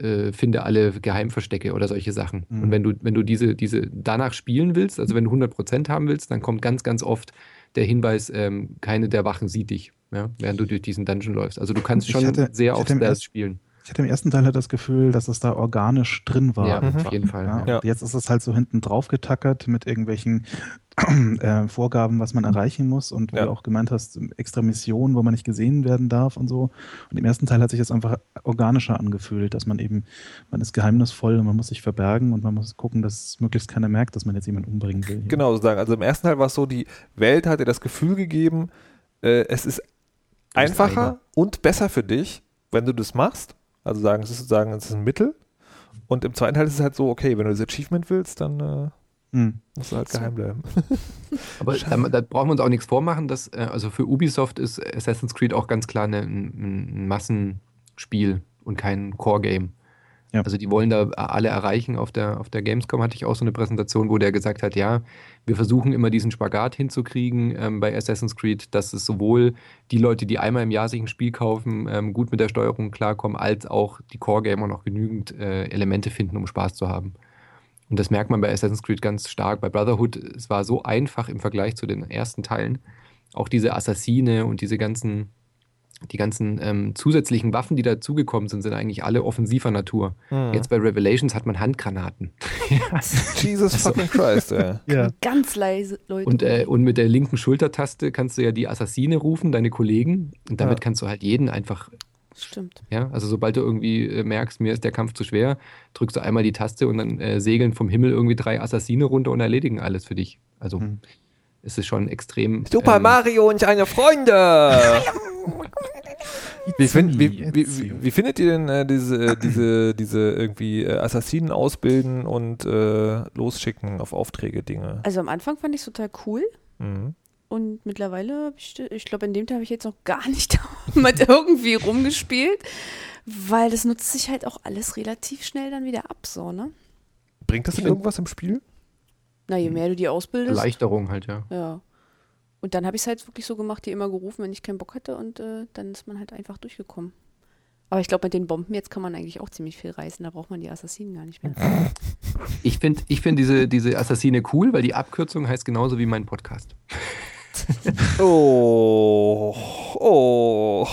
äh, 0.00 0.32
finde 0.32 0.62
alle 0.64 0.92
Geheimverstecke 0.92 1.72
oder 1.72 1.88
solche 1.88 2.12
Sachen. 2.12 2.46
Mhm. 2.48 2.62
Und 2.62 2.70
wenn 2.70 2.82
du, 2.82 2.92
wenn 3.02 3.14
du 3.14 3.22
diese, 3.22 3.54
diese 3.54 3.82
danach 3.92 4.32
spielen 4.32 4.74
willst, 4.74 4.98
also 5.00 5.14
wenn 5.14 5.24
du 5.24 5.30
100% 5.30 5.88
haben 5.88 6.08
willst, 6.08 6.30
dann 6.30 6.40
kommt 6.40 6.62
ganz, 6.62 6.82
ganz 6.82 7.02
oft 7.02 7.32
der 7.74 7.84
Hinweis, 7.84 8.30
ähm, 8.34 8.76
keine 8.80 9.08
der 9.08 9.24
Wachen 9.24 9.48
sieht 9.48 9.70
dich, 9.70 9.92
ja, 10.12 10.30
während 10.38 10.58
du 10.58 10.66
durch 10.66 10.82
diesen 10.82 11.04
Dungeon 11.04 11.34
läufst. 11.34 11.58
Also 11.60 11.72
du 11.74 11.80
kannst 11.82 12.10
schon 12.10 12.26
hatte- 12.26 12.48
sehr 12.52 12.74
auf 12.76 12.88
Stealth 12.88 13.22
spielen. 13.22 13.60
Ich 13.84 13.90
hatte 13.90 14.02
im 14.02 14.08
ersten 14.08 14.30
Teil 14.30 14.44
halt 14.44 14.54
das 14.56 14.68
Gefühl, 14.68 15.10
dass 15.10 15.26
es 15.28 15.40
da 15.40 15.52
organisch 15.54 16.24
drin 16.24 16.54
war. 16.56 16.68
Ja, 16.68 16.80
Mhm. 16.80 16.96
auf 16.96 17.12
jeden 17.12 17.26
Fall. 17.26 17.46
Ja, 17.46 17.64
Ja. 17.66 17.80
Jetzt 17.82 18.02
ist 18.02 18.14
es 18.14 18.28
halt 18.30 18.42
so 18.42 18.54
hinten 18.54 18.80
drauf 18.80 19.08
getackert 19.08 19.66
mit 19.68 19.86
irgendwelchen 19.86 20.46
äh, 21.40 21.66
Vorgaben, 21.66 22.20
was 22.20 22.34
man 22.34 22.44
erreichen 22.44 22.86
muss 22.88 23.10
und 23.10 23.32
wie 23.32 23.36
Ja. 23.36 23.44
du 23.46 23.50
auch 23.50 23.62
gemeint 23.62 23.90
hast, 23.90 24.18
extra 24.36 24.60
Missionen, 24.60 25.14
wo 25.14 25.22
man 25.22 25.32
nicht 25.32 25.44
gesehen 25.44 25.84
werden 25.84 26.08
darf 26.10 26.36
und 26.36 26.46
so. 26.48 26.70
Und 27.10 27.16
im 27.18 27.24
ersten 27.24 27.46
Teil 27.46 27.62
hat 27.62 27.70
sich 27.70 27.78
das 27.78 27.90
einfach 27.90 28.18
organischer 28.42 29.00
angefühlt, 29.00 29.54
dass 29.54 29.66
man 29.66 29.78
eben, 29.78 30.04
man 30.50 30.60
ist 30.60 30.72
geheimnisvoll 30.74 31.38
und 31.38 31.46
man 31.46 31.56
muss 31.56 31.68
sich 31.68 31.80
verbergen 31.80 32.32
und 32.34 32.42
man 32.44 32.54
muss 32.54 32.76
gucken, 32.76 33.00
dass 33.02 33.40
möglichst 33.40 33.68
keiner 33.68 33.88
merkt, 33.88 34.14
dass 34.14 34.26
man 34.26 34.34
jetzt 34.34 34.46
jemanden 34.46 34.72
umbringen 34.72 35.06
will. 35.08 35.22
Genau, 35.26 35.52
sozusagen. 35.52 35.78
Also 35.80 35.94
im 35.94 36.02
ersten 36.02 36.26
Teil 36.26 36.38
war 36.38 36.46
es 36.46 36.54
so, 36.54 36.66
die 36.66 36.86
Welt 37.16 37.46
hat 37.46 37.60
dir 37.60 37.64
das 37.64 37.80
Gefühl 37.80 38.14
gegeben, 38.14 38.68
äh, 39.22 39.46
es 39.48 39.64
ist 39.64 39.80
einfacher 40.54 41.20
und 41.34 41.62
besser 41.62 41.88
für 41.88 42.02
dich, 42.02 42.42
wenn 42.72 42.84
du 42.84 42.92
das 42.92 43.14
machst. 43.14 43.54
Also 43.84 44.00
sagen, 44.00 44.22
es 44.22 44.30
ist 44.30 44.38
sozusagen, 44.38 44.72
es 44.72 44.86
ist 44.86 44.94
ein 44.94 45.04
Mittel. 45.04 45.34
Und 46.06 46.24
im 46.24 46.34
zweiten 46.34 46.54
Teil 46.54 46.66
ist 46.66 46.74
es 46.74 46.80
halt 46.80 46.94
so, 46.94 47.08
okay, 47.08 47.38
wenn 47.38 47.44
du 47.44 47.50
das 47.50 47.60
Achievement 47.60 48.10
willst, 48.10 48.40
dann 48.40 48.60
äh, 48.60 48.90
Hm. 49.32 49.60
musst 49.76 49.92
du 49.92 49.96
halt 49.96 50.08
So. 50.08 50.18
geheim 50.18 50.34
bleiben. 50.34 50.62
Aber 51.60 51.76
da, 51.78 51.96
da 52.08 52.20
brauchen 52.20 52.48
wir 52.48 52.52
uns 52.52 52.60
auch 52.60 52.68
nichts 52.68 52.86
vormachen. 52.86 53.28
Dass, 53.28 53.48
äh, 53.48 53.68
also 53.70 53.90
für 53.90 54.06
Ubisoft 54.06 54.58
ist 54.58 54.84
Assassin's 54.94 55.34
Creed 55.34 55.54
auch 55.54 55.66
ganz 55.68 55.86
klar 55.86 56.04
eine, 56.04 56.18
ein, 56.20 57.04
ein 57.04 57.08
Massenspiel 57.08 58.42
und 58.64 58.76
kein 58.76 59.16
Core-Game. 59.16 59.72
Ja. 60.32 60.42
Also 60.42 60.56
die 60.56 60.70
wollen 60.70 60.90
da 60.90 61.08
alle 61.10 61.48
erreichen. 61.48 61.96
Auf 61.96 62.12
der, 62.12 62.40
auf 62.40 62.48
der 62.48 62.62
Gamescom 62.62 63.02
hatte 63.02 63.16
ich 63.16 63.24
auch 63.24 63.34
so 63.34 63.44
eine 63.44 63.52
Präsentation, 63.52 64.10
wo 64.10 64.18
der 64.18 64.30
gesagt 64.30 64.62
hat, 64.62 64.76
ja, 64.76 65.02
wir 65.44 65.56
versuchen 65.56 65.92
immer 65.92 66.10
diesen 66.10 66.30
Spagat 66.30 66.76
hinzukriegen 66.76 67.54
ähm, 67.56 67.80
bei 67.80 67.96
Assassin's 67.96 68.36
Creed, 68.36 68.72
dass 68.74 68.92
es 68.92 69.04
sowohl 69.04 69.54
die 69.90 69.98
Leute, 69.98 70.26
die 70.26 70.38
einmal 70.38 70.62
im 70.62 70.70
Jahr 70.70 70.88
sich 70.88 71.00
ein 71.00 71.08
Spiel 71.08 71.32
kaufen, 71.32 71.88
ähm, 71.90 72.12
gut 72.12 72.30
mit 72.30 72.38
der 72.38 72.48
Steuerung 72.48 72.92
klarkommen, 72.92 73.36
als 73.36 73.66
auch 73.66 74.00
die 74.12 74.18
Core-Gamer 74.18 74.68
noch 74.68 74.84
genügend 74.84 75.36
äh, 75.36 75.64
Elemente 75.64 76.10
finden, 76.10 76.36
um 76.36 76.46
Spaß 76.46 76.74
zu 76.74 76.88
haben. 76.88 77.14
Und 77.88 77.98
das 77.98 78.10
merkt 78.10 78.30
man 78.30 78.40
bei 78.40 78.52
Assassin's 78.52 78.84
Creed 78.84 79.02
ganz 79.02 79.28
stark. 79.28 79.60
Bei 79.60 79.68
Brotherhood, 79.68 80.14
es 80.14 80.48
war 80.48 80.62
so 80.62 80.84
einfach 80.84 81.28
im 81.28 81.40
Vergleich 81.40 81.74
zu 81.74 81.86
den 81.86 82.08
ersten 82.08 82.44
Teilen. 82.44 82.78
Auch 83.34 83.48
diese 83.48 83.74
Assassine 83.74 84.46
und 84.46 84.60
diese 84.60 84.78
ganzen 84.78 85.30
die 86.10 86.16
ganzen 86.16 86.58
ähm, 86.62 86.94
zusätzlichen 86.94 87.52
Waffen, 87.52 87.76
die 87.76 87.82
dazugekommen 87.82 88.48
sind, 88.48 88.62
sind 88.62 88.72
eigentlich 88.72 89.04
alle 89.04 89.22
offensiver 89.22 89.70
Natur. 89.70 90.14
Hm. 90.30 90.54
Jetzt 90.54 90.70
bei 90.70 90.76
Revelations 90.76 91.34
hat 91.34 91.44
man 91.46 91.60
Handgranaten. 91.60 92.32
Jesus 93.36 93.76
fucking 93.76 94.08
Christ, 94.08 94.52
ey. 94.52 94.74
Ja. 94.86 95.08
Ganz 95.20 95.56
leise, 95.56 96.00
Leute. 96.08 96.26
Und, 96.28 96.42
äh, 96.42 96.64
und 96.66 96.82
mit 96.82 96.96
der 96.96 97.08
linken 97.08 97.36
Schultertaste 97.36 98.12
kannst 98.12 98.38
du 98.38 98.42
ja 98.42 98.50
die 98.52 98.66
Assassine 98.66 99.16
rufen, 99.18 99.52
deine 99.52 99.68
Kollegen. 99.70 100.32
Und 100.48 100.60
damit 100.60 100.78
Ja. 100.78 100.82
kannst 100.84 101.02
du 101.02 101.06
halt 101.08 101.22
jeden 101.22 101.48
einfach, 101.50 101.90
Stimmt. 102.34 102.82
ja, 102.90 103.10
also 103.12 103.26
sobald 103.26 103.56
du 103.56 103.60
irgendwie 103.60 104.06
äh, 104.06 104.24
merkst, 104.24 104.60
mir 104.60 104.72
ist 104.72 104.84
der 104.84 104.92
Kampf 104.92 105.12
zu 105.12 105.22
schwer, 105.24 105.58
drückst 105.94 106.16
du 106.16 106.20
einmal 106.20 106.42
die 106.42 106.52
Taste 106.52 106.88
und 106.88 106.96
dann 106.98 107.20
äh, 107.20 107.40
segeln 107.40 107.74
vom 107.74 107.88
Himmel 107.90 108.10
irgendwie 108.10 108.36
drei 108.36 108.60
Assassine 108.60 109.04
runter 109.04 109.30
und 109.32 109.40
erledigen 109.40 109.80
alles 109.80 110.06
für 110.06 110.14
dich. 110.14 110.38
Also 110.58 110.80
Hm. 110.80 111.00
es 111.62 111.76
ist 111.76 111.86
schon 111.86 112.08
extrem. 112.08 112.64
Super 112.64 112.96
ähm, 112.96 113.02
Mario 113.02 113.48
und 113.50 113.60
seine 113.60 113.84
Freunde. 113.84 114.32
Wie, 116.78 116.88
find, 116.88 117.18
wie, 117.18 117.52
wie, 117.54 117.66
wie, 117.66 118.02
wie 118.02 118.10
findet 118.10 118.38
ihr 118.38 118.52
denn 118.52 118.68
äh, 118.68 118.86
diese, 118.86 119.36
diese, 119.36 119.94
diese 119.94 120.32
irgendwie 120.32 120.84
äh, 120.84 120.98
Assassinen 120.98 121.50
ausbilden 121.50 122.26
und 122.26 122.64
äh, 122.64 123.24
losschicken 123.34 124.00
auf 124.00 124.12
Aufträge 124.12 124.62
Dinge? 124.62 125.00
Also 125.02 125.20
am 125.20 125.28
Anfang 125.28 125.56
fand 125.56 125.74
ich 125.74 125.80
es 125.80 125.86
total 125.86 126.10
cool. 126.26 126.42
Mhm. 126.78 127.14
Und 127.48 127.84
mittlerweile 127.84 128.46
habe 128.46 128.54
ich, 128.58 128.78
ich 128.78 129.04
glaube, 129.04 129.26
in 129.26 129.34
dem 129.34 129.46
Teil 129.46 129.56
habe 129.56 129.64
ich 129.64 129.70
jetzt 129.70 129.84
noch 129.84 129.96
gar 130.04 130.28
nicht 130.28 130.58
damit 130.94 131.20
irgendwie 131.28 131.74
rumgespielt, 131.74 132.62
weil 133.26 133.70
das 133.70 133.84
nutzt 133.84 134.12
sich 134.12 134.30
halt 134.30 134.46
auch 134.46 134.58
alles 134.62 134.96
relativ 134.96 135.44
schnell 135.44 135.70
dann 135.70 135.84
wieder 135.84 136.10
ab, 136.10 136.26
so, 136.26 136.52
ne? 136.52 136.70
Bringt 137.46 137.66
das 137.66 137.74
denn 137.74 137.86
irgendwas 137.86 138.18
im 138.18 138.26
Spiel? 138.26 138.62
Na, 139.48 139.56
je 139.56 139.70
mehr 139.70 139.88
du 139.88 139.96
die 139.96 140.08
ausbildest. 140.08 140.56
Erleichterung 140.56 141.10
halt, 141.10 141.26
ja. 141.26 141.44
Ja. 141.50 141.80
Und 142.60 142.74
dann 142.74 142.86
habe 142.86 142.96
ich 142.96 143.02
es 143.02 143.06
halt 143.06 143.26
wirklich 143.26 143.46
so 143.46 143.56
gemacht, 143.56 143.86
die 143.86 143.90
immer 143.90 144.08
gerufen, 144.08 144.42
wenn 144.42 144.52
ich 144.52 144.62
keinen 144.62 144.78
Bock 144.78 144.94
hatte 144.94 145.16
und 145.16 145.40
äh, 145.40 145.66
dann 145.72 145.92
ist 145.92 146.06
man 146.06 146.18
halt 146.18 146.32
einfach 146.32 146.58
durchgekommen. 146.58 147.12
Aber 147.88 148.00
ich 148.00 148.06
glaube, 148.06 148.26
mit 148.26 148.34
den 148.34 148.46
Bomben 148.46 148.72
jetzt 148.72 148.90
kann 148.90 149.02
man 149.02 149.14
eigentlich 149.14 149.40
auch 149.40 149.50
ziemlich 149.50 149.76
viel 149.76 149.90
reißen, 149.90 150.22
da 150.22 150.30
braucht 150.30 150.50
man 150.50 150.60
die 150.60 150.70
Assassinen 150.70 151.14
gar 151.14 151.26
nicht 151.26 151.42
mehr. 151.42 151.54
Ich 152.62 152.78
finde 152.78 153.02
ich 153.08 153.20
find 153.20 153.38
diese, 153.38 153.68
diese 153.68 153.98
Assassine 153.98 154.42
cool, 154.52 154.72
weil 154.72 154.80
die 154.80 154.94
Abkürzung 154.94 155.46
heißt 155.46 155.64
genauso 155.64 155.98
wie 155.98 156.06
mein 156.06 156.26
Podcast. 156.26 156.74
Oh, 158.18 159.54
oh. 159.98 160.86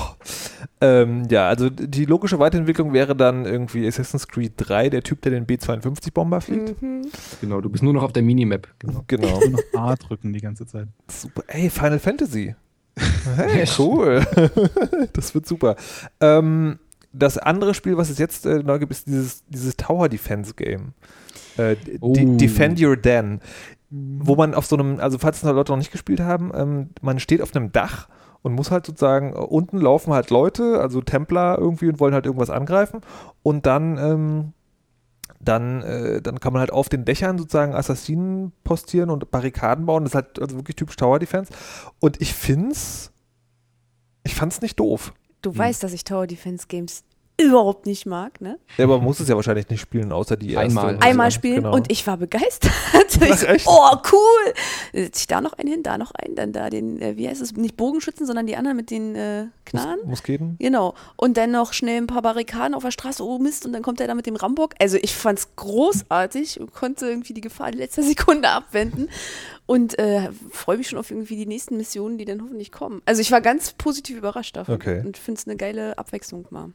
Ähm, 0.80 1.24
ja, 1.30 1.48
also 1.48 1.70
die 1.70 2.06
logische 2.06 2.38
Weiterentwicklung 2.38 2.94
wäre 2.94 3.16
dann 3.16 3.46
irgendwie 3.46 3.88
Assassin's 3.88 4.28
Creed 4.28 4.54
3, 4.58 4.90
der 4.90 5.02
Typ, 5.02 5.22
der 5.22 5.32
den 5.32 5.46
B-52-Bomber 5.46 6.42
fliegt. 6.42 6.82
Mhm. 6.82 7.02
Genau, 7.42 7.62
du 7.62 7.70
bist 7.70 7.84
nur 7.84 7.94
noch 7.94 8.04
auf 8.04 8.14
der 8.14 8.22
Minimap. 8.24 8.68
Genau. 8.80 9.04
Genau. 9.08 9.40
Nur 9.40 9.50
noch 9.50 9.64
A 9.74 9.96
drücken 9.96 10.34
die 10.34 10.42
ganze 10.42 10.68
Zeit. 10.68 10.88
Super. 11.08 11.44
Ey, 11.48 11.70
Final 11.70 12.00
Fantasy. 12.00 12.56
Hey, 13.36 13.66
cool. 13.78 14.26
das 15.14 15.34
wird 15.34 15.48
super. 15.48 15.76
Ähm, 16.20 16.80
das 17.12 17.38
andere 17.38 17.74
Spiel, 17.74 17.98
was 17.98 18.10
es 18.10 18.20
jetzt 18.20 18.46
äh, 18.46 18.62
neu 18.64 18.80
gibt, 18.80 18.92
ist 18.92 19.08
dieses, 19.08 19.44
dieses 19.48 19.76
Tower 19.78 20.10
Defense 20.10 20.54
Game. 20.54 20.94
Äh, 21.58 21.76
Oh. 22.02 22.14
Defend 22.14 22.80
Your 22.80 22.98
Den. 22.98 23.42
Wo 23.90 24.36
man 24.36 24.54
auf 24.54 24.66
so 24.66 24.76
einem, 24.76 25.00
also 25.00 25.18
falls 25.18 25.38
es 25.38 25.44
noch 25.44 25.54
Leute 25.54 25.72
noch 25.72 25.78
nicht 25.78 25.92
gespielt 25.92 26.20
haben, 26.20 26.52
ähm, 26.54 26.90
man 27.02 27.20
steht 27.20 27.42
auf 27.42 27.56
einem 27.56 27.72
Dach 27.72 28.10
und 28.48 28.54
muss 28.54 28.72
halt 28.72 28.86
sozusagen, 28.86 29.34
äh, 29.34 29.38
unten 29.38 29.80
laufen 29.80 30.14
halt 30.14 30.30
Leute, 30.30 30.80
also 30.80 31.02
Templer 31.02 31.58
irgendwie 31.60 31.88
und 31.90 32.00
wollen 32.00 32.14
halt 32.14 32.26
irgendwas 32.26 32.50
angreifen 32.50 33.02
und 33.44 33.66
dann, 33.66 33.98
ähm, 33.98 34.54
dann, 35.40 35.84
äh, 35.84 36.22
dann 36.22 36.40
kann 36.40 36.54
man 36.54 36.62
halt 36.62 36.72
auf 36.72 36.90
den 36.90 37.06
Dächern 37.06 37.38
sozusagen 37.38 37.76
Assassinen 37.76 38.54
postieren 38.64 39.10
und 39.10 39.30
Barrikaden 39.30 39.86
bauen. 39.86 40.04
Das 40.04 40.12
ist 40.12 40.16
halt 40.16 40.40
also 40.40 40.56
wirklich 40.56 40.76
typisch 40.78 40.96
Tower 40.96 41.20
Defense. 41.20 41.54
Und 42.00 42.20
ich 42.22 42.34
find's, 42.34 43.12
ich 44.24 44.34
fand's 44.34 44.62
nicht 44.62 44.80
doof. 44.80 45.14
Du 45.42 45.56
weißt, 45.56 45.84
dass 45.84 45.94
ich 45.94 46.04
Tower 46.04 46.26
Defense 46.26 46.66
Games 46.68 47.04
überhaupt 47.40 47.86
nicht 47.86 48.06
mag, 48.06 48.42
ne? 48.42 48.60
Ja, 48.78 48.86
aber 48.86 48.98
man 48.98 49.06
muss 49.06 49.20
es 49.20 49.28
ja 49.28 49.36
wahrscheinlich 49.36 49.70
nicht 49.70 49.80
spielen, 49.82 50.12
außer 50.12 50.36
die 50.38 50.54
erste. 50.54 50.68
Einmal. 50.80 50.98
Einmal 51.02 51.32
spielen 51.32 51.58
Genau. 51.58 51.76
und 51.76 51.92
ich 51.92 52.06
war 52.08 52.18
begeistert. 52.18 52.72
Was, 53.20 53.44
ich, 53.44 53.50
echt? 53.50 53.68
Oh, 53.68 53.96
cool! 54.12 54.54
Setz 54.94 55.22
ich 55.22 55.28
da 55.28 55.42
noch 55.42 55.54
einen 55.54 55.70
hin, 55.70 55.84
da 55.84 55.98
noch 55.98 56.12
einen, 56.12 56.36
dann 56.36 56.52
da 56.52 56.70
den, 56.70 57.02
äh, 57.02 57.16
wie 57.18 57.28
heißt 57.28 57.42
es, 57.42 57.54
nicht 57.54 57.78
Bogenschützen, 57.78 58.26
sondern 58.26 58.48
die 58.48 58.56
anderen 58.56 58.78
mit 58.78 58.90
den 58.92 59.16
äh, 59.16 59.46
Knarren. 59.66 60.00
Mus 60.00 60.10
Musketen? 60.10 60.56
Genau. 60.60 60.96
Und 61.16 61.38
dann 61.38 61.52
noch 61.52 61.74
schnell 61.74 61.98
ein 62.02 62.08
paar 62.08 62.22
Barrikaden 62.22 62.74
auf 62.74 62.84
der 62.84 62.92
Straße. 62.92 63.24
Oh 63.24 63.38
Mist. 63.38 63.66
Und 63.66 63.74
dann 63.74 63.84
kommt 63.84 64.02
er 64.02 64.08
da 64.08 64.16
mit 64.16 64.26
dem 64.26 64.36
Rambock. 64.36 64.74
Also 64.80 64.98
ich 64.98 65.16
fand's 65.16 65.56
großartig 65.56 66.60
und 66.60 66.74
konnte 66.74 67.08
irgendwie 67.08 67.34
die 67.34 67.42
Gefahr 67.42 67.70
in 67.70 67.78
letzter 67.78 68.04
Sekunde 68.04 68.50
abwenden. 68.50 69.10
Und 69.66 70.00
äh, 70.00 70.30
freue 70.52 70.78
mich 70.78 70.90
schon 70.90 70.98
auf 71.00 71.12
irgendwie 71.12 71.36
die 71.36 71.46
nächsten 71.46 71.78
Missionen, 71.78 72.18
die 72.18 72.26
dann 72.26 72.42
hoffentlich 72.42 72.72
kommen. 72.72 73.02
Also 73.06 73.22
ich 73.22 73.32
war 73.32 73.42
ganz 73.42 73.74
positiv 73.74 74.18
überrascht 74.18 74.56
davon. 74.56 74.76
Okay. 74.76 75.02
Und 75.06 75.18
finde 75.18 75.40
es 75.40 75.48
eine 75.48 75.58
geile 75.58 75.98
Abwechslung 75.98 76.46
mal. 76.50 76.72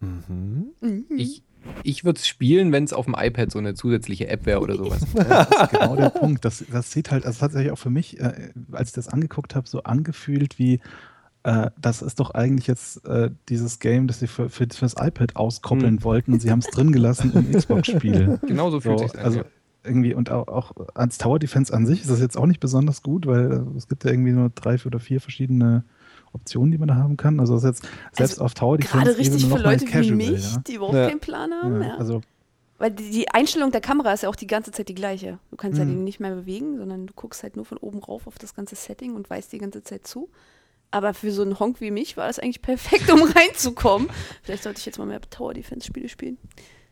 Mhm. 0.00 1.04
Ich, 1.16 1.42
ich 1.82 2.04
würde 2.04 2.18
es 2.18 2.26
spielen, 2.26 2.72
wenn 2.72 2.84
es 2.84 2.92
auf 2.92 3.04
dem 3.06 3.14
iPad 3.18 3.50
so 3.50 3.58
eine 3.58 3.74
zusätzliche 3.74 4.28
App 4.28 4.46
wäre 4.46 4.60
oder 4.60 4.76
sowas. 4.76 5.00
Das 5.14 5.48
ist 5.48 5.70
genau 5.70 5.96
der 5.96 6.10
Punkt. 6.10 6.44
Das, 6.44 6.64
das 6.70 6.92
sieht 6.92 7.10
halt, 7.10 7.26
also 7.26 7.40
tatsächlich 7.40 7.72
auch 7.72 7.78
für 7.78 7.90
mich, 7.90 8.18
äh, 8.20 8.50
als 8.72 8.90
ich 8.90 8.94
das 8.94 9.08
angeguckt 9.08 9.54
habe, 9.54 9.68
so 9.68 9.82
angefühlt 9.82 10.58
wie, 10.58 10.80
äh, 11.42 11.70
das 11.80 12.02
ist 12.02 12.20
doch 12.20 12.30
eigentlich 12.32 12.66
jetzt 12.66 13.04
äh, 13.06 13.30
dieses 13.48 13.78
Game, 13.80 14.06
das 14.06 14.20
sie 14.20 14.26
für, 14.28 14.48
für, 14.48 14.66
fürs 14.72 14.94
iPad 14.98 15.36
auskoppeln 15.36 15.96
Hm. 15.96 16.04
wollten 16.04 16.32
und 16.32 16.40
sie 16.40 16.50
haben 16.50 16.60
es 16.60 16.66
drin 16.66 16.92
gelassen 16.92 17.32
im 17.34 17.52
Xbox-Spiel. 17.52 18.38
Genau 18.46 18.70
so 18.70 18.80
fühlt 18.80 18.98
So, 19.00 19.06
sich 19.08 19.18
an. 19.18 19.24
also 19.24 19.38
ja. 19.40 19.44
irgendwie 19.84 20.14
und 20.14 20.30
auch, 20.30 20.48
auch 20.48 20.72
als 20.94 21.18
Tower 21.18 21.38
Defense 21.38 21.72
an 21.74 21.86
sich 21.86 22.02
ist 22.02 22.10
das 22.10 22.20
jetzt 22.20 22.36
auch 22.36 22.46
nicht 22.46 22.60
besonders 22.60 23.02
gut, 23.02 23.26
weil 23.26 23.52
äh, 23.52 23.76
es 23.76 23.88
gibt 23.88 24.04
ja 24.04 24.10
irgendwie 24.12 24.32
nur 24.32 24.50
drei 24.54 24.76
oder 24.84 25.00
vier 25.00 25.20
verschiedene 25.20 25.84
Optionen, 26.32 26.70
die 26.72 26.78
man 26.78 26.88
da 26.88 26.96
haben 26.96 27.16
kann. 27.16 27.40
Also 27.40 27.54
das 27.54 27.64
ist 27.64 27.68
jetzt 27.68 27.82
selbst 28.16 28.32
Also 28.34 28.44
auf 28.44 28.54
Tower 28.54 28.78
Defense 28.78 29.04
Gerade 29.04 29.18
richtig 29.18 29.46
für 29.46 29.58
Leute 29.58 29.86
wie 29.86 30.10
mich, 30.12 30.52
ja. 30.52 30.58
die 30.66 30.74
überhaupt 30.74 30.94
Ja. 30.96 31.08
keinen 31.08 31.20
Plan 31.20 31.52
haben. 31.52 31.80
Ja, 31.82 31.88
Ja. 31.88 31.96
Also 31.96 32.20
Weil 32.78 32.90
die, 32.92 33.10
die 33.10 33.28
Einstellung 33.30 33.72
der 33.72 33.80
Kamera 33.80 34.12
ist 34.12 34.22
ja 34.22 34.28
auch 34.28 34.36
die 34.36 34.46
ganze 34.46 34.70
Zeit 34.70 34.88
die 34.88 34.94
gleiche. 34.94 35.38
Du 35.50 35.56
kannst 35.56 35.78
ja 35.78 35.84
Mhm. 35.84 35.90
den 35.90 36.04
nicht 36.04 36.20
mehr 36.20 36.34
bewegen, 36.34 36.78
sondern 36.78 37.06
du 37.06 37.12
guckst 37.14 37.42
halt 37.42 37.56
nur 37.56 37.64
von 37.64 37.78
oben 37.78 37.98
rauf 37.98 38.26
auf 38.26 38.38
das 38.38 38.54
ganze 38.54 38.76
Setting 38.76 39.14
und 39.16 39.28
weißt 39.28 39.52
die 39.52 39.58
ganze 39.58 39.82
Zeit 39.82 40.06
zu. 40.06 40.28
Aber 40.90 41.12
für 41.12 41.30
so 41.32 41.42
einen 41.42 41.58
Honk 41.58 41.80
wie 41.80 41.90
mich 41.90 42.16
war 42.16 42.26
das 42.28 42.38
eigentlich 42.38 42.62
perfekt, 42.62 43.10
um 43.12 43.20
reinzukommen. 43.36 44.08
Vielleicht 44.42 44.62
sollte 44.62 44.78
ich 44.78 44.86
jetzt 44.86 44.98
mal 44.98 45.06
mehr 45.06 45.20
Tower 45.22 45.52
Defense 45.54 45.86
Spiele 45.86 46.08
spielen. 46.08 46.38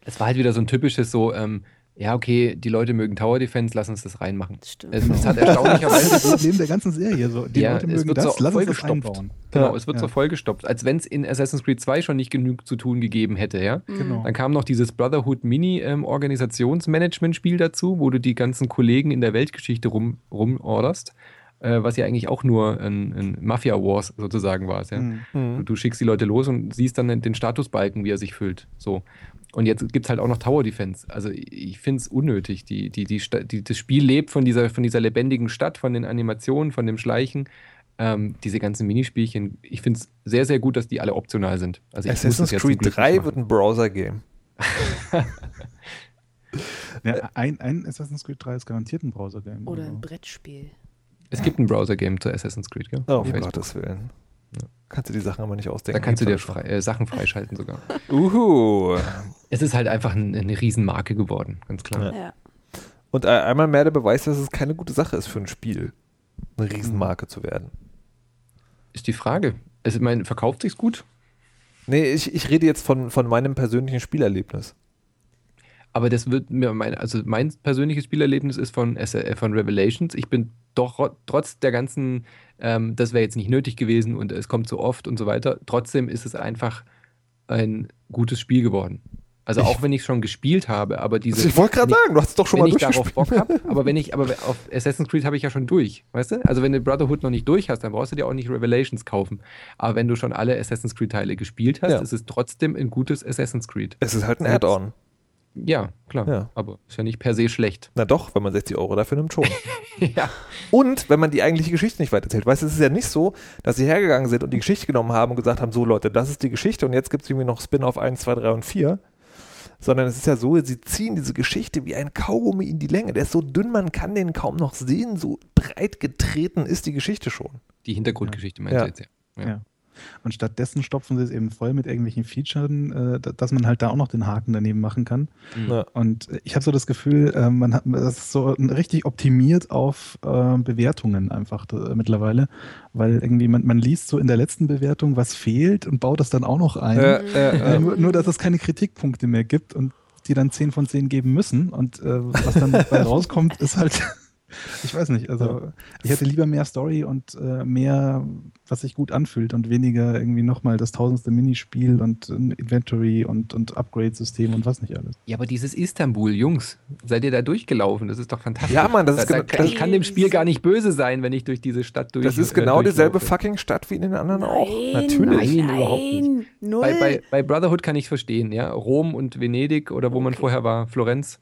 Es 0.04 0.20
war 0.20 0.26
halt 0.28 0.36
wieder 0.36 0.52
so 0.52 0.60
ein 0.60 0.66
typisches 0.66 1.10
so, 1.10 1.32
ähm, 1.32 1.64
ja, 1.98 2.14
okay, 2.14 2.54
die 2.56 2.68
Leute 2.68 2.92
mögen 2.92 3.16
Tower 3.16 3.38
Defense, 3.38 3.72
lass 3.74 3.88
uns 3.88 4.02
das 4.02 4.20
reinmachen. 4.20 4.58
Das 4.60 4.72
stimmt. 4.72 4.94
Es, 4.94 5.08
es 5.08 5.24
hat 5.24 5.36
das 5.38 5.44
ist 5.44 5.48
erstaunlicherweise 5.56 6.10
das 6.10 6.30
Problem 6.30 6.56
der 6.58 6.66
ganzen 6.66 6.92
Serie. 6.92 7.28
So. 7.30 7.46
Die 7.46 7.60
Ja, 7.60 7.72
Leute 7.72 7.86
es 7.86 7.92
mögen 7.92 8.08
wird 8.08 8.18
das, 8.18 8.24
so 8.24 8.30
lass 8.44 8.54
uns 8.54 8.66
das 8.66 8.76
vollgestopft. 8.78 8.90
einbauen. 9.18 9.30
Genau, 9.50 9.74
es 9.74 9.86
wird 9.86 9.96
Ja. 9.96 10.00
so 10.02 10.08
vollgestopft, 10.08 10.66
als 10.66 10.84
wenn 10.84 10.98
es 10.98 11.06
in 11.06 11.24
Assassin's 11.24 11.64
Creed 11.64 11.80
2 11.80 12.02
schon 12.02 12.16
nicht 12.16 12.30
genug 12.30 12.66
zu 12.66 12.76
tun 12.76 13.00
gegeben 13.00 13.36
hätte, 13.36 13.62
ja. 13.64 13.80
Genau. 13.86 14.22
Dann 14.24 14.34
kam 14.34 14.52
noch 14.52 14.64
dieses 14.64 14.92
Brotherhood 14.92 15.42
Mini 15.44 15.80
ähm, 15.80 16.04
Organisationsmanagement-Spiel 16.04 17.56
dazu, 17.56 17.98
wo 17.98 18.10
du 18.10 18.20
die 18.20 18.34
ganzen 18.34 18.68
Kollegen 18.68 19.10
in 19.10 19.20
der 19.20 19.32
Weltgeschichte 19.32 19.88
rum, 19.88 20.18
rumorderst, 20.30 21.14
äh, 21.60 21.82
was 21.82 21.96
ja 21.96 22.04
eigentlich 22.04 22.28
auch 22.28 22.44
nur 22.44 22.80
ein, 22.80 23.12
ein 23.12 23.38
Mafia 23.40 23.74
Wars 23.76 24.12
sozusagen 24.16 24.68
war. 24.68 24.84
Ja? 24.90 25.00
Mhm. 25.00 25.20
Mhm. 25.32 25.64
Du 25.64 25.76
schickst 25.76 26.00
die 26.00 26.04
Leute 26.04 26.24
los 26.24 26.48
und 26.48 26.74
siehst 26.74 26.98
dann 26.98 27.20
den 27.20 27.34
Statusbalken, 27.34 28.04
wie 28.04 28.10
er 28.10 28.18
sich 28.18 28.34
füllt. 28.34 28.68
So. 28.78 29.02
Und 29.52 29.66
jetzt 29.66 29.90
gibt 29.92 30.06
es 30.06 30.10
halt 30.10 30.20
auch 30.20 30.28
noch 30.28 30.36
Tower 30.36 30.62
Defense. 30.62 31.06
Also 31.08 31.30
ich 31.30 31.78
finde 31.78 32.00
es 32.00 32.08
unnötig. 32.08 32.64
Die, 32.64 32.90
die, 32.90 33.04
die, 33.04 33.22
die, 33.44 33.64
das 33.64 33.76
Spiel 33.78 34.04
lebt 34.04 34.30
von 34.30 34.44
dieser, 34.44 34.68
von 34.68 34.82
dieser 34.82 35.00
lebendigen 35.00 35.48
Stadt, 35.48 35.78
von 35.78 35.94
den 35.94 36.04
Animationen, 36.04 36.72
von 36.72 36.86
dem 36.86 36.98
Schleichen. 36.98 37.48
Ähm, 37.98 38.34
diese 38.44 38.58
ganzen 38.58 38.86
Minispielchen. 38.86 39.56
Ich 39.62 39.80
finde 39.80 40.00
es 40.00 40.10
sehr, 40.26 40.44
sehr 40.44 40.58
gut, 40.58 40.76
dass 40.76 40.88
die 40.88 41.00
alle 41.00 41.14
optional 41.14 41.58
sind. 41.58 41.80
Also 41.94 42.10
ich 42.10 42.14
muss 42.14 42.26
Assassin's 42.26 42.60
Creed 42.60 42.80
Glück 42.80 42.94
3 42.94 43.12
nicht 43.12 43.24
wird 43.24 43.36
ein 43.36 43.48
Browser-Game. 43.48 44.20
Ja, 47.04 47.30
ein, 47.34 47.60
ein 47.60 47.86
Assassin's 47.86 48.24
Creed 48.24 48.38
3 48.40 48.56
ist 48.56 48.66
garantiert 48.66 49.02
ein 49.02 49.10
Browser-Game. 49.10 49.66
Oder 49.66 49.82
Also. 49.82 49.94
ein 49.94 50.00
Brettspiel. 50.00 50.70
Es 51.30 51.42
gibt 51.42 51.58
ein 51.58 51.66
Browser-Game 51.66 52.20
zu 52.20 52.32
Assassin's 52.32 52.70
Creed, 52.70 52.90
gell? 52.90 53.02
Oh, 53.08 53.14
Auf 53.14 53.32
um. 53.32 53.40
Gottes 53.40 53.74
Willen. 53.74 54.10
Kannst 54.88 55.10
du 55.10 55.12
die 55.12 55.20
Sachen 55.20 55.42
aber 55.42 55.56
nicht 55.56 55.68
ausdenken. 55.68 56.00
Da 56.00 56.04
kannst 56.04 56.22
du 56.22 56.26
dir 56.26 56.38
frei, 56.38 56.62
äh, 56.62 56.80
Sachen 56.80 57.06
freischalten 57.06 57.56
sogar. 57.56 57.80
Uhu. 58.08 58.96
Es 59.50 59.60
ist 59.60 59.74
halt 59.74 59.88
einfach 59.88 60.14
ein, 60.14 60.34
eine 60.34 60.60
Riesenmarke 60.60 61.14
geworden, 61.16 61.58
ganz 61.66 61.82
klar. 61.82 62.12
Ja. 62.14 62.18
Ja. 62.18 62.34
Und 63.10 63.24
äh, 63.24 63.28
einmal 63.28 63.66
mehr 63.66 63.84
der 63.84 63.90
Beweis, 63.90 64.24
dass 64.24 64.38
es 64.38 64.50
keine 64.50 64.74
gute 64.74 64.92
Sache 64.92 65.16
ist 65.16 65.26
für 65.26 65.40
ein 65.40 65.48
Spiel, 65.48 65.92
eine 66.56 66.70
Riesenmarke 66.70 67.26
zu 67.26 67.42
werden. 67.42 67.70
Ist 68.92 69.08
die 69.08 69.12
Frage. 69.12 69.56
Also, 69.82 69.98
ich 69.98 70.02
meine, 70.02 70.24
verkauft 70.24 70.62
sich's 70.62 70.76
gut? 70.76 71.04
Nee, 71.86 72.12
ich, 72.12 72.34
ich 72.34 72.48
rede 72.50 72.66
jetzt 72.66 72.84
von, 72.84 73.10
von 73.10 73.26
meinem 73.26 73.54
persönlichen 73.54 74.00
Spielerlebnis. 74.00 74.74
Aber 75.96 76.10
das 76.10 76.30
wird 76.30 76.50
mir 76.50 76.74
mein, 76.74 76.94
also 76.94 77.22
mein 77.24 77.50
persönliches 77.62 78.04
Spielerlebnis 78.04 78.58
ist 78.58 78.74
von, 78.74 78.96
äh, 78.98 79.34
von 79.34 79.54
Revelations. 79.54 80.14
Ich 80.14 80.28
bin 80.28 80.50
doch 80.74 80.98
ro- 80.98 81.16
trotz 81.24 81.58
der 81.58 81.72
ganzen, 81.72 82.26
ähm, 82.58 82.94
das 82.96 83.14
wäre 83.14 83.24
jetzt 83.24 83.36
nicht 83.36 83.48
nötig 83.48 83.76
gewesen 83.76 84.14
und 84.14 84.30
es 84.30 84.46
kommt 84.46 84.68
so 84.68 84.78
oft 84.78 85.08
und 85.08 85.18
so 85.18 85.24
weiter, 85.24 85.58
trotzdem 85.64 86.10
ist 86.10 86.26
es 86.26 86.34
einfach 86.34 86.84
ein 87.46 87.88
gutes 88.12 88.38
Spiel 88.40 88.62
geworden. 88.62 89.00
Also 89.46 89.62
auch 89.62 89.80
wenn 89.80 89.92
ich 89.92 90.02
schon 90.04 90.20
gespielt 90.20 90.68
habe, 90.68 90.98
aber 91.00 91.18
diese. 91.18 91.48
ich 91.48 91.56
wollte 91.56 91.76
gerade 91.76 91.92
sagen, 91.92 92.14
du 92.14 92.20
hast 92.20 92.30
es 92.30 92.34
doch 92.34 92.46
schon 92.46 92.58
wenn 92.58 92.64
mal 92.64 92.74
ich 92.74 92.76
darauf 92.78 93.12
durchgespielt. 93.12 93.14
Bock 93.14 93.38
habe, 93.62 93.70
aber 93.70 93.84
wenn 93.86 93.96
ich, 93.96 94.12
aber 94.12 94.24
auf 94.46 94.56
Assassin's 94.74 95.08
Creed 95.08 95.24
habe 95.24 95.36
ich 95.36 95.42
ja 95.44 95.48
schon 95.50 95.66
durch, 95.66 96.04
weißt 96.12 96.32
du? 96.32 96.44
Also 96.44 96.60
wenn 96.62 96.72
du 96.72 96.80
Brotherhood 96.80 97.22
noch 97.22 97.30
nicht 97.30 97.48
durch 97.48 97.70
hast, 97.70 97.84
dann 97.84 97.92
brauchst 97.92 98.10
du 98.12 98.16
dir 98.16 98.26
auch 98.26 98.34
nicht 98.34 98.50
Revelations 98.50 99.04
kaufen. 99.06 99.40
Aber 99.78 99.94
wenn 99.94 100.08
du 100.08 100.16
schon 100.16 100.32
alle 100.34 100.58
Assassin's 100.58 100.94
Creed 100.96 101.12
Teile 101.12 101.36
gespielt 101.36 101.80
hast, 101.80 101.92
Ja. 101.92 101.98
ist 102.00 102.12
es 102.12 102.26
trotzdem 102.26 102.74
ein 102.76 102.90
gutes 102.90 103.24
Assassin's 103.24 103.68
Creed. 103.68 103.96
Es 104.00 104.12
ist 104.14 104.26
halt 104.26 104.40
ein 104.40 104.46
Add-on. 104.46 104.92
Ja, 105.64 105.88
klar. 106.08 106.28
Ja. 106.28 106.50
Aber 106.54 106.78
ist 106.86 106.96
ja 106.98 107.04
nicht 107.04 107.18
per 107.18 107.34
se 107.34 107.48
schlecht. 107.48 107.90
Na 107.94 108.04
doch, 108.04 108.34
wenn 108.34 108.42
man 108.42 108.52
60 108.52 108.76
Euro 108.76 108.94
dafür 108.94 109.16
nimmt, 109.16 109.32
schon. 109.32 109.46
ja. 109.98 110.28
Und 110.70 111.08
wenn 111.08 111.18
man 111.18 111.30
die 111.30 111.42
eigentliche 111.42 111.70
Geschichte 111.70 112.02
nicht 112.02 112.12
weiterzählt. 112.12 112.44
Weißt 112.44 112.62
du, 112.62 112.66
es 112.66 112.74
ist 112.74 112.80
ja 112.80 112.90
nicht 112.90 113.06
so, 113.08 113.32
dass 113.62 113.76
sie 113.76 113.86
hergegangen 113.86 114.28
sind 114.28 114.44
und 114.44 114.50
die 114.50 114.58
Geschichte 114.58 114.86
genommen 114.86 115.12
haben 115.12 115.30
und 115.30 115.36
gesagt 115.36 115.60
haben, 115.60 115.72
so 115.72 115.84
Leute, 115.84 116.10
das 116.10 116.28
ist 116.28 116.42
die 116.42 116.50
Geschichte 116.50 116.84
und 116.86 116.92
jetzt 116.92 117.10
gibt 117.10 117.24
es 117.24 117.30
irgendwie 117.30 117.46
noch 117.46 117.60
Spin-off 117.60 117.96
1, 117.96 118.20
2, 118.20 118.34
3 118.36 118.50
und 118.50 118.64
4. 118.64 118.98
Sondern 119.78 120.06
es 120.06 120.16
ist 120.16 120.26
ja 120.26 120.36
so, 120.36 120.58
sie 120.58 120.80
ziehen 120.80 121.16
diese 121.16 121.34
Geschichte 121.34 121.84
wie 121.84 121.94
ein 121.94 122.14
Kaugummi 122.14 122.66
in 122.66 122.78
die 122.78 122.86
Länge. 122.86 123.12
Der 123.12 123.24
ist 123.24 123.32
so 123.32 123.42
dünn, 123.42 123.70
man 123.72 123.92
kann 123.92 124.14
den 124.14 124.32
kaum 124.32 124.56
noch 124.56 124.74
sehen. 124.74 125.16
So 125.16 125.38
breit 125.54 126.00
getreten 126.00 126.64
ist 126.64 126.86
die 126.86 126.92
Geschichte 126.92 127.28
schon. 127.30 127.60
Die 127.84 127.92
Hintergrundgeschichte 127.94 128.62
meinst 128.62 128.74
Ja. 128.76 128.80
du 128.82 128.88
jetzt, 128.88 129.00
ja. 129.00 129.06
Ja. 129.42 129.48
Ja. 129.48 129.60
Und 130.24 130.32
stattdessen 130.34 130.82
stopfen 130.82 131.16
sie 131.16 131.24
es 131.24 131.30
eben 131.30 131.50
voll 131.50 131.72
mit 131.74 131.86
irgendwelchen 131.86 132.24
Features, 132.24 132.70
äh, 132.70 133.20
da- 133.20 133.32
dass 133.36 133.52
man 133.52 133.66
halt 133.66 133.82
da 133.82 133.88
auch 133.88 133.96
noch 133.96 134.08
den 134.08 134.26
Haken 134.26 134.52
daneben 134.52 134.80
machen 134.80 135.04
kann. 135.04 135.28
Mhm. 135.56 135.70
Ja. 135.72 135.80
Und 135.92 136.28
ich 136.44 136.54
habe 136.54 136.64
so 136.64 136.70
das 136.70 136.86
Gefühl, 136.86 137.32
äh, 137.34 137.50
man 137.50 137.74
hat 137.74 137.82
das 137.86 138.18
ist 138.18 138.32
so 138.32 138.50
richtig 138.50 139.04
optimiert 139.06 139.70
auf 139.70 140.18
äh, 140.24 140.58
Bewertungen 140.58 141.30
einfach 141.30 141.66
äh, 141.72 141.94
mittlerweile, 141.94 142.48
weil 142.92 143.14
irgendwie 143.20 143.48
man, 143.48 143.64
man 143.66 143.78
liest 143.78 144.08
so 144.08 144.18
in 144.18 144.26
der 144.26 144.36
letzten 144.36 144.66
Bewertung, 144.66 145.16
was 145.16 145.34
fehlt 145.34 145.86
und 145.86 146.00
baut 146.00 146.20
das 146.20 146.30
dann 146.30 146.44
auch 146.44 146.58
noch 146.58 146.76
ein. 146.76 146.98
Äh, 146.98 147.16
äh, 147.18 147.56
Äh, 147.56 147.76
äh, 147.76 147.78
nur, 147.78 147.96
nur, 147.96 148.12
dass 148.12 148.26
es 148.26 148.38
keine 148.38 148.58
Kritikpunkte 148.58 149.26
mehr 149.26 149.44
gibt 149.44 149.74
und 149.74 149.92
die 150.26 150.34
dann 150.34 150.50
10 150.50 150.72
von 150.72 150.86
10 150.86 151.08
geben 151.08 151.32
müssen. 151.34 151.68
Und 151.68 152.00
äh, 152.00 152.04
was 152.32 152.54
dann 152.54 152.72
dabei 152.72 153.02
rauskommt, 153.02 153.60
ist 153.60 153.76
halt, 153.76 154.02
ich 154.84 154.94
weiß 154.94 155.08
nicht, 155.10 155.28
also 155.30 155.72
ich 156.02 156.10
hätte 156.10 156.24
lieber 156.24 156.46
mehr 156.46 156.64
Story 156.64 157.02
und 157.04 157.34
äh, 157.34 157.64
mehr, 157.64 158.24
was 158.68 158.82
sich 158.82 158.94
gut 158.94 159.10
anfühlt 159.12 159.54
und 159.54 159.68
weniger 159.70 160.18
irgendwie 160.18 160.42
nochmal 160.42 160.76
das 160.76 160.92
tausendste 160.92 161.30
Minispiel 161.30 162.00
und 162.00 162.28
ein 162.28 162.52
Inventory 162.52 163.24
und, 163.24 163.54
und 163.54 163.76
Upgrade-System 163.76 164.54
und 164.54 164.64
was 164.66 164.82
nicht 164.82 164.96
alles. 164.96 165.16
Ja, 165.26 165.36
aber 165.36 165.46
dieses 165.46 165.74
Istanbul, 165.74 166.32
Jungs, 166.32 166.78
seid 167.04 167.24
ihr 167.24 167.30
da 167.30 167.42
durchgelaufen? 167.42 168.08
Das 168.08 168.18
ist 168.18 168.30
doch 168.32 168.40
fantastisch. 168.40 168.74
Ja, 168.74 168.86
Mann, 168.88 169.04
das 169.06 169.16
da, 169.16 169.22
ist 169.22 169.30
da, 169.30 169.38
genau- 169.40 169.46
kann- 169.56 169.66
ich 169.66 169.74
kann 169.74 169.90
dem 169.92 170.02
Spiel 170.04 170.30
gar 170.30 170.44
nicht 170.44 170.62
böse 170.62 170.92
sein, 170.92 171.22
wenn 171.22 171.32
ich 171.32 171.44
durch 171.44 171.60
diese 171.60 171.82
Stadt 171.84 172.14
durch 172.14 172.24
das 172.24 172.38
ist 172.38 172.52
äh, 172.52 172.60
genau 172.60 172.82
dieselbe 172.82 173.12
durchlaufe. 173.18 173.26
fucking 173.26 173.56
Stadt 173.56 173.90
wie 173.90 173.96
in 173.96 174.02
den 174.02 174.14
anderen 174.14 174.42
auch. 174.44 174.68
Nein, 174.68 175.06
Natürlich. 175.06 175.56
Nein, 175.56 175.68
überhaupt 175.76 176.02
nicht. 176.02 176.46
Null. 176.60 176.80
Bei, 176.82 176.92
bei, 177.00 177.22
bei 177.30 177.42
Brotherhood 177.42 177.82
kann 177.82 177.96
ich 177.96 178.08
verstehen, 178.08 178.52
ja. 178.52 178.70
Rom 178.70 179.14
und 179.14 179.40
Venedig 179.40 179.90
oder 179.90 180.12
wo 180.12 180.20
man 180.20 180.32
Okay. 180.32 180.40
vorher 180.40 180.64
war, 180.64 180.86
Florenz. 180.86 181.38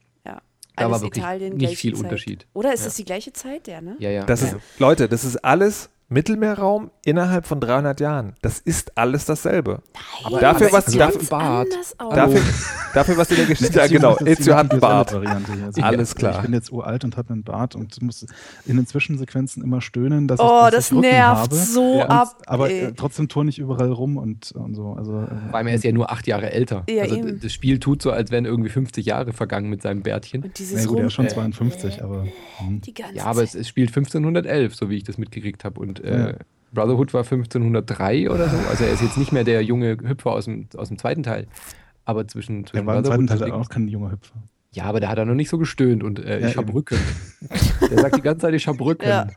Da 0.77 0.85
Alles 0.87 0.93
war 0.95 1.03
wirklich 1.03 1.23
Italien, 1.25 1.57
nicht 1.57 1.77
viel 1.79 1.95
Zeit. 1.95 2.05
Unterschied. 2.05 2.47
Oder 2.53 2.73
ist 2.75 2.81
Ja. 2.81 2.87
das 2.87 2.97
die 2.97 3.05
gleiche 3.05 3.33
Zeit, 3.33 3.69
ja, 3.69 3.81
ne? 3.81 3.97
Ja, 3.99 4.11
ja. 4.11 4.25
Das 4.25 4.43
ja. 4.43 4.49
ist, 4.49 4.57
Leute, 4.79 5.09
das 5.09 5.25
ist 5.25 5.37
alles 5.45 5.91
Mittelmeerraum 6.15 6.91
innerhalb 7.05 7.47
von 7.47 7.61
300 7.61 8.01
Jahren. 8.01 8.35
Das 8.41 8.61
ist 8.61 8.97
alles 8.97 9.25
dasselbe. 9.27 9.83
Aber 10.23 10.41
dafür, 10.41 10.73
was- 10.73 10.87
sieht 10.87 11.01
dafür- 11.01 11.33
anders 11.37 11.99
aus. 11.99 12.15
Dafür, 12.15 12.41
dafür, 12.95 13.17
was 13.17 13.31
in 13.31 13.37
der 13.37 13.47
Geschichte, 13.47 13.79
ja 13.79 13.87
genau, 13.89 14.17
Ezio 14.25 14.55
hat 14.55 14.71
einen 14.71 14.81
Bart. 14.81 15.13
Also 15.13 15.83
Alles 15.83 16.11
ich, 16.11 16.17
klar. 16.17 16.37
Ich 16.37 16.43
bin 16.43 16.53
jetzt 16.55 16.73
uralt 16.73 17.05
und 17.05 17.17
habe 17.17 17.33
einen 17.33 17.43
Bart 17.43 17.75
und 17.75 18.01
muss 18.01 18.25
in 18.65 18.77
den 18.77 18.87
Zwischensequenzen 18.87 19.63
immer 19.63 19.81
stöhnen, 19.81 20.29
dass 20.29 20.39
oh, 20.41 20.67
ich, 20.67 20.71
dass 20.71 20.89
das 20.89 20.93
nervt 20.93 21.41
habe. 21.43 21.55
so 21.57 21.99
Ja. 21.99 22.07
ab. 22.07 22.43
Aber 22.47 22.71
ey. 22.71 22.85
äh, 22.85 22.93
trotzdem 22.93 23.29
turne 23.29 23.51
ich 23.51 23.59
überall 23.59 23.91
rum 23.91 24.17
und, 24.17 24.53
und 24.53 24.75
so. 24.75 24.93
Also, 24.93 25.23
äh, 25.23 25.53
allem, 25.53 25.67
er 25.67 25.75
ist 25.75 25.85
ja 25.85 25.93
nur 25.93 26.13
acht 26.13 26.27
Jahre 26.29 26.53
älter. 26.53 26.85
Ja, 26.89 27.03
also 27.03 27.17
eben. 27.17 27.41
das 27.41 27.53
Spiel 27.53 27.81
tut 27.81 28.03
so, 28.03 28.13
als 28.13 28.31
wären 28.31 28.45
irgendwie 28.45 28.71
50 28.71 29.05
Jahre 29.05 29.33
vergangen 29.33 29.69
mit 29.69 29.83
seinem 29.83 30.03
Bärtchen. 30.03 30.43
Und 30.43 30.49
na 30.49 30.55
dieses 30.57 30.87
gut, 30.87 31.01
er 31.01 31.07
ist 31.07 31.13
schon 31.13 31.27
äh, 31.27 31.31
52, 31.31 32.05
aber 32.05 32.25
hm. 32.59 32.81
die 32.81 32.95
ganze 32.95 33.17
Ja, 33.17 33.25
aber 33.25 33.43
es, 33.43 33.55
es 33.55 33.67
spielt 33.67 33.89
1511, 33.89 34.75
so 34.77 34.89
wie 34.91 34.97
ich 34.97 35.05
das 35.05 35.19
mitgekriegt 35.19 35.65
habe. 35.65 35.81
Und 35.81 36.04
äh, 36.05 36.31
Ja. 36.31 36.35
Brotherhood 36.73 37.15
war 37.15 37.23
1503 37.23 38.29
oder 38.31 38.49
so. 38.49 38.57
Also 38.69 38.85
er 38.85 38.93
ist 38.93 39.01
jetzt 39.03 39.17
nicht 39.17 39.31
mehr 39.33 39.45
der 39.45 39.63
junge 39.63 39.97
Hüpfer 40.03 40.33
aus 40.33 40.47
dem, 40.47 40.67
aus 40.77 40.89
dem 40.89 40.99
zweiten 40.99 41.23
Teil. 41.23 41.47
Aber 42.05 42.27
zwischen, 42.27 42.63
er 42.65 42.67
zwischen 42.67 42.87
war 42.87 42.97
im 42.99 43.05
zweiten 43.05 43.27
Teil 43.29 43.53
auch 43.53 43.69
kein 43.69 43.87
junger 43.89 44.11
Hüpfer. 44.13 44.35
Ja, 44.73 44.85
aber 44.87 44.99
da 44.99 45.09
hat 45.09 45.19
er 45.19 45.25
noch 45.25 45.35
nicht 45.37 45.49
so 45.51 45.57
gestöhnt 45.59 46.03
und 46.03 46.19
äh, 46.19 46.41
Ja, 46.41 46.49
ich 46.49 46.57
hab 46.57 46.65
eben. 46.65 46.73
Rücken. 46.73 46.99
Der 47.91 47.99
sagt 48.01 48.17
die 48.17 48.23
ganze 48.23 48.41
Zeit, 48.41 48.55
ich 48.55 48.67
hab 48.67 48.81
Rücken. 48.81 49.07
Ja. 49.09 49.29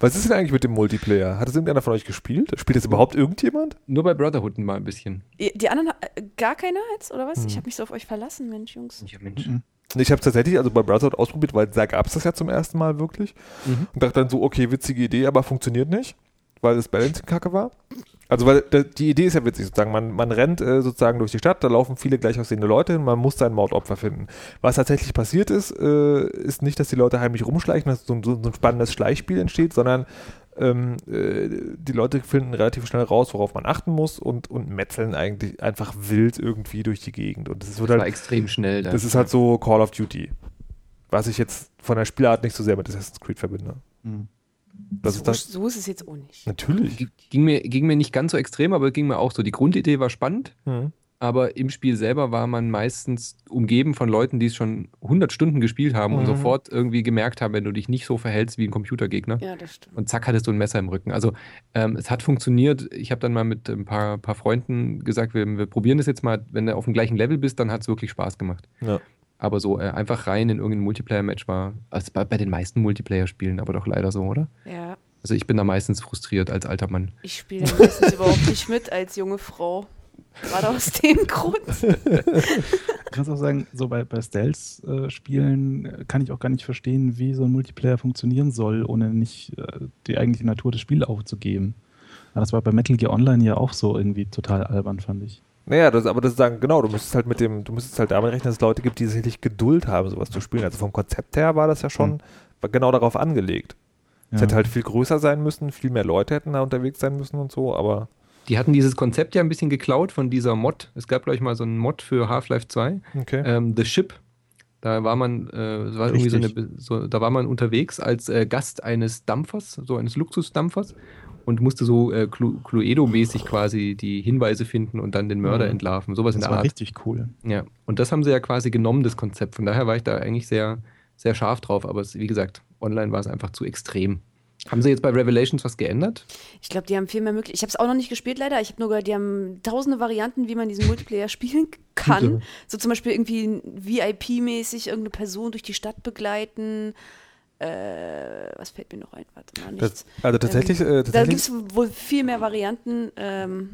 Was 0.00 0.16
ist 0.16 0.24
denn 0.28 0.32
eigentlich 0.36 0.50
mit 0.50 0.64
dem 0.64 0.72
Multiplayer? 0.72 1.38
Hat 1.38 1.48
es 1.48 1.54
irgendeiner 1.54 1.80
von 1.80 1.92
euch 1.92 2.04
gespielt? 2.04 2.50
Spielt 2.58 2.74
das 2.76 2.84
überhaupt 2.84 3.14
irgendjemand? 3.14 3.76
Nur 3.86 4.02
bei 4.02 4.14
Brotherhood 4.14 4.58
mal 4.58 4.74
ein 4.76 4.82
bisschen. 4.84 5.22
Die 5.38 5.68
anderen, 5.68 5.90
äh, 6.16 6.22
gar 6.36 6.56
keiner 6.56 6.80
jetzt, 6.94 7.12
oder 7.12 7.22
Hm. 7.22 7.30
was? 7.30 7.44
Ich 7.44 7.56
habe 7.56 7.66
mich 7.66 7.76
so 7.76 7.84
auf 7.84 7.92
euch 7.92 8.04
verlassen, 8.04 8.48
Mensch, 8.48 8.74
Jungs. 8.74 9.04
Ja, 9.06 9.18
Mensch. 9.20 9.46
Mhm. 9.46 9.62
Ich 9.96 10.10
habe 10.10 10.18
es 10.18 10.24
tatsächlich 10.24 10.58
also 10.58 10.70
bei 10.70 10.82
Brotherhood 10.82 11.18
ausprobiert, 11.18 11.54
weil 11.54 11.66
da 11.68 11.86
gab 11.86 12.06
es 12.06 12.14
das 12.14 12.24
ja 12.24 12.32
zum 12.32 12.48
ersten 12.48 12.78
Mal 12.78 12.98
wirklich. 12.98 13.34
Mhm. 13.64 13.86
Und 13.94 14.02
dachte 14.02 14.20
dann 14.20 14.28
so, 14.28 14.42
okay, 14.42 14.70
witzige 14.70 15.04
Idee, 15.04 15.26
aber 15.26 15.42
funktioniert 15.42 15.88
nicht, 15.88 16.16
weil 16.62 16.74
das 16.76 16.88
Balancing 16.88 17.26
kacke 17.26 17.52
war. 17.52 17.70
Also 18.28 18.46
weil 18.46 18.62
da- 18.70 18.82
die 18.82 19.10
Idee 19.10 19.26
ist 19.26 19.34
ja 19.34 19.44
witzig 19.44 19.66
sozusagen, 19.66 19.92
man, 19.92 20.10
man 20.10 20.32
rennt 20.32 20.60
äh, 20.60 20.80
sozusagen 20.82 21.18
durch 21.18 21.30
die 21.30 21.38
Stadt, 21.38 21.62
da 21.62 21.68
laufen 21.68 21.96
viele 21.96 22.18
gleich 22.18 22.40
aussehende 22.40 22.66
Leute 22.66 22.94
hin, 22.94 23.04
man 23.04 23.18
muss 23.18 23.36
sein 23.36 23.52
Mordopfer 23.52 23.96
finden. 23.96 24.26
Was 24.62 24.76
tatsächlich 24.76 25.12
passiert 25.12 25.50
ist, 25.50 25.70
äh, 25.78 26.26
ist 26.28 26.62
nicht, 26.62 26.80
dass 26.80 26.88
die 26.88 26.96
Leute 26.96 27.20
heimlich 27.20 27.46
rumschleichen, 27.46 27.88
dass 27.90 28.06
so, 28.06 28.18
so 28.24 28.40
ein 28.42 28.54
spannendes 28.54 28.92
Schleichspiel 28.92 29.38
entsteht, 29.38 29.74
sondern 29.74 30.06
ähm, 30.58 30.96
äh, 31.06 31.48
die 31.76 31.92
Leute 31.92 32.20
finden 32.20 32.54
relativ 32.54 32.86
schnell 32.86 33.02
raus, 33.02 33.34
worauf 33.34 33.54
man 33.54 33.66
achten 33.66 33.90
muss 33.92 34.18
und, 34.18 34.50
und 34.50 34.68
metzeln 34.68 35.14
eigentlich 35.14 35.62
einfach 35.62 35.94
wild 35.98 36.38
irgendwie 36.38 36.82
durch 36.82 37.00
die 37.00 37.12
Gegend. 37.12 37.48
Und 37.48 37.62
das 37.62 37.78
wird 37.78 37.90
Das 37.90 37.94
war 37.96 38.02
halt, 38.02 38.08
extrem 38.08 38.48
schnell. 38.48 38.82
Da. 38.82 38.90
das 38.90 39.04
ist 39.04 39.14
halt 39.14 39.28
so 39.28 39.58
Call 39.58 39.80
of 39.80 39.90
Duty. 39.90 40.30
Was 41.10 41.26
ich 41.26 41.38
jetzt 41.38 41.70
von 41.80 41.96
der 41.96 42.04
Spielart 42.04 42.42
nicht 42.42 42.56
so 42.56 42.62
sehr 42.64 42.76
mit 42.76 42.88
Assassin's 42.88 43.20
Creed 43.20 43.38
verbinde. 43.38 43.74
Mhm. 44.02 44.28
Das 44.90 45.14
so, 45.14 45.18
ist 45.20 45.28
das. 45.28 45.44
so 45.52 45.66
ist 45.68 45.76
es 45.76 45.86
jetzt 45.86 46.08
auch 46.08 46.16
nicht. 46.16 46.46
Natürlich. 46.46 46.96
G- 46.96 47.06
ging 47.30 47.44
mir, 47.44 47.60
ging 47.60 47.86
mir 47.86 47.94
nicht 47.96 48.12
ganz 48.12 48.32
so 48.32 48.38
extrem, 48.38 48.72
aber 48.72 48.90
ging 48.90 49.06
mir 49.06 49.18
auch 49.18 49.30
so. 49.32 49.42
Die 49.44 49.52
Grundidee 49.52 50.00
war 50.00 50.10
spannend, 50.10 50.54
Mhm. 50.64 50.92
Aber 51.24 51.56
im 51.56 51.70
Spiel 51.70 51.96
selber 51.96 52.30
war 52.30 52.46
man 52.46 52.70
meistens 52.70 53.36
umgeben 53.48 53.94
von 53.94 54.08
Leuten, 54.08 54.38
die 54.38 54.46
es 54.46 54.54
schon 54.54 54.88
100 55.02 55.32
Stunden 55.32 55.60
gespielt 55.60 55.94
haben 55.94 56.14
und 56.14 56.22
Mhm. 56.24 56.26
sofort 56.26 56.68
irgendwie 56.68 57.02
gemerkt 57.02 57.40
haben, 57.40 57.54
wenn 57.54 57.64
du 57.64 57.72
dich 57.72 57.88
nicht 57.88 58.04
so 58.06 58.18
verhältst 58.18 58.58
wie 58.58 58.66
ein 58.68 58.70
Computergegner. 58.70 59.38
Ja, 59.40 59.56
das 59.56 59.74
stimmt. 59.76 59.96
Und 59.96 60.08
zack, 60.08 60.26
hattest 60.26 60.46
du 60.46 60.50
ein 60.52 60.58
Messer 60.58 60.78
im 60.78 60.88
Rücken. 60.88 61.10
Also 61.12 61.32
ähm, 61.74 61.96
es 61.96 62.10
hat 62.10 62.22
funktioniert. 62.22 62.88
Ich 62.92 63.10
habe 63.10 63.20
dann 63.20 63.32
mal 63.32 63.44
mit 63.44 63.68
ein 63.68 63.84
paar, 63.84 64.18
paar 64.18 64.34
Freunden 64.34 65.00
gesagt, 65.02 65.34
wir, 65.34 65.46
wir 65.46 65.66
probieren 65.66 65.98
das 65.98 66.06
jetzt 66.06 66.22
mal. 66.22 66.44
Wenn 66.50 66.66
du 66.66 66.76
auf 66.76 66.84
dem 66.84 66.92
gleichen 66.94 67.16
Level 67.16 67.38
bist, 67.38 67.58
dann 67.58 67.70
hat 67.72 67.80
es 67.80 67.88
wirklich 67.88 68.10
Spaß 68.10 68.36
gemacht. 68.38 68.68
Ja. 68.80 69.00
Aber 69.38 69.60
so 69.60 69.80
äh, 69.80 69.84
einfach 69.90 70.26
rein 70.26 70.48
in 70.50 70.58
irgendein 70.58 70.80
Multiplayer-Match 70.84 71.48
war, 71.48 71.74
also 71.90 72.10
bei, 72.12 72.24
bei 72.24 72.36
den 72.36 72.50
meisten 72.50 72.80
Multiplayer-Spielen 72.82 73.60
aber 73.60 73.72
doch 73.72 73.86
leider 73.86 74.12
so, 74.12 74.22
oder? 74.24 74.48
Ja, 74.64 74.96
Also 75.22 75.34
ich 75.34 75.46
bin 75.46 75.56
da 75.56 75.64
meistens 75.64 76.00
frustriert 76.00 76.50
als 76.50 76.66
alter 76.66 76.90
Mann. 76.90 77.12
ich 77.22 77.38
spiele 77.38 77.64
meistens 77.78 78.12
überhaupt 78.14 78.46
nicht 78.48 78.68
mit 78.68 78.92
als 78.92 79.16
junge 79.16 79.38
Frau. 79.38 79.86
Gerade 80.42 80.68
aus 80.68 80.90
dem 80.92 81.16
Grund. 81.26 81.58
Du 81.82 83.10
kannst 83.10 83.30
auch 83.30 83.36
sagen, 83.36 83.66
so 83.72 83.88
bei, 83.88 84.04
bei 84.04 84.20
Stealth-Spielen 84.20 85.84
äh, 85.86 86.04
kann 86.06 86.22
ich 86.22 86.32
auch 86.32 86.38
gar 86.38 86.48
nicht 86.48 86.64
verstehen, 86.64 87.18
wie 87.18 87.34
so 87.34 87.44
ein 87.44 87.52
Multiplayer 87.52 87.98
funktionieren 87.98 88.50
soll, 88.50 88.84
ohne 88.84 89.10
nicht 89.10 89.56
äh, 89.58 89.62
die 90.06 90.18
eigentliche 90.18 90.46
Natur 90.46 90.72
des 90.72 90.80
Spiels 90.80 91.04
aufzugeben. 91.04 91.74
Aber 92.32 92.40
das 92.40 92.52
war 92.52 92.62
bei 92.62 92.72
Metal 92.72 92.96
Gear 92.96 93.12
Online 93.12 93.44
ja 93.44 93.56
auch 93.56 93.72
so 93.72 93.96
irgendwie 93.96 94.26
total 94.26 94.64
albern, 94.64 95.00
fand 95.00 95.22
ich. 95.22 95.42
Naja, 95.66 95.90
das, 95.90 96.04
aber 96.04 96.20
das 96.20 96.32
ist 96.32 96.38
sagen, 96.38 96.60
genau, 96.60 96.82
du 96.82 96.88
müsstest 96.88 97.14
halt 97.14 97.26
mit 97.26 97.40
dem, 97.40 97.64
du 97.64 97.72
müsstest 97.72 97.98
halt 97.98 98.10
damit 98.10 98.32
rechnen, 98.32 98.44
dass 98.44 98.56
es 98.56 98.60
Leute 98.60 98.82
gibt, 98.82 98.98
die 98.98 99.06
sicherlich 99.06 99.40
Geduld 99.40 99.86
haben, 99.86 100.10
sowas 100.10 100.28
zu 100.30 100.40
spielen. 100.40 100.64
Also 100.64 100.76
vom 100.76 100.92
Konzept 100.92 101.36
her 101.36 101.56
war 101.56 101.68
das 101.68 101.80
ja 101.82 101.88
schon 101.88 102.12
Mhm. 102.14 102.18
war 102.60 102.70
genau 102.70 102.90
darauf 102.92 103.16
angelegt. 103.16 103.76
Es 104.30 104.40
Ja. 104.40 104.42
hätte 104.46 104.56
halt 104.56 104.68
viel 104.68 104.82
größer 104.82 105.18
sein 105.18 105.42
müssen, 105.42 105.70
viel 105.70 105.90
mehr 105.90 106.04
Leute 106.04 106.34
hätten 106.34 106.52
da 106.52 106.60
unterwegs 106.60 106.98
sein 107.00 107.16
müssen 107.16 107.36
und 107.36 107.50
so, 107.52 107.74
aber 107.74 108.08
Die 108.48 108.58
hatten 108.58 108.72
dieses 108.72 108.96
Konzept 108.96 109.34
ja 109.34 109.42
ein 109.42 109.48
bisschen 109.48 109.70
geklaut 109.70 110.12
von 110.12 110.30
dieser 110.30 110.54
Mod. 110.56 110.90
Es 110.94 111.08
gab, 111.08 111.24
glaube 111.24 111.34
ich, 111.36 111.40
mal 111.40 111.54
so 111.56 111.64
einen 111.64 111.78
Mod 111.78 112.02
für 112.02 112.28
Half-Life 112.28 112.68
2, 112.68 113.00
okay. 113.20 113.42
ähm, 113.44 113.74
The 113.76 113.84
Ship. 113.84 114.12
Da 114.80 115.02
war 115.02 115.16
man, 115.16 115.48
äh, 115.48 115.96
war 115.96 116.08
irgendwie 116.08 116.28
so 116.28 116.36
eine, 116.36 116.68
so, 116.76 117.06
da 117.06 117.20
war 117.22 117.30
man 117.30 117.46
unterwegs 117.46 118.00
als 118.00 118.28
äh, 118.28 118.44
Gast 118.44 118.84
eines 118.84 119.24
Dampfers, 119.24 119.80
so 119.82 119.96
eines 119.96 120.16
Luxusdampfers 120.16 120.94
und 121.46 121.62
musste 121.62 121.86
so 121.86 122.12
äh, 122.12 122.26
Clu- 122.30 122.60
Cluedo-mäßig 122.62 123.46
quasi 123.46 123.94
die 123.98 124.20
Hinweise 124.20 124.66
finden 124.66 125.00
und 125.00 125.14
dann 125.14 125.30
den 125.30 125.40
Mörder 125.40 125.64
Mhm. 125.66 125.70
entlarven. 125.72 126.14
Sowas 126.14 126.34
in 126.34 126.42
Das 126.42 126.48
der 126.48 126.50
war 126.52 126.58
Art. 126.58 126.66
richtig 126.66 126.92
cool. 127.06 127.28
Ja, 127.46 127.64
und 127.86 127.98
das 127.98 128.12
haben 128.12 128.24
sie 128.24 128.30
ja 128.30 128.40
quasi 128.40 128.70
genommen, 128.70 129.02
das 129.02 129.16
Konzept. 129.16 129.54
Von 129.54 129.64
daher 129.64 129.86
war 129.86 129.96
ich 129.96 130.02
da 130.02 130.16
eigentlich 130.18 130.46
sehr, 130.48 130.78
sehr 131.16 131.34
scharf 131.34 131.62
drauf. 131.62 131.88
Aber 131.88 132.02
es, 132.02 132.14
wie 132.14 132.26
gesagt, 132.26 132.60
online 132.80 133.10
war 133.10 133.20
es 133.20 133.26
einfach 133.26 133.50
zu 133.50 133.64
extrem. 133.64 134.20
Haben 134.68 134.82
sie 134.82 134.88
jetzt 134.88 135.02
bei 135.02 135.10
Revelations 135.10 135.64
was 135.64 135.76
geändert? 135.76 136.26
Ich 136.62 136.68
glaube, 136.68 136.86
die 136.86 136.96
haben 136.96 137.06
viel 137.06 137.20
mehr 137.20 137.32
möglich. 137.32 137.54
Ich 137.54 137.62
habe 137.62 137.68
es 137.68 137.76
auch 137.76 137.86
noch 137.86 137.94
nicht 137.94 138.08
gespielt, 138.08 138.38
leider. 138.38 138.60
Ich 138.60 138.70
habe 138.70 138.80
nur 138.80 138.88
gehört, 138.88 139.06
die 139.06 139.14
haben 139.14 139.60
tausende 139.62 140.00
Varianten, 140.00 140.48
wie 140.48 140.54
man 140.54 140.68
diesen 140.68 140.86
Multiplayer 140.86 141.28
spielen 141.28 141.68
kann. 141.94 142.42
So 142.66 142.78
zum 142.78 142.88
Beispiel 142.88 143.12
irgendwie 143.12 143.60
VIP-mäßig 143.64 144.88
irgendeine 144.88 145.10
Person 145.10 145.52
durch 145.52 145.62
die 145.62 145.74
Stadt 145.74 146.02
begleiten. 146.02 146.94
Äh, 147.58 147.66
was 148.56 148.70
fällt 148.70 148.92
mir 148.92 148.98
noch 149.00 149.12
ein? 149.12 149.26
Warte 149.34 149.60
mal, 149.60 149.72
nichts. 149.72 150.04
das, 150.04 150.24
also 150.24 150.38
tatsächlich, 150.38 150.80
äh, 150.80 150.84
Da 150.84 151.02
gibt 151.02 151.14
tatsächlich 151.14 151.36
es 151.36 151.74
wohl 151.74 151.88
viel 151.88 152.24
mehr 152.24 152.40
Varianten. 152.40 153.12
Ähm, 153.16 153.70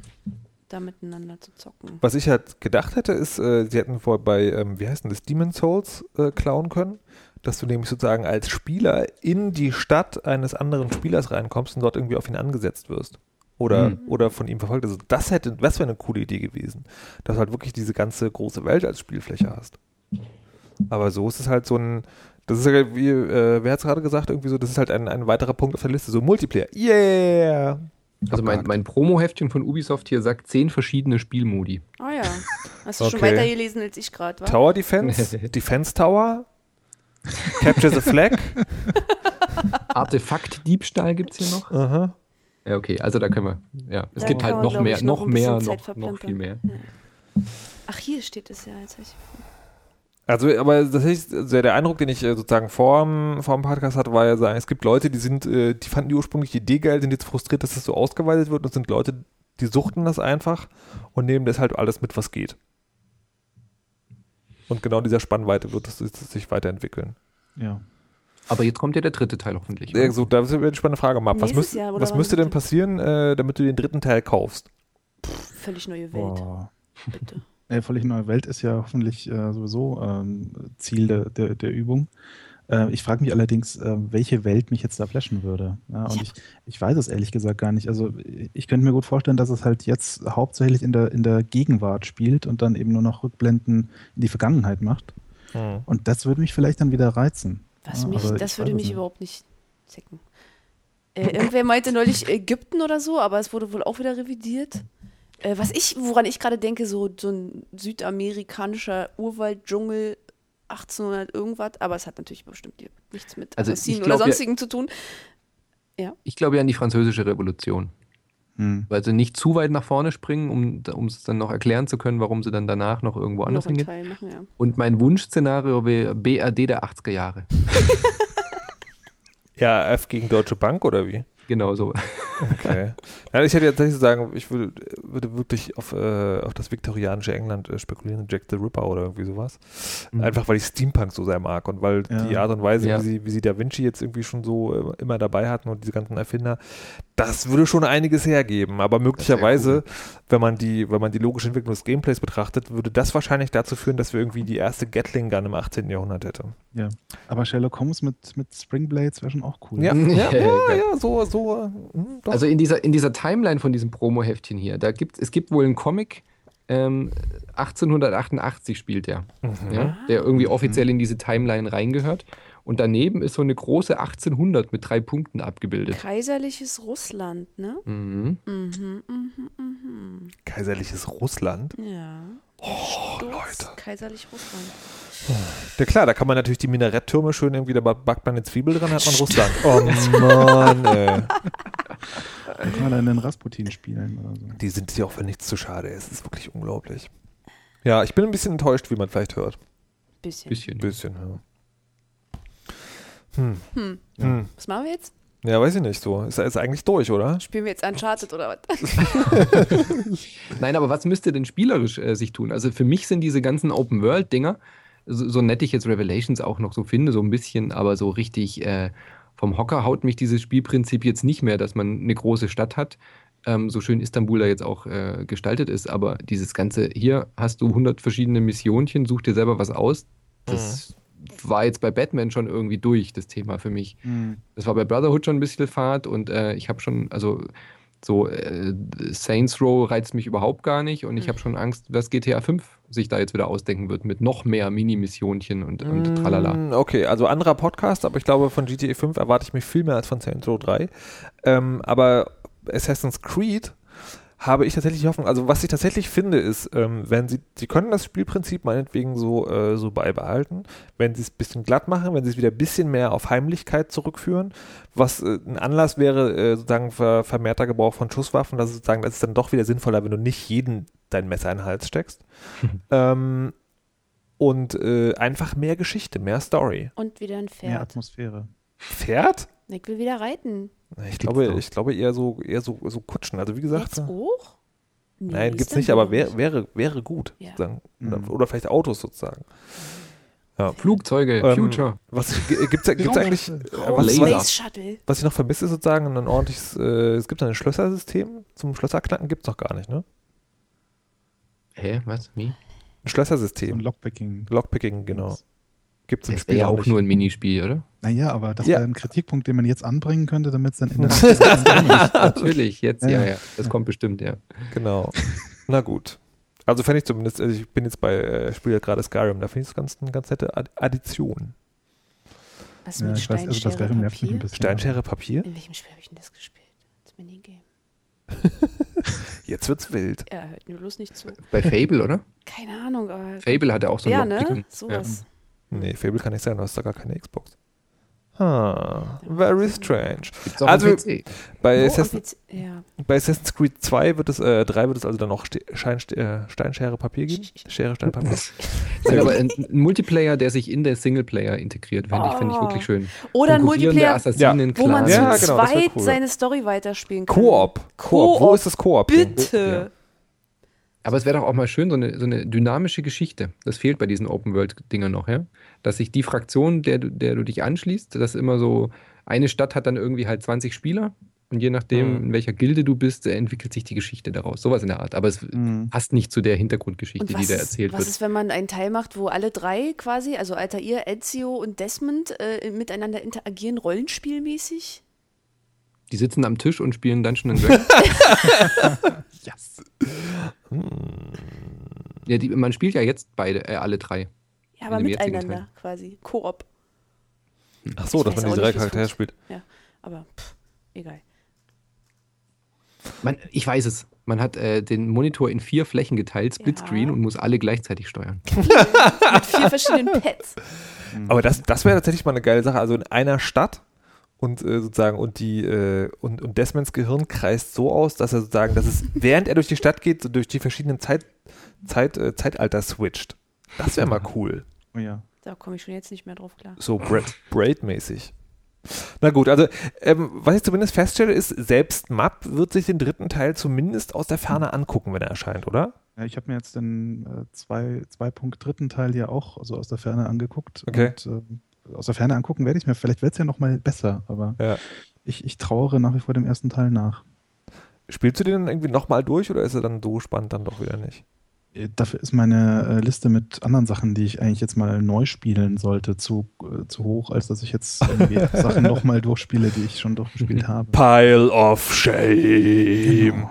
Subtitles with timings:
[0.69, 1.99] da miteinander zu zocken.
[2.01, 5.11] Was ich halt gedacht hätte, ist, äh, sie hätten vor bei, ähm, wie heißt denn
[5.11, 7.01] das, Demon Souls äh, klauen können,
[7.43, 11.97] dass du nämlich sozusagen als Spieler in die Stadt eines anderen Spielers reinkommst und dort
[11.97, 13.19] irgendwie auf ihn angesetzt wirst.
[13.59, 13.99] Oder, Mhm.
[14.07, 14.85] oder von ihm verfolgt.
[14.87, 16.85] Also das hätte, das wäre eine coole Idee gewesen.
[17.25, 19.79] Dass du halt wirklich diese ganze große Welt als Spielfläche hast.
[20.89, 22.03] Aber so ist es halt so ein,
[22.47, 24.91] das ist ja wie, äh, wer hat es gerade gesagt, irgendwie so, das ist halt
[24.91, 26.69] ein, ein weiterer Punkt auf der Liste, so Multiplayer.
[26.75, 27.81] Yeah!
[28.31, 31.81] Also mein, mein Promo-Heftchen von Ubisoft hier sagt zehn verschiedene Spielmodi.
[31.99, 32.23] Ah ja.
[32.85, 33.33] Hast du schon Okay.
[33.33, 34.45] weitergelesen als ich gerade, wa?
[34.47, 36.45] Tower Defense, Defense Tower,
[37.61, 38.39] Capture the Flag.
[39.89, 41.71] Artefakt-Diebstahl gibt es hier noch.
[41.71, 42.15] Aha.
[42.67, 43.63] Ja, okay, also da können wir.
[43.89, 46.59] Ja, es Da gibt halt noch mehr, noch noch mehr, noch, noch viel mehr.
[47.87, 48.73] Ach, hier steht es ja.
[48.81, 49.15] Jetzt ich
[50.27, 53.63] Also, aber das ist, also der Eindruck, den ich äh, sozusagen vor dem, vor dem
[53.63, 56.59] Podcast hatte, war ja sagen, es gibt Leute, die sind, äh, die fanden die ursprüngliche
[56.59, 59.25] Idee geil, sind jetzt frustriert, dass das so ausgeweitet wird und es sind Leute,
[59.61, 60.69] die suchten das einfach
[61.13, 62.57] und nehmen deshalb alles mit, was geht.
[64.71, 67.17] Und genau in dieser Spannweite wird es sich weiterentwickeln.
[67.57, 67.81] Ja.
[68.49, 69.95] Aber jetzt kommt ja der dritte Teil hoffentlich.
[69.95, 71.41] Äh, so, da ist eine spannende Frage, Map.
[71.41, 74.71] Was, müsst, Jahr was müsste denn passieren, äh, damit du den dritten Teil kaufst?
[75.61, 76.73] völlig neue Welt, Boah.
[77.07, 77.37] bitte.
[77.69, 82.09] Äh, völlig neue Welt ist ja hoffentlich äh, sowieso ähm, Ziel der, der, der Übung.
[82.71, 85.79] Äh, ich frage mich allerdings, äh, welche Welt mich jetzt da flashen würde.
[85.89, 86.23] Ja, und Ja.
[86.23, 86.33] ich,
[86.67, 87.89] ich weiß es ehrlich gesagt gar nicht.
[87.89, 88.13] Also
[88.53, 92.07] ich könnte mir gut vorstellen, dass es halt jetzt hauptsächlich in der, in der Gegenwart
[92.07, 95.13] spielt und dann eben nur noch Rückblenden in die Vergangenheit macht.
[95.53, 95.81] Hm.
[95.85, 97.65] Und das würde mich vielleicht dann wieder reizen.
[97.85, 98.93] Was Ja, mich, das würde mich nicht.
[98.93, 99.45] überhaupt nicht
[99.87, 100.21] zicken.
[101.15, 104.85] Äh, irgendwer meinte neulich Ägypten oder so, aber es wurde wohl auch wieder revidiert.
[105.39, 110.17] Äh, was ich, woran ich gerade denke, so, so ein südamerikanischer Urwalddschungel
[110.71, 112.75] 1800 irgendwas, aber es hat natürlich bestimmt
[113.13, 114.89] nichts mit Also Assassinen oder ja- sonstigen zu tun.
[116.25, 117.91] Ich glaube ja an die französische Revolution.
[118.57, 118.87] Hm.
[118.89, 121.99] Weil sie nicht zu weit nach vorne springen, um, um es dann noch erklären zu
[121.99, 124.09] können, warum sie dann danach noch irgendwo anders Noch hingehen.
[124.09, 124.41] Machen, ja.
[124.57, 127.47] Und mein Wunschszenario wäre BRD der 80er Jahre.
[129.57, 131.23] Ja, F gegen Deutsche Bank oder wie?
[131.51, 131.93] Genau so.
[132.41, 132.93] Okay.
[133.33, 134.73] Ja, ich hätte jetzt tatsächlich sagen, ich würde,
[135.03, 139.25] würde wirklich auf, äh, auf das viktorianische England äh, spekulieren, Jack the Ripper oder irgendwie
[139.25, 139.59] sowas.
[140.13, 140.21] Mhm.
[140.23, 142.23] Einfach weil ich Steampunk so sehr mag und weil Ja.
[142.23, 143.01] die Art und Weise, Ja.
[143.01, 145.83] wie, sie, wie sie Da Vinci jetzt irgendwie schon so äh, immer dabei hatten und
[145.83, 146.57] diese ganzen Erfinder,
[147.17, 148.81] das würde schon einiges hergeben.
[148.81, 149.83] Aber möglicherweise,
[150.29, 153.75] wenn man die, wenn man die logische Entwicklung des Gameplays betrachtet, würde das wahrscheinlich dazu
[153.75, 155.91] führen, dass wir irgendwie die erste Gatling Gun im 18.
[155.91, 156.55] Jahrhundert hätten.
[156.75, 156.89] Ja.
[157.27, 159.83] Aber Sherlock Holmes mit, mit Springblades wäre schon auch cool.
[159.83, 160.41] Ja, ja, ja,
[160.75, 161.40] ja so, so.
[161.93, 162.33] Hm, doch.
[162.33, 165.65] Also in dieser, in dieser Timeline von diesem Promo-Heftchen hier, da gibt es gibt wohl
[165.65, 166.23] einen Comic,
[166.69, 167.11] ähm,
[167.55, 169.73] 1888 spielt der, Mhm.
[169.73, 172.25] ja, der irgendwie offiziell in diese Timeline reingehört.
[172.63, 175.99] Und daneben ist so eine große 1800 mit drei Punkten abgebildet.
[175.99, 177.77] Kaiserliches Russland, ne?
[177.85, 178.37] Mhm.
[178.47, 180.29] Mhm, mhm, mhm.
[180.45, 181.75] Kaiserliches Russland.
[181.79, 182.23] Ja.
[182.61, 183.73] Oh, Sturz Leute.
[183.77, 184.65] Kaiserlich Russland.
[185.79, 188.79] Ja klar, da kann man natürlich die Minaretttürme schön irgendwie, da backt man eine Zwiebel
[188.79, 189.51] dran, hat man Russland.
[189.65, 189.81] Oh
[190.19, 191.23] Mann, ey.
[192.57, 194.47] Dann kann man dann den Rasputin spielen oder so.
[194.61, 195.89] Die sind sich auch für nichts zu schade.
[195.89, 197.11] Es ist wirklich unglaublich.
[197.85, 199.59] Ja, ich bin ein bisschen enttäuscht, wie man vielleicht hört.
[200.23, 200.49] Bisschen.
[200.49, 200.79] Bisschen.
[200.79, 201.39] Bisschen, ja.
[203.37, 203.61] Hm.
[203.75, 203.99] Hm.
[204.19, 204.49] Hm.
[204.57, 205.15] Was machen wir jetzt?
[205.45, 206.23] Ja, weiß ich nicht so.
[206.23, 207.41] Ist, ist eigentlich durch, oder?
[207.41, 210.19] Spielen wir jetzt Uncharted oder was?
[210.61, 212.53] Nein, aber was müsste denn spielerisch äh, sich tun?
[212.53, 214.59] Also für mich sind diese ganzen Open-World-Dinger,
[215.07, 218.11] so, so nett ich jetzt Revelations auch noch so finde, so ein bisschen, aber so
[218.11, 218.91] richtig äh,
[219.35, 222.99] vom Hocker haut mich dieses Spielprinzip jetzt nicht mehr, dass man eine große Stadt hat.
[223.47, 227.63] Ähm, so schön Istanbul da jetzt auch äh, gestaltet ist, aber dieses ganze, hier hast
[227.63, 230.05] du 100 verschiedene Missionchen, such dir selber was aus.
[230.45, 230.95] Das
[231.43, 233.97] war jetzt bei Batman schon irgendwie durch, das Thema für mich.
[234.01, 234.39] Hm.
[234.55, 237.43] Das war bei Brotherhood schon ein bisschen Fahrt und äh, ich habe schon, also
[238.05, 238.73] so äh,
[239.11, 242.65] Saints Row reizt mich überhaupt gar nicht und ich habe schon Angst, was GTA 5
[242.89, 246.55] sich da jetzt wieder ausdenken wird mit noch mehr Mini-Missionchen und, und tralala.
[246.55, 249.85] Mm, Okay, also anderer Podcast, aber ich glaube, von GTA 5 erwarte ich mich viel
[249.85, 250.89] mehr als von Saints Row 3.
[251.45, 252.33] Ähm, aber
[252.73, 253.75] Assassin's Creed
[254.41, 255.27] habe ich tatsächlich Hoffnung.
[255.27, 259.47] Also was ich tatsächlich finde ist, ähm, wenn sie, sie können das Spielprinzip meinetwegen so,
[259.47, 260.63] äh, so beibehalten,
[260.97, 263.29] wenn sie es ein bisschen glatt machen, wenn sie es wieder ein bisschen mehr auf
[263.29, 264.55] Heimlichkeit zurückführen,
[264.95, 269.15] was äh, ein Anlass wäre, äh, sozusagen ver, vermehrter Gebrauch von Schusswaffen, dass sozusagen, das
[269.15, 272.25] ist dann doch wieder sinnvoller, wenn du nicht jeden dein Messer in den Hals steckst.
[272.91, 273.53] ähm,
[274.39, 276.91] und äh, einfach mehr Geschichte, mehr Story.
[276.95, 277.83] Und wieder ein Mehr Pferd.
[277.83, 278.49] Atmosphäre.
[278.79, 279.49] Pferd?
[279.69, 280.71] Ich will wieder reiten.
[280.99, 283.39] Ich Gibt's glaube, ich glaube eher so, eher so, so Kutschen.
[283.39, 284.57] Also wie gesagt, Jetzt auch?
[285.19, 287.35] Nee, nein, gibt's nicht, aber wär, wäre, wäre gut.
[287.39, 287.51] Ja.
[287.51, 287.81] Sozusagen.
[287.99, 288.31] Mhm.
[288.31, 289.45] oder vielleicht Autos sozusagen.
[290.59, 290.73] Ja.
[290.73, 291.99] Flugzeuge, Ähm, Future.
[292.09, 294.21] Was gibt es gibt's eigentlich, äh, was, Laser.
[294.23, 294.99] was, Space Shuttle.
[295.07, 298.45] was ich noch vermisse, ist sozusagen ein ordentliches, äh, es gibt ein Schlössersystem.
[298.55, 300.05] Zum Schlösserknacken gibt es noch gar nicht, ne?
[301.75, 302.31] Hä, was?
[302.35, 302.47] Wie?
[302.47, 302.55] Ein So
[303.05, 303.81] ein Schlössersystem.
[303.81, 304.47] Lockpicking.
[304.51, 305.37] Lockpicking, genau.
[306.07, 306.89] Gibt es im Das Spiel wäre ja auch auch nicht.
[306.89, 307.83] nur ein Minispiel, oder?
[308.03, 308.77] Naja, aber das Ja.
[308.79, 312.11] wäre ein Kritikpunkt, den man jetzt anbringen könnte, damit es dann in der.
[312.15, 313.25] Natürlich, jetzt, ja, Ja.
[313.25, 313.37] ja.
[313.57, 314.35] Das kommt bestimmt, ja.
[314.75, 315.11] Genau.
[315.69, 316.19] Na gut.
[316.67, 319.49] Also fände ich zumindest, also ich bin jetzt bei, äh, spiele ja gerade Skyrim, da
[319.49, 321.55] finde ich es ganz, eine ganz nette Ad- Addition.
[322.85, 324.39] Was Ja, mit ich weiß, also das Steinschere wäre nervt mich ein Papier?
[324.41, 324.57] bisschen.
[324.57, 325.45] Steinschere Papier?
[325.45, 326.67] In welchem Spiel habe ich denn das gespielt?
[327.05, 327.59] Das Minigame.
[329.47, 330.25] Jetzt wird's wild.
[330.33, 331.29] Ja, hört mir bloß nicht zu.
[331.51, 332.21] Bei Fable, oder?
[332.47, 333.41] Keine Ahnung, aber.
[333.41, 334.57] Fable hatte auch so ein ja, Lockpicking.
[334.59, 334.65] ne?
[334.69, 335.25] Sowas.
[335.71, 337.57] Nee, Fable kann nicht sein, du hast da gar keine Xbox.
[338.43, 340.23] Ah, very strange.
[340.45, 340.97] Gibt's auch Also-.
[341.61, 342.83] Bei, Assassin's, ja.
[343.07, 345.99] bei Assassin's Creed 2 wird es, äh, 3 wird es also dann noch Ste Schein,
[346.17, 347.45] äh, Steinschere Papier geben?
[347.69, 348.31] Schere, Stein, Papier.
[349.11, 352.59] Ja, aber ein, ein Multiplayer, der sich in der Singleplayer integriert, finde ich, finde ich
[352.59, 352.63] Oh.
[352.63, 353.09] wirklich schön.
[353.33, 355.15] Oder ein Multiplayer, Assassinen, wo man Clans.
[355.15, 356.03] Ja, zu genau, zweit cool.
[356.03, 357.35] seine Story weiterspielen kann.
[357.37, 357.81] Koop.
[357.99, 358.41] Koop.
[358.41, 359.09] Wo ist das Koop?
[359.09, 359.91] Bitte.
[361.03, 363.51] Aber es wäre doch auch mal schön, so eine, so eine dynamische Geschichte.
[363.65, 365.47] Das fehlt bei diesen Open-World-Dingern noch, ja?
[365.83, 368.91] Dass sich die Fraktion, der, du- der du dich anschließt, dass immer so,
[369.27, 371.15] eine Stadt hat dann irgendwie halt 20 Spieler
[371.51, 372.23] und je nachdem, Mhm.
[372.25, 374.61] in welcher Gilde du bist, entwickelt sich die Geschichte daraus.
[374.63, 375.15] Sowas in der Art.
[375.15, 375.89] Aber es Mhm.
[375.91, 378.09] passt nicht zu der Hintergrundgeschichte, Und die was, da erzählt was wird.
[378.09, 382.35] ist, wenn man einen Teil macht, wo alle drei quasi, also Altair, Ezio und Desmond,
[382.41, 385.03] äh, miteinander interagieren, rollenspielmäßig?
[386.13, 387.87] Die sitzen am Tisch und spielen Dungeon and Dragons.
[389.43, 389.83] Yes.
[392.27, 394.29] ja, die, man spielt ja jetzt beide, äh, alle drei.
[394.81, 396.19] Ja, aber miteinander quasi.
[396.23, 396.65] Koop.
[397.97, 399.35] Ach so, Ich dass man die drei Charaktere spielt.
[400.03, 400.55] Aber pff,
[400.95, 401.21] egal.
[403.23, 404.07] Man, ich weiß es.
[404.27, 407.13] Man hat äh, den Monitor in vier Flächen geteilt, Splitscreen, Ja.
[407.13, 408.41] und muss alle gleichzeitig steuern.
[408.57, 410.55] Mit vier verschiedenen Pads.
[411.29, 412.79] Aber das, das wäre tatsächlich mal eine geile Sache.
[412.79, 413.83] Also in einer Stadt
[414.39, 418.41] und äh, sozusagen und die äh, und, und Desmonds Gehirn kreist so aus, dass er
[418.41, 421.27] sozusagen, dass es während er durch die Stadt geht, so durch die verschiedenen Zeit,
[421.87, 423.37] Zeit, äh, Zeitalter switcht.
[423.79, 424.65] Das wäre mal cool.
[424.95, 425.23] Oh ja.
[425.43, 426.75] Da komme ich schon jetzt nicht mehr drauf klar.
[426.79, 428.35] So Bra Braid-mäßig.
[429.21, 429.69] Na gut, also
[430.01, 434.27] ähm, was ich zumindest feststelle, ist, selbst Map wird sich den dritten Teil zumindest aus
[434.27, 435.93] der Ferne angucken, wenn er erscheint, oder?
[436.17, 439.77] Ja, ich habe mir jetzt den äh, zwei, zwei Punkt dritten Teil ja auch also
[439.77, 440.85] aus der Ferne angeguckt.
[440.89, 441.09] Okay.
[441.09, 441.61] Und, ähm,
[441.95, 442.95] aus der Ferne angucken werde ich mir.
[442.95, 444.77] Vielleicht wird es ja noch mal besser, aber Ja.
[445.25, 447.25] ich, ich trauere nach wie vor dem ersten Teil nach.
[448.09, 450.81] Spielst du den dann irgendwie nochmal durch oder ist er dann so spannend dann doch
[450.81, 451.25] wieder nicht?
[451.75, 455.27] Äh, Dafür ist meine äh, Liste mit anderen Sachen, die ich eigentlich jetzt mal neu
[455.27, 459.85] spielen sollte, zu, äh, zu hoch, als dass ich jetzt irgendwie Sachen nochmal durchspiele, die
[459.85, 460.91] ich schon durchgespielt habe.
[460.91, 463.33] Pile of Shame.
[463.33, 463.51] Genau.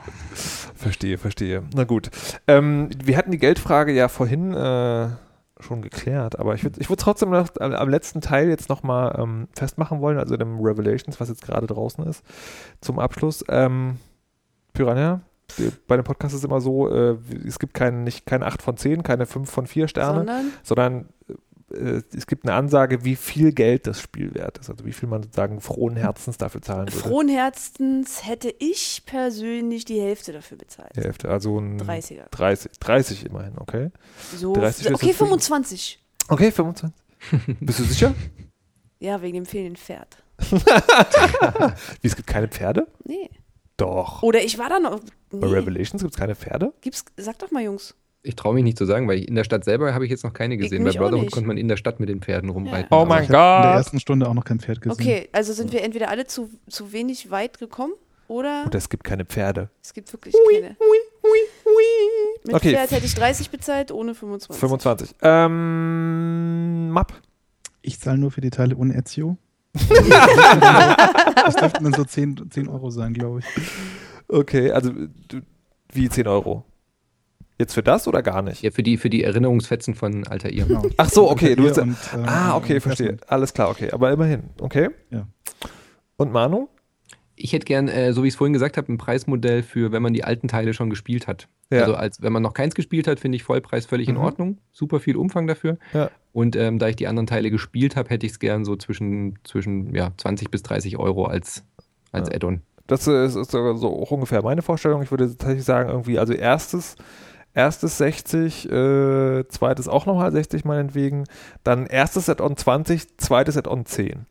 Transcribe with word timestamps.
Verstehe, 0.76 1.18
verstehe. 1.18 1.64
Na 1.76 1.84
gut. 1.84 2.10
Ähm, 2.48 2.90
wir 3.04 3.18
hatten 3.18 3.32
die 3.32 3.38
Geldfrage 3.38 3.92
ja 3.94 4.08
vorhin 4.08 4.54
äh, 4.54 5.10
schon 5.60 5.82
geklärt, 5.82 6.40
aber 6.40 6.56
ich 6.56 6.64
würde 6.64 6.80
ich 6.80 6.90
würd 6.90 7.02
trotzdem 7.02 7.32
noch 7.32 7.50
am 7.60 7.90
letzten 7.90 8.22
Teil 8.22 8.48
jetzt 8.48 8.70
nochmal 8.70 9.18
ähm, 9.20 9.50
festmachen 9.54 10.00
wollen, 10.00 10.18
also 10.18 10.38
dem 10.38 10.60
Revelations, 10.62 11.20
was 11.20 11.28
jetzt 11.28 11.42
gerade 11.42 11.68
draußen 11.68 12.06
ist, 12.06 12.24
zum 12.80 12.98
Abschluss. 12.98 13.44
Ähm, 13.50 13.98
Piranha, 14.72 15.22
bei 15.88 15.96
dem 15.96 16.04
Podcast 16.04 16.34
ist 16.34 16.40
es 16.40 16.46
immer 16.46 16.62
so, 16.62 16.90
äh, 16.90 17.18
es 17.46 17.60
gibt 17.60 17.74
kein, 17.74 18.04
nicht, 18.04 18.26
keine 18.26 18.46
8 18.46 18.62
von 18.62 18.78
10, 18.78 19.04
keine 19.04 19.26
5 19.26 19.50
von 19.50 19.68
4 19.68 19.88
Sterne, 19.88 20.20
Sondern 20.20 20.52
sondern 20.64 21.10
äh, 21.72 22.02
es 22.16 22.28
gibt 22.28 22.46
eine 22.46 22.54
Ansage, 22.54 23.04
wie 23.04 23.16
viel 23.16 23.52
Geld 23.52 23.88
das 23.88 24.02
Spiel 24.02 24.34
wert 24.34 24.58
ist, 24.58 24.70
also 24.70 24.86
wie 24.86 24.94
viel 24.94 25.10
man 25.10 25.24
sozusagen 25.24 25.62
frohen 25.62 25.96
Herzens 25.96 26.38
dafür 26.38 26.62
zahlen 26.62 26.88
würde. 26.88 26.98
frohen 26.98 27.30
Herzens 27.30 28.26
hätte 28.26 28.54
ich 28.60 29.04
persönlich 29.06 29.86
die 29.86 30.00
Hälfte 30.02 30.34
dafür 30.34 30.58
bezahlt. 30.58 30.96
Die 30.96 31.02
Hälfte, 31.02 31.30
also 31.30 31.60
ein 31.60 31.80
30er. 31.80 32.30
30, 32.32 32.72
30 32.80 33.26
immerhin, 33.26 33.58
okay. 33.58 33.92
So, 34.36 34.54
30 34.54 34.86
ist 34.88 34.94
okay, 34.94 35.08
jetzt 35.08 35.18
25. 35.18 36.04
Okay, 36.28 36.52
25. 36.52 36.98
Bist 37.60 37.80
du 37.80 37.84
sicher? 37.84 38.14
Ja, 39.00 39.22
wegen 39.22 39.36
dem 39.36 39.46
fehlenden 39.46 39.78
Pferd. 39.78 40.24
Wie, 42.02 42.08
es 42.08 42.16
gibt 42.16 42.28
keine 42.28 42.48
Pferde? 42.48 42.88
Nee. 43.04 43.30
Doch. 43.80 44.22
Oder 44.24 44.44
ich 44.44 44.58
war 44.58 44.70
da 44.70 44.80
noch. 44.80 45.00
Bei 45.32 45.48
Nee. 45.48 45.54
Revelations 45.54 46.02
gibt 46.02 46.14
es 46.14 46.20
keine 46.20 46.36
Pferde? 46.36 46.74
Gibt's, 46.82 47.06
sag 47.18 47.40
doch 47.40 47.52
mal, 47.52 47.64
Jungs. 47.64 47.96
Ich 48.22 48.36
traue 48.36 48.54
mich 48.54 48.64
nicht 48.66 48.78
zu 48.78 48.86
sagen, 48.86 49.08
weil 49.08 49.20
ich, 49.20 49.28
in 49.30 49.36
der 49.36 49.46
Stadt 49.46 49.64
selber 49.64 49.94
habe 49.94 50.04
ich 50.04 50.12
jetzt 50.12 50.24
noch 50.26 50.34
keine 50.34 50.58
gesehen. 50.58 50.84
Bei 50.84 50.92
Brotherhood 50.92 51.32
konnte 51.32 51.48
man 51.48 51.58
in 51.58 51.70
der 51.70 51.78
Stadt 51.78 52.00
mit 52.02 52.10
den 52.10 52.22
Pferden 52.22 52.50
rumreiten. 52.50 52.88
Oh 52.92 52.98
Aber 52.98 53.06
mein 53.06 53.24
ich 53.24 53.30
habe 53.30 53.58
in 53.58 53.62
der 53.64 53.72
Gott. 53.72 53.78
ersten 53.80 54.00
Stunde 54.02 54.28
auch 54.28 54.34
noch 54.34 54.44
kein 54.44 54.60
Pferd 54.60 54.82
gesehen. 54.82 55.02
Okay, 55.02 55.30
also 55.32 55.54
sind 55.54 55.72
wir 55.72 55.82
entweder 55.84 56.10
alle 56.10 56.28
zu, 56.28 56.50
zu 56.68 56.92
wenig 56.92 57.32
weit 57.32 57.60
gekommen 57.60 57.94
oder 58.28 58.64
Und 58.66 58.76
es 58.76 58.90
gibt 58.90 59.06
keine 59.06 59.24
Pferde. 59.24 59.70
es 59.82 59.94
gibt 59.94 60.12
wirklich 60.12 60.36
keine. 60.52 60.76
Mit 62.44 62.56
Okay. 62.56 62.72
Pferd 62.72 62.92
hätte 62.92 63.06
ich 63.06 63.16
30 63.16 63.50
bezahlt, 63.52 63.92
ohne 63.92 64.14
25. 64.16 64.60
25. 64.60 65.16
Ähm, 65.22 66.92
Map. 66.92 67.14
Ich 67.82 68.00
zahle 68.00 68.18
nur 68.18 68.32
für 68.32 68.42
die 68.42 68.50
Teile 68.50 68.76
ohne 68.76 68.96
Ezio. 68.96 69.38
das 71.36 71.56
dürften 71.56 71.84
dann 71.84 71.94
so 71.94 72.04
10, 72.04 72.50
10 72.50 72.68
Euro 72.68 72.90
sein, 72.90 73.14
glaube 73.14 73.40
ich. 73.40 73.46
Okay, 74.28 74.72
also 74.72 74.92
wie 75.92 76.10
10 76.10 76.28
Euro. 76.28 76.64
Jetzt 77.58 77.74
für 77.74 77.84
das 77.84 78.08
oder 78.08 78.24
gar 78.24 78.42
nicht? 78.42 78.62
Ja, 78.62 78.72
für 78.72 78.84
die, 78.84 78.98
für 78.98 79.10
die 79.10 79.24
Erinnerungsfetzen 79.24 79.94
von 79.94 80.26
Altair. 80.28 80.52
Genau. 80.52 80.82
Ach 80.96 81.10
so, 81.10 81.30
okay. 81.30 81.56
Du 81.56 81.64
Ihr 81.64 81.72
hast, 81.72 81.80
und, 81.80 81.98
äh, 82.14 82.26
ah, 82.26 82.56
okay, 82.56 82.80
verstehe. 82.80 83.18
Alles 83.28 83.54
klar, 83.54 83.70
okay. 83.70 83.92
Aber 83.92 84.12
immerhin. 84.12 84.44
Okay. 84.62 84.90
Ja. 85.10 85.28
Und 86.16 86.32
Manu? 86.32 86.70
Ich 87.42 87.54
hätte 87.54 87.66
gern, 87.66 87.88
äh, 87.88 88.12
so 88.12 88.24
wie 88.24 88.28
ich 88.28 88.34
es 88.34 88.38
vorhin 88.38 88.52
gesagt 88.54 88.76
habe, 88.76 88.92
ein 88.92 88.98
Preismodell 88.98 89.64
für, 89.64 89.94
wenn 89.94 90.02
man 90.04 90.14
die 90.14 90.26
alten 90.26 90.50
Teile 90.50 90.74
schon 90.74 90.90
gespielt 90.90 91.26
hat. 91.28 91.48
Ja. 91.72 91.82
Also 91.82 91.96
als 91.96 92.22
wenn 92.22 92.34
man 92.34 92.44
noch 92.44 92.54
keins 92.54 92.76
gespielt 92.76 93.08
hat, 93.08 93.20
finde 93.20 93.38
ich 93.38 93.44
Vollpreis 93.44 93.86
völlig 93.86 94.10
in 94.10 94.16
Mhm. 94.16 94.22
Ordnung. 94.22 94.58
Super 94.74 95.00
viel 95.00 95.16
Umfang 95.16 95.48
dafür. 95.48 95.78
Ja. 95.94 96.10
Und 96.34 96.56
ähm, 96.58 96.80
da 96.80 96.90
ich 96.90 96.98
die 96.98 97.08
anderen 97.08 97.28
Teile 97.28 97.50
gespielt 97.50 97.96
habe, 97.96 98.10
hätte 98.10 98.26
ich 98.26 98.34
es 98.34 98.40
gern 98.40 98.66
so 98.66 98.76
zwischen, 98.76 99.40
zwischen 99.46 99.96
ja, 99.96 100.12
20 100.18 100.52
bis 100.52 100.64
30 100.64 100.98
Euro 100.98 101.26
als, 101.26 101.64
als 102.12 102.28
Ja. 102.30 102.36
Add-on. 102.36 102.62
Das 102.88 103.08
ist, 103.08 103.36
ist 103.36 103.52
so 103.52 103.88
ungefähr 103.88 104.42
meine 104.44 104.62
Vorstellung. 104.62 105.02
Ich 105.02 105.12
würde 105.12 105.28
tatsächlich 105.30 105.64
sagen, 105.64 105.90
irgendwie, 105.90 106.20
also 106.20 106.34
erstes, 106.34 106.96
erstes 107.54 107.98
60, 108.00 108.70
äh, 108.70 109.48
zweites 109.48 109.88
auch 109.88 110.06
nochmal 110.08 110.32
60 110.32 110.66
meinetwegen, 110.66 111.24
dann 111.64 111.86
erstes 111.86 112.26
Set-on 112.26 112.58
20, 112.58 113.18
zweites 113.18 113.56
Set-on 113.56 113.86
10. 113.86 114.26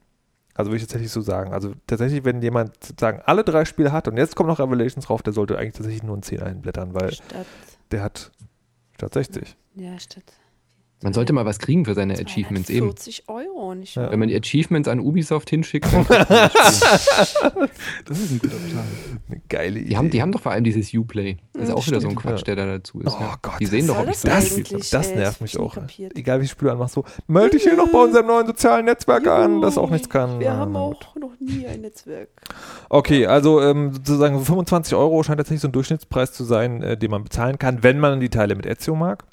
Also 0.58 0.72
würde 0.72 0.78
ich 0.78 0.82
tatsächlich 0.82 1.12
so 1.12 1.20
sagen. 1.20 1.52
Also 1.52 1.72
tatsächlich, 1.86 2.24
wenn 2.24 2.42
jemand 2.42 2.72
sozusagen 2.84 3.22
alle 3.24 3.44
drei 3.44 3.64
Spiele 3.64 3.92
hat 3.92 4.08
und 4.08 4.16
jetzt 4.16 4.34
kommt 4.34 4.48
noch 4.48 4.58
Revelations 4.58 5.06
drauf, 5.06 5.22
der 5.22 5.32
sollte 5.32 5.56
eigentlich 5.56 5.74
tatsächlich 5.74 6.02
nur 6.02 6.16
ein 6.16 6.22
10 6.24 6.42
einblättern, 6.42 6.94
weil 6.94 7.12
Statt, 7.12 7.46
der 7.92 8.02
hat 8.02 8.32
statt 8.96 9.14
60. 9.14 9.56
ja, 9.76 9.96
statt 10.00 10.24
Man 11.00 11.12
sollte 11.12 11.32
mal 11.32 11.46
was 11.46 11.60
kriegen 11.60 11.84
für 11.84 11.94
seine 11.94 12.14
Achievements 12.14 12.68
eben. 12.70 12.86
40 12.86 13.28
Euro, 13.28 13.74
nicht 13.74 13.94
Ja. 13.94 14.02
wahr? 14.02 14.10
Wenn 14.10 14.18
man 14.18 14.28
die 14.28 14.36
Achievements 14.36 14.88
an 14.88 14.98
Ubisoft 14.98 15.48
hinschickt, 15.48 15.86
dann 15.92 16.04
das 16.08 18.18
ist 18.18 18.32
ein 18.32 18.38
guter 18.40 18.56
Plan. 18.56 18.84
Eine 19.28 19.40
geile 19.48 19.78
Idee. 19.78 19.88
die, 19.90 19.96
haben, 19.96 20.10
die 20.10 20.20
haben 20.22 20.32
doch 20.32 20.40
vor 20.40 20.52
allem 20.52 20.64
dieses 20.64 20.92
Uplay. 20.92 21.36
Das 21.52 21.68
ist 21.68 21.74
auch 21.74 21.86
wieder 21.86 22.00
so 22.00 22.08
ein 22.08 22.18
stimmt, 22.18 22.22
Quatsch, 22.22 22.38
ja. 22.48 22.54
der 22.54 22.56
da 22.56 22.66
dazu 22.66 23.00
ist. 23.00 23.14
Oh 23.16 23.20
ja. 23.20 23.36
Gott, 23.40 23.60
die 23.60 23.66
sehen 23.66 23.86
doch, 23.86 23.98
ob 23.98 24.08
ich 24.08 24.20
das 24.22 24.50
so 24.50 24.60
das, 24.62 24.90
das 24.90 25.14
nervt 25.14 25.40
mich 25.40 25.58
auch. 25.58 25.74
kapiert. 25.74 26.16
Egal 26.16 26.40
wie 26.40 26.44
ich 26.46 26.50
Spiele 26.50 26.72
anmache, 26.72 26.90
so, 26.90 27.04
melde 27.28 27.50
dich 27.50 27.62
hier 27.62 27.76
noch 27.76 27.90
bei 27.92 28.02
unserem 28.02 28.26
neuen 28.26 28.46
sozialen 28.46 28.86
Netzwerk 28.86 29.26
an, 29.28 29.60
das 29.60 29.78
auch 29.78 29.90
nichts 29.90 30.08
kann. 30.08 30.40
Wir 30.40 30.52
haben 30.52 30.74
auch 30.74 31.14
noch 31.16 31.32
nie 31.38 31.66
ein 31.66 31.82
Netzwerk. 31.82 32.28
Okay, 32.88 33.26
also 33.26 33.60
ähm, 33.62 33.92
sozusagen 33.92 34.40
25 34.44 34.94
Euro 34.96 35.22
scheint 35.22 35.38
tatsächlich 35.38 35.60
so 35.62 35.68
ein 35.68 35.72
Durchschnittspreis 35.72 36.32
zu 36.32 36.42
sein, 36.44 36.82
äh, 36.82 36.96
den 36.96 37.10
man 37.10 37.22
bezahlen 37.22 37.58
kann, 37.58 37.82
wenn 37.82 38.00
man 38.00 38.18
die 38.18 38.30
Teile 38.30 38.56
mit 38.56 38.66
Ezio 38.66 38.96
mag. 38.96 39.24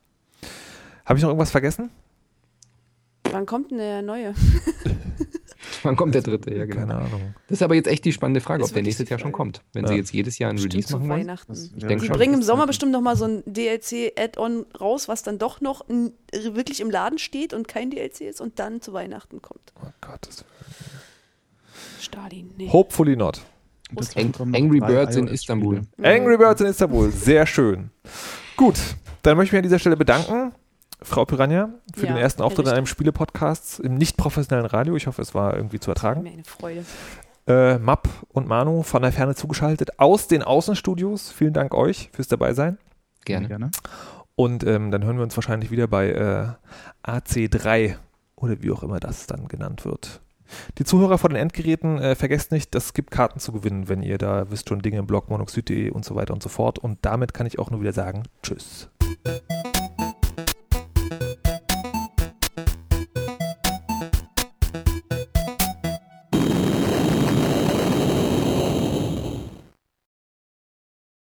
Habe 1.05 1.17
ich 1.17 1.23
noch 1.23 1.29
irgendwas 1.29 1.51
vergessen? 1.51 1.91
Wann 3.31 3.45
kommt 3.45 3.71
denn 3.71 3.77
der 3.79 4.01
neue? 4.01 4.33
Wann 5.83 5.95
kommt 5.95 6.15
der 6.15 6.21
dritte? 6.21 6.53
Ja, 6.53 6.65
genau. 6.65 6.79
Keine 6.79 6.95
Ahnung. 6.95 7.35
Das 7.47 7.57
ist 7.59 7.61
aber 7.63 7.75
jetzt 7.75 7.87
echt 7.87 8.05
die 8.05 8.11
spannende 8.13 8.39
Frage, 8.39 8.61
Das 8.61 8.69
ob 8.69 8.73
der 8.75 8.83
nächstes 8.83 9.09
Jahr 9.09 9.19
schon 9.19 9.31
kommt. 9.31 9.61
Wenn 9.73 9.83
Ja. 9.83 9.89
sie 9.89 9.95
jetzt 9.95 10.13
jedes 10.13 10.37
Jahr 10.39 10.49
einen 10.49 10.59
Stimmt, 10.59 10.73
Release 10.73 10.93
machen 10.93 11.09
wollen. 11.09 11.19
Weihnachten. 11.21 11.51
Das 11.51 11.63
Ich 11.65 11.75
wäre 11.75 11.87
denke 11.87 12.01
Die 12.03 12.07
schon. 12.07 12.17
bringen 12.17 12.33
im 12.35 12.43
Sommer 12.43 12.65
bestimmt 12.67 12.91
noch 12.91 13.01
mal 13.01 13.15
so 13.15 13.25
ein 13.25 13.43
DLC-Add-on 13.45 14.65
raus, 14.79 15.07
was 15.07 15.23
dann 15.23 15.37
doch 15.37 15.61
noch 15.61 15.85
wirklich 16.31 16.81
im 16.81 16.89
Laden 16.89 17.17
steht 17.17 17.53
und 17.53 17.67
kein 17.67 17.89
DLC 17.91 18.21
ist 18.21 18.41
und 18.41 18.59
dann 18.59 18.81
zu 18.81 18.93
Weihnachten 18.93 19.41
kommt. 19.41 19.73
Oh 19.83 19.87
Gott. 20.01 20.19
Das 20.27 20.45
Stalin, 21.99 22.51
nee. 22.57 22.69
Hopefully 22.71 23.15
not. 23.15 23.41
Angry 24.53 24.79
Birds 24.79 25.15
in. 25.15 25.27
Istanbul. 25.27 25.81
Angry 26.01 26.37
Birds 26.37 26.61
in 26.61 26.67
Istanbul, 26.67 27.11
sehr 27.11 27.45
schön. 27.45 27.89
Gut, 28.57 28.75
dann 29.23 29.37
möchte 29.37 29.49
ich 29.49 29.51
mich 29.53 29.59
an 29.59 29.63
dieser 29.63 29.79
Stelle 29.79 29.97
bedanken, 29.97 30.53
Frau 31.05 31.25
Piranha, 31.25 31.69
für 31.95 32.07
Ja, 32.07 32.13
den 32.13 32.21
ersten 32.21 32.41
Auftritt 32.41 32.67
in 32.67 32.73
einem 32.73 32.85
Spiele-Podcast 32.85 33.79
im 33.79 33.95
nicht 33.95 34.17
professionellen 34.17 34.65
Radio. 34.65 34.95
Ich 34.95 35.07
hoffe, 35.07 35.21
es 35.21 35.33
war 35.33 35.55
irgendwie 35.55 35.79
zu 35.79 35.91
ertragen. 35.91 36.23
Mir 36.23 36.33
eine 36.33 36.43
Freude. 36.43 36.85
Äh, 37.47 37.77
Map 37.77 38.09
und 38.29 38.47
Manu 38.47 38.81
von 38.81 39.03
der 39.03 39.11
Ferne 39.11 39.35
zugeschaltet 39.35 39.99
aus 39.99 40.27
den 40.27 40.41
Außenstudios. 40.41 41.31
Vielen 41.31 41.53
Dank 41.53 41.75
euch 41.75 42.09
fürs 42.11 42.27
Dabeisein. 42.27 42.79
Gerne. 43.23 43.47
Gerne. 43.47 43.71
Und 44.35 44.65
ähm, 44.65 44.91
dann 44.91 45.03
hören 45.03 45.17
wir 45.17 45.23
uns 45.23 45.37
wahrscheinlich 45.37 45.71
wieder 45.71 45.87
bei 45.87 46.09
äh, 46.09 47.09
AC3 47.09 47.95
oder 48.35 48.61
wie 48.61 48.71
auch 48.71 48.83
immer 48.83 48.99
das 48.99 49.27
dann 49.27 49.47
genannt 49.47 49.85
wird. 49.85 50.21
Die 50.77 50.83
Zuhörer 50.83 51.17
vor 51.17 51.29
den 51.29 51.37
Endgeräten, 51.37 51.99
äh, 51.99 52.15
vergesst 52.15 52.51
nicht, 52.51 52.75
es 52.75 52.93
gibt 52.93 53.11
Karten 53.11 53.39
zu 53.39 53.51
gewinnen, 53.51 53.89
wenn 53.89 54.03
ihr 54.03 54.17
da 54.17 54.49
wisst 54.51 54.69
schon 54.69 54.81
Dinge 54.81 54.99
im 54.99 55.07
Blog 55.07 55.29
monoxid.de 55.29 55.89
und 55.89 56.05
so 56.05 56.15
weiter 56.15 56.33
und 56.33 56.43
so 56.43 56.49
fort. 56.49 56.79
Und 56.79 56.99
damit 57.03 57.33
kann 57.33 57.47
ich 57.47 57.59
auch 57.59 57.71
nur 57.71 57.81
wieder 57.81 57.93
sagen, 57.93 58.23
tschüss. 58.43 58.89